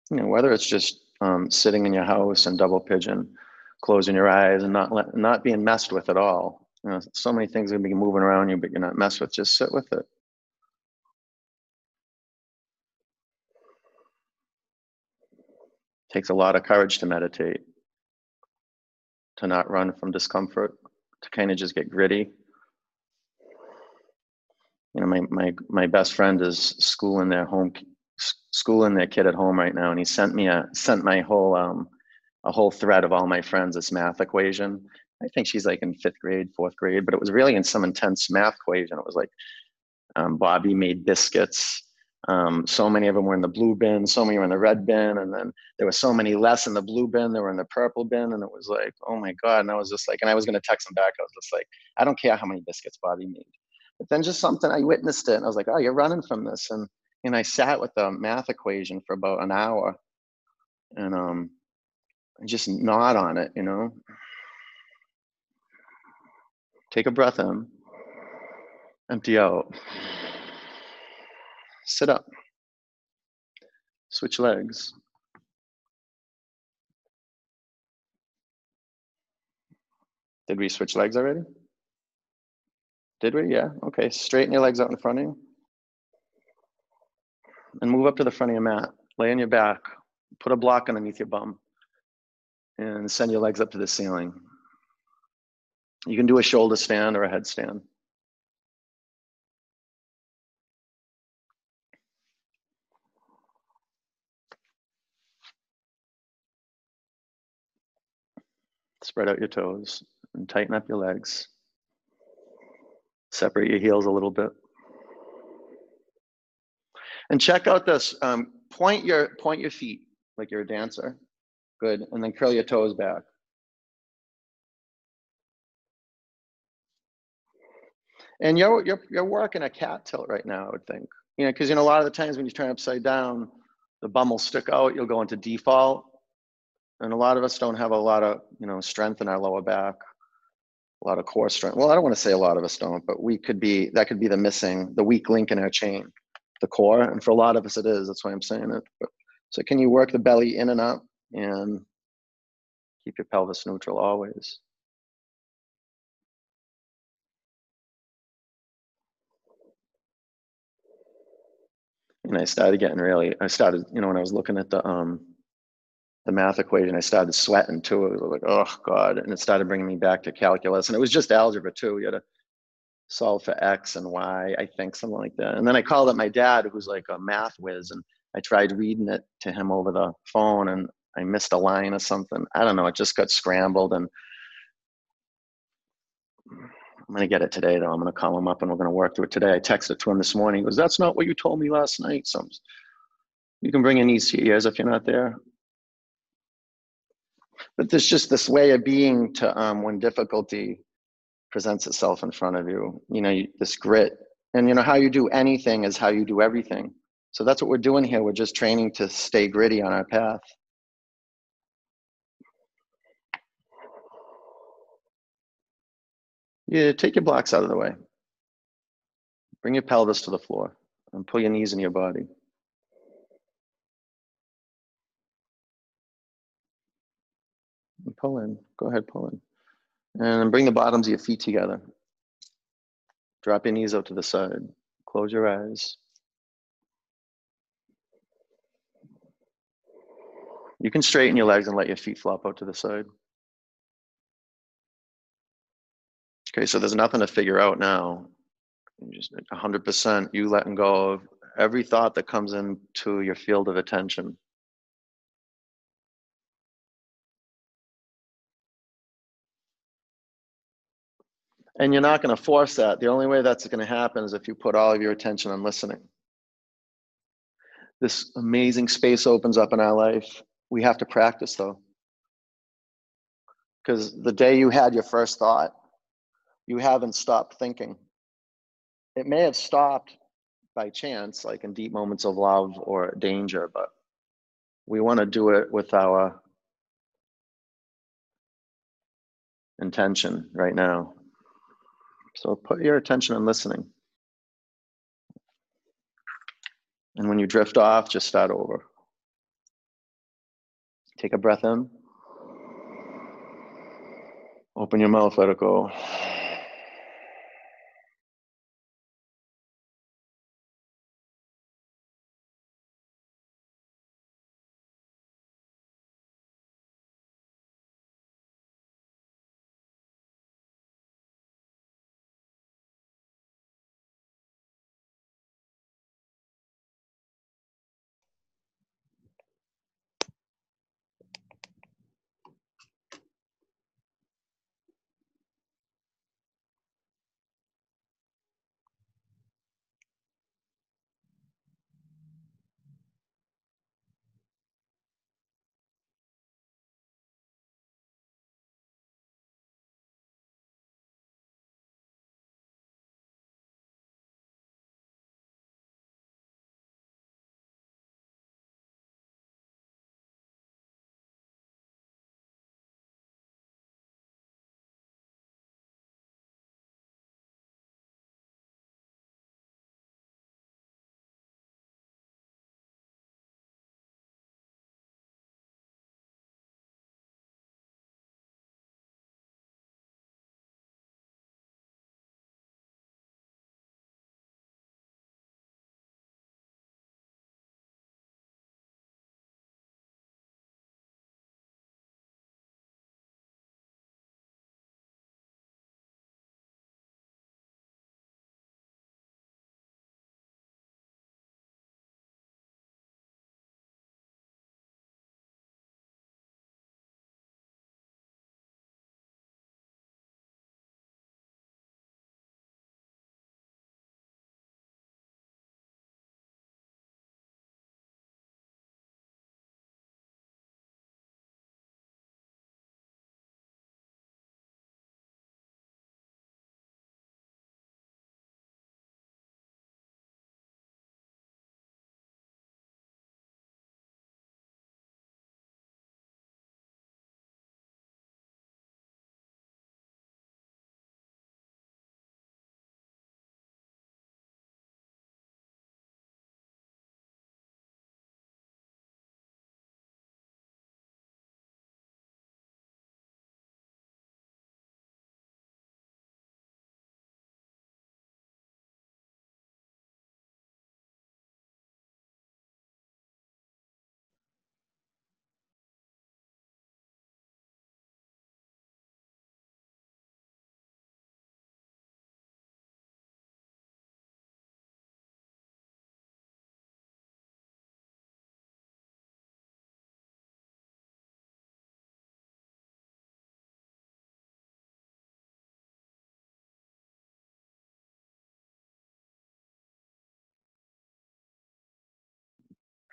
You 0.09 0.17
know, 0.17 0.27
whether 0.27 0.51
it's 0.51 0.67
just 0.67 1.01
um, 1.21 1.51
sitting 1.51 1.85
in 1.85 1.93
your 1.93 2.05
house 2.05 2.45
and 2.45 2.57
double 2.57 2.79
pigeon, 2.79 3.35
closing 3.83 4.15
your 4.15 4.29
eyes 4.29 4.63
and 4.63 4.71
not 4.71 4.91
let, 4.93 5.15
not 5.15 5.43
being 5.43 5.63
messed 5.63 5.91
with 5.91 6.07
at 6.09 6.17
all. 6.17 6.67
You 6.83 6.91
know, 6.91 7.01
so 7.13 7.33
many 7.33 7.47
things 7.47 7.71
are 7.73 7.79
be 7.79 7.93
moving 7.93 8.21
around 8.21 8.49
you, 8.49 8.57
but 8.57 8.71
you're 8.71 8.79
not 8.79 8.97
messed 8.97 9.19
with. 9.19 9.33
Just 9.33 9.57
sit 9.57 9.73
with 9.73 9.91
it. 9.91 10.05
Takes 16.13 16.29
a 16.29 16.33
lot 16.35 16.55
of 16.55 16.63
courage 16.63 16.99
to 16.99 17.05
meditate, 17.05 17.61
to 19.37 19.47
not 19.47 19.69
run 19.69 19.93
from 19.93 20.11
discomfort, 20.11 20.75
to 21.21 21.29
kind 21.31 21.51
of 21.51 21.57
just 21.57 21.75
get 21.75 21.89
gritty. 21.89 22.29
You 24.93 25.01
know, 25.01 25.07
my 25.07 25.21
my 25.29 25.53
my 25.69 25.87
best 25.87 26.13
friend 26.13 26.39
is 26.41 26.75
schooling 26.77 27.29
their 27.29 27.45
home 27.45 27.73
schooling 28.51 28.93
their 28.93 29.07
kid 29.07 29.25
at 29.25 29.33
home 29.33 29.57
right 29.57 29.73
now, 29.73 29.89
and 29.89 29.97
he 29.97 30.05
sent 30.05 30.35
me 30.35 30.47
a 30.47 30.67
sent 30.73 31.03
my 31.03 31.21
whole 31.21 31.55
um 31.55 31.89
a 32.43 32.51
whole 32.51 32.71
thread 32.71 33.03
of 33.03 33.11
all 33.11 33.25
my 33.25 33.41
friends 33.41 33.75
this 33.75 33.91
math 33.91 34.21
equation. 34.21 34.85
I 35.23 35.27
think 35.29 35.47
she's 35.47 35.65
like 35.65 35.79
in 35.81 35.95
fifth 35.95 36.19
grade, 36.19 36.49
fourth 36.55 36.75
grade, 36.75 37.05
but 37.05 37.13
it 37.13 37.19
was 37.19 37.31
really 37.31 37.55
in 37.55 37.63
some 37.63 37.83
intense 37.83 38.29
math 38.29 38.55
equation. 38.55 38.99
It 38.99 39.05
was 39.05 39.15
like 39.15 39.29
um, 40.15 40.37
Bobby 40.37 40.73
made 40.73 41.05
biscuits. 41.05 41.81
Um, 42.29 42.65
so 42.65 42.89
many 42.89 43.07
of 43.07 43.15
them 43.15 43.25
were 43.25 43.35
in 43.35 43.41
the 43.41 43.49
blue 43.49 43.75
bin, 43.75 44.07
so 44.07 44.23
many 44.23 44.37
were 44.37 44.45
in 44.45 44.49
the 44.49 44.57
red 44.57 44.85
bin, 44.85 45.17
and 45.17 45.33
then 45.33 45.51
there 45.77 45.85
were 45.85 45.91
so 45.91 46.13
many 46.13 46.35
less 46.35 46.67
in 46.67 46.73
the 46.73 46.81
blue 46.81 47.07
bin. 47.07 47.33
They 47.33 47.41
were 47.41 47.51
in 47.51 47.57
the 47.57 47.65
purple 47.65 48.05
bin, 48.05 48.31
and 48.31 48.41
it 48.41 48.51
was 48.51 48.69
like, 48.69 48.93
oh 49.07 49.17
my 49.17 49.33
god! 49.43 49.61
And 49.61 49.71
I 49.71 49.75
was 49.75 49.89
just 49.89 50.07
like, 50.07 50.19
and 50.21 50.29
I 50.29 50.35
was 50.35 50.45
gonna 50.45 50.61
text 50.63 50.89
him 50.89 50.93
back. 50.93 51.13
I 51.19 51.23
was 51.23 51.31
just 51.35 51.51
like, 51.51 51.67
I 51.97 52.05
don't 52.05 52.19
care 52.19 52.37
how 52.37 52.47
many 52.47 52.61
biscuits 52.65 52.97
Bobby 53.01 53.25
made. 53.25 53.43
But 53.99 54.07
then 54.09 54.23
just 54.23 54.39
something 54.39 54.71
I 54.71 54.81
witnessed 54.81 55.27
it, 55.27 55.35
and 55.35 55.43
I 55.43 55.47
was 55.47 55.57
like, 55.57 55.67
oh, 55.67 55.79
you're 55.79 55.93
running 55.93 56.21
from 56.21 56.45
this, 56.45 56.71
and 56.71 56.87
and 57.25 57.35
I 57.35 57.41
sat 57.41 57.79
with 57.79 57.91
the 57.95 58.11
math 58.11 58.49
equation 58.49 59.01
for 59.05 59.13
about 59.13 59.43
an 59.43 59.51
hour, 59.51 59.97
and 60.95 61.13
um, 61.13 61.49
just 62.45 62.69
nod 62.69 63.17
on 63.17 63.37
it, 63.37 63.51
you 63.55 63.63
know. 63.63 63.93
Take 66.91 67.07
a 67.07 67.11
breath 67.11 67.39
in, 67.39 67.67
empty 69.11 69.37
out. 69.39 69.73
Sit 71.85 72.09
up. 72.09 72.25
Switch 74.09 74.39
legs. 74.39 74.93
Did 80.47 80.59
we 80.59 80.69
switch 80.69 80.95
legs 80.95 81.15
already? 81.15 81.41
Did 83.21 83.33
we? 83.33 83.53
Yeah. 83.53 83.69
Okay. 83.83 84.09
Straighten 84.09 84.51
your 84.53 84.61
legs 84.61 84.79
out 84.79 84.91
in 84.91 84.97
front 84.97 85.19
of 85.19 85.25
you. 85.25 85.37
And 87.81 87.89
move 87.89 88.05
up 88.05 88.17
to 88.17 88.23
the 88.23 88.31
front 88.31 88.51
of 88.51 88.55
your 88.55 88.61
mat. 88.61 88.89
Lay 89.17 89.31
on 89.31 89.39
your 89.39 89.47
back. 89.47 89.79
Put 90.39 90.51
a 90.51 90.57
block 90.57 90.89
underneath 90.89 91.19
your 91.19 91.27
bum. 91.27 91.59
And 92.77 93.09
send 93.09 93.31
your 93.31 93.41
legs 93.41 93.61
up 93.61 93.71
to 93.71 93.77
the 93.77 93.87
ceiling. 93.87 94.33
You 96.05 96.17
can 96.17 96.25
do 96.25 96.37
a 96.37 96.43
shoulder 96.43 96.75
stand 96.75 97.15
or 97.15 97.23
a 97.23 97.31
headstand. 97.31 97.81
Spread 109.03 109.29
out 109.29 109.39
your 109.39 109.47
toes 109.47 110.03
and 110.33 110.47
tighten 110.47 110.73
up 110.73 110.87
your 110.87 110.97
legs. 110.97 111.47
Separate 113.31 113.69
your 113.69 113.79
heels 113.79 114.05
a 114.05 114.11
little 114.11 114.31
bit. 114.31 114.49
And 117.29 117.39
check 117.39 117.67
out 117.67 117.85
this. 117.85 118.15
Um, 118.21 118.53
point 118.71 119.05
your 119.05 119.29
point 119.39 119.59
your 119.61 119.71
feet 119.71 120.01
like 120.37 120.51
you're 120.51 120.61
a 120.61 120.67
dancer. 120.67 121.17
Good. 121.79 122.01
And 122.11 122.23
then 122.23 122.31
curl 122.31 122.53
your 122.53 122.63
toes 122.63 122.93
back. 122.93 123.23
And 128.41 128.57
you're 128.57 128.85
you're 128.85 129.01
you're 129.09 129.25
working 129.25 129.63
a 129.63 129.69
cat 129.69 130.05
tilt 130.05 130.27
right 130.29 130.45
now, 130.45 130.67
I 130.67 130.71
would 130.71 130.87
think. 130.87 131.07
You 131.37 131.45
know, 131.45 131.51
because 131.51 131.69
you 131.69 131.75
know 131.75 131.81
a 131.81 131.83
lot 131.83 131.99
of 131.99 132.05
the 132.05 132.11
times 132.11 132.37
when 132.37 132.45
you 132.45 132.51
turn 132.51 132.69
upside 132.69 133.03
down, 133.03 133.49
the 134.01 134.07
bum 134.07 134.29
will 134.29 134.39
stick 134.39 134.69
out. 134.69 134.95
You'll 134.95 135.05
go 135.05 135.21
into 135.21 135.35
default, 135.35 136.05
and 137.03 137.13
a 137.13 137.17
lot 137.17 137.37
of 137.37 137.43
us 137.43 137.59
don't 137.59 137.75
have 137.75 137.91
a 137.91 137.97
lot 137.97 138.23
of 138.23 138.41
you 138.59 138.67
know 138.67 138.81
strength 138.81 139.21
in 139.21 139.27
our 139.27 139.39
lower 139.39 139.61
back, 139.61 139.95
a 141.03 141.07
lot 141.07 141.19
of 141.19 141.25
core 141.25 141.49
strength. 141.49 141.75
Well, 141.77 141.91
I 141.91 141.95
don't 141.95 142.03
want 142.03 142.15
to 142.15 142.21
say 142.21 142.31
a 142.31 142.37
lot 142.37 142.57
of 142.57 142.63
us 142.63 142.77
don't, 142.77 143.05
but 143.05 143.21
we 143.21 143.37
could 143.37 143.59
be 143.59 143.89
that 143.89 144.07
could 144.07 144.19
be 144.19 144.27
the 144.27 144.37
missing, 144.37 144.93
the 144.95 145.03
weak 145.03 145.29
link 145.29 145.51
in 145.51 145.59
our 145.59 145.69
chain, 145.69 146.11
the 146.61 146.67
core. 146.67 147.03
And 147.03 147.23
for 147.23 147.31
a 147.31 147.35
lot 147.35 147.55
of 147.55 147.65
us, 147.65 147.77
it 147.77 147.85
is. 147.85 148.07
That's 148.07 148.23
why 148.23 148.31
I'm 148.31 148.41
saying 148.41 148.71
it. 148.71 148.83
But, 148.99 149.09
so 149.49 149.61
can 149.63 149.77
you 149.79 149.89
work 149.89 150.11
the 150.11 150.19
belly 150.19 150.57
in 150.57 150.69
and 150.69 150.81
up 150.81 151.03
and 151.33 151.81
keep 153.05 153.17
your 153.17 153.27
pelvis 153.31 153.65
neutral 153.65 153.99
always? 153.99 154.59
and 162.25 162.37
I 162.37 162.45
started 162.45 162.79
getting 162.79 162.97
really, 162.97 163.35
I 163.41 163.47
started, 163.47 163.85
you 163.93 164.01
know, 164.01 164.07
when 164.07 164.17
I 164.17 164.21
was 164.21 164.33
looking 164.33 164.57
at 164.57 164.69
the 164.69 164.85
um 164.87 165.32
the 166.25 166.31
math 166.31 166.59
equation, 166.59 166.95
I 166.95 167.01
started 167.01 167.33
sweating 167.33 167.81
too. 167.81 168.05
It 168.05 168.21
was 168.21 168.31
like, 168.31 168.43
oh 168.47 168.73
God. 168.85 169.17
And 169.17 169.33
it 169.33 169.39
started 169.39 169.67
bringing 169.67 169.87
me 169.87 169.97
back 169.97 170.23
to 170.23 170.31
calculus. 170.31 170.87
And 170.89 170.95
it 170.95 170.99
was 170.99 171.11
just 171.11 171.31
algebra 171.31 171.71
too. 171.73 171.99
You 171.99 172.05
had 172.05 172.11
to 172.11 172.21
solve 173.09 173.43
for 173.43 173.61
X 173.63 173.95
and 173.97 174.09
Y, 174.09 174.55
I 174.57 174.65
think, 174.65 174.95
something 174.95 175.19
like 175.19 175.35
that. 175.37 175.55
And 175.55 175.67
then 175.67 175.75
I 175.75 175.81
called 175.81 176.09
up 176.09 176.15
my 176.15 176.29
dad, 176.29 176.67
who's 176.71 176.87
like 176.87 177.05
a 177.09 177.19
math 177.19 177.55
whiz, 177.59 177.91
and 177.91 178.01
I 178.35 178.39
tried 178.39 178.71
reading 178.71 179.09
it 179.09 179.21
to 179.41 179.51
him 179.51 179.71
over 179.71 179.91
the 179.91 180.13
phone 180.31 180.69
and 180.69 180.87
I 181.15 181.23
missed 181.23 181.53
a 181.53 181.57
line 181.57 181.93
or 181.93 181.99
something. 181.99 182.45
I 182.55 182.63
don't 182.63 182.75
know. 182.75 182.87
It 182.87 182.95
just 182.95 183.15
got 183.15 183.29
scrambled 183.29 183.93
and 183.93 184.07
I'm 186.49 187.13
gonna 187.13 187.27
get 187.27 187.41
it 187.41 187.51
today 187.51 187.77
though. 187.77 187.91
I'm 187.91 187.99
gonna 187.99 188.11
call 188.11 188.37
him 188.37 188.47
up 188.47 188.61
and 188.61 188.71
we're 188.71 188.77
gonna 188.77 188.89
work 188.89 189.15
through 189.15 189.25
it 189.25 189.31
today. 189.31 189.53
I 189.53 189.59
texted 189.59 189.99
to 189.99 190.11
him 190.11 190.17
this 190.17 190.33
morning. 190.33 190.61
He 190.61 190.65
goes, 190.65 190.75
"That's 190.75 190.99
not 190.99 191.15
what 191.15 191.27
you 191.27 191.35
told 191.35 191.59
me 191.59 191.69
last 191.69 191.99
night." 191.99 192.25
So 192.27 192.47
you 193.61 193.71
can 193.71 193.83
bring 193.83 193.97
in 193.97 194.09
ears 194.09 194.65
if 194.65 194.79
you're 194.79 194.89
not 194.89 195.05
there. 195.05 195.35
But 197.77 197.89
there's 197.89 198.07
just 198.07 198.29
this 198.29 198.47
way 198.47 198.71
of 198.71 198.83
being 198.83 199.33
to 199.35 199.59
um, 199.59 199.81
when 199.81 199.99
difficulty 199.99 200.79
presents 201.51 201.87
itself 201.87 202.23
in 202.23 202.31
front 202.31 202.55
of 202.55 202.67
you. 202.67 203.01
You 203.09 203.21
know, 203.21 203.29
you, 203.29 203.47
this 203.59 203.75
grit, 203.75 204.13
and 204.53 204.67
you 204.67 204.75
know 204.75 204.81
how 204.81 204.95
you 204.95 205.09
do 205.09 205.27
anything 205.27 205.83
is 205.83 205.97
how 205.97 206.09
you 206.09 206.25
do 206.25 206.41
everything. 206.41 206.93
So 207.31 207.43
that's 207.43 207.61
what 207.61 207.69
we're 207.69 207.77
doing 207.77 208.03
here. 208.03 208.21
We're 208.21 208.31
just 208.31 208.55
training 208.55 208.91
to 208.93 209.09
stay 209.09 209.47
gritty 209.47 209.81
on 209.81 209.91
our 209.91 210.05
path. 210.05 210.41
Yeah, 216.67 216.91
take 216.91 217.15
your 217.15 217.23
blocks 217.23 217.53
out 217.53 217.63
of 217.63 217.69
the 217.69 217.77
way. 217.77 217.91
Bring 219.61 219.75
your 219.75 219.83
pelvis 219.83 220.21
to 220.23 220.31
the 220.31 220.39
floor 220.39 220.75
and 221.13 221.25
pull 221.25 221.41
your 221.41 221.49
knees 221.49 221.73
in 221.73 221.79
your 221.79 221.91
body. 221.91 222.27
Pull 228.23 228.39
in. 228.39 228.57
Go 228.77 228.89
ahead, 228.89 229.05
pull 229.05 229.27
in. 229.27 229.41
And 230.25 230.49
bring 230.49 230.63
the 230.63 230.71
bottoms 230.71 231.07
of 231.07 231.11
your 231.11 231.19
feet 231.19 231.41
together. 231.41 231.81
Drop 233.43 233.65
your 233.65 233.73
knees 233.73 233.93
out 233.93 234.05
to 234.05 234.13
the 234.13 234.23
side. 234.23 234.61
Close 235.05 235.33
your 235.33 235.45
eyes. 235.45 235.97
You 240.79 240.89
can 240.89 241.01
straighten 241.01 241.35
your 241.35 241.45
legs 241.45 241.67
and 241.67 241.75
let 241.75 241.87
your 241.87 241.97
feet 241.97 242.17
flop 242.17 242.45
out 242.45 242.57
to 242.57 242.65
the 242.65 242.73
side. 242.73 243.05
Okay, 246.55 246.65
so 246.65 246.79
there's 246.79 246.95
nothing 246.95 247.19
to 247.19 247.27
figure 247.27 247.59
out 247.59 247.77
now. 247.77 248.27
Just 249.11 249.33
100% 249.51 250.29
you 250.33 250.49
letting 250.49 250.75
go 250.75 251.11
of 251.11 251.21
every 251.57 251.83
thought 251.83 252.15
that 252.15 252.27
comes 252.27 252.53
into 252.53 253.21
your 253.21 253.35
field 253.35 253.67
of 253.67 253.75
attention. 253.75 254.37
And 261.79 261.93
you're 261.93 262.01
not 262.01 262.21
going 262.21 262.35
to 262.35 262.41
force 262.41 262.75
that. 262.75 262.99
The 262.99 263.07
only 263.07 263.27
way 263.27 263.41
that's 263.41 263.67
going 263.67 263.79
to 263.79 263.85
happen 263.85 264.23
is 264.23 264.33
if 264.33 264.47
you 264.47 264.55
put 264.55 264.75
all 264.75 264.93
of 264.93 265.01
your 265.01 265.11
attention 265.11 265.51
on 265.51 265.63
listening. 265.63 266.01
This 268.01 268.31
amazing 268.35 268.89
space 268.89 269.27
opens 269.27 269.57
up 269.57 269.73
in 269.73 269.79
our 269.79 269.93
life. 269.93 270.43
We 270.69 270.83
have 270.83 270.99
to 270.99 271.05
practice 271.05 271.55
though. 271.55 271.79
Because 273.83 274.21
the 274.21 274.33
day 274.33 274.57
you 274.59 274.69
had 274.69 274.93
your 274.93 275.03
first 275.03 275.39
thought, 275.39 275.73
you 276.67 276.77
haven't 276.79 277.15
stopped 277.15 277.59
thinking. 277.59 277.97
it 279.15 279.27
may 279.27 279.41
have 279.41 279.55
stopped 279.57 280.17
by 280.75 280.89
chance, 280.89 281.45
like 281.45 281.65
in 281.65 281.73
deep 281.73 281.93
moments 281.93 282.25
of 282.25 282.35
love 282.37 282.73
or 282.77 283.15
danger, 283.19 283.69
but 283.73 283.89
we 284.87 285.01
want 285.01 285.19
to 285.19 285.27
do 285.27 285.51
it 285.51 285.71
with 285.71 285.93
our 285.93 286.41
intention 289.79 290.49
right 290.53 290.75
now. 290.75 291.13
So 292.35 292.55
put 292.55 292.81
your 292.81 292.97
attention 292.97 293.35
on 293.35 293.45
listening. 293.45 293.85
And 297.15 297.29
when 297.29 297.39
you 297.39 297.45
drift 297.45 297.77
off, 297.77 298.09
just 298.09 298.27
start 298.27 298.51
over. 298.51 298.85
Take 301.19 301.33
a 301.33 301.37
breath 301.37 301.63
in. 301.63 301.89
Open 304.75 304.99
your 304.99 305.09
mouth, 305.09 305.37
let 305.37 305.49
it 305.49 305.57
go. 305.57 305.91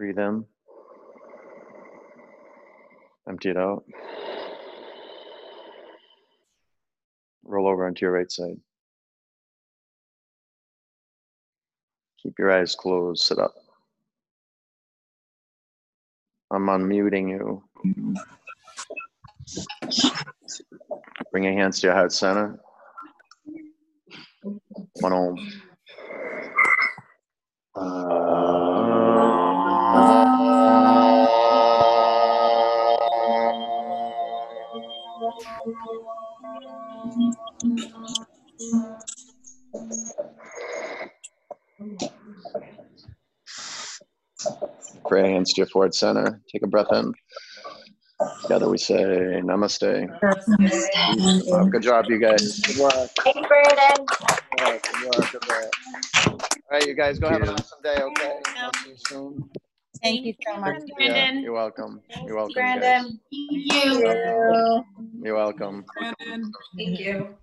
Breathe 0.00 0.18
in. 0.18 0.46
Empty 3.28 3.50
it 3.50 3.58
out. 3.58 3.84
Roll 7.44 7.68
over 7.68 7.86
onto 7.86 8.06
your 8.06 8.12
right 8.12 8.32
side. 8.32 8.56
Keep 12.22 12.38
your 12.38 12.50
eyes 12.50 12.74
closed. 12.74 13.22
Sit 13.22 13.38
up. 13.38 13.52
I'm 16.50 16.64
unmuting 16.64 17.28
you. 17.28 17.62
Bring 21.30 21.44
your 21.44 21.52
hands 21.52 21.78
to 21.80 21.88
your 21.88 21.94
heart 21.94 22.14
center. 22.14 22.58
One 24.94 25.12
om. 25.12 25.36
Pray 27.74 27.84
uh, 27.84 28.99
your 45.20 45.32
hands 45.32 45.52
to 45.52 45.60
your 45.60 45.66
forward 45.66 45.94
center. 45.94 46.40
Take 46.50 46.62
a 46.62 46.66
breath 46.66 46.92
in. 46.92 47.12
Together 48.42 48.68
we 48.68 48.78
say 48.78 49.02
namaste. 49.42 50.08
Wow, 51.46 51.64
good 51.64 51.82
job, 51.82 52.04
you 52.08 52.18
guys. 52.18 52.60
Good 52.60 52.78
work. 52.78 52.92
Thanks, 53.24 53.48
Brandon. 53.48 54.06
Good 54.56 54.66
work, 54.66 54.82
good 54.82 55.04
work, 55.04 55.32
good 55.32 55.48
work. 55.48 55.72
All 56.26 56.38
right, 56.70 56.86
you 56.86 56.94
guys 56.94 57.18
go 57.18 57.28
have 57.28 57.42
an 57.42 57.48
awesome 57.48 57.80
day, 57.82 57.96
okay? 58.00 58.32
I'll 58.58 58.72
see 58.84 58.90
you 58.90 58.96
soon. 59.08 59.50
Thank 60.02 60.24
you 60.24 60.34
so 60.46 60.56
much. 60.60 60.82
Yeah, 60.98 61.40
You're 61.40 61.52
welcome. 61.52 62.00
You're 62.24 62.36
welcome. 62.36 62.54
Brandon. 62.54 63.20
You. 63.30 63.50
Thank 63.50 63.66
you. 63.66 64.84
You're 65.22 65.34
welcome. 65.36 65.84
Brandon. 65.94 66.52
Thank 66.76 67.00
you. 67.00 67.36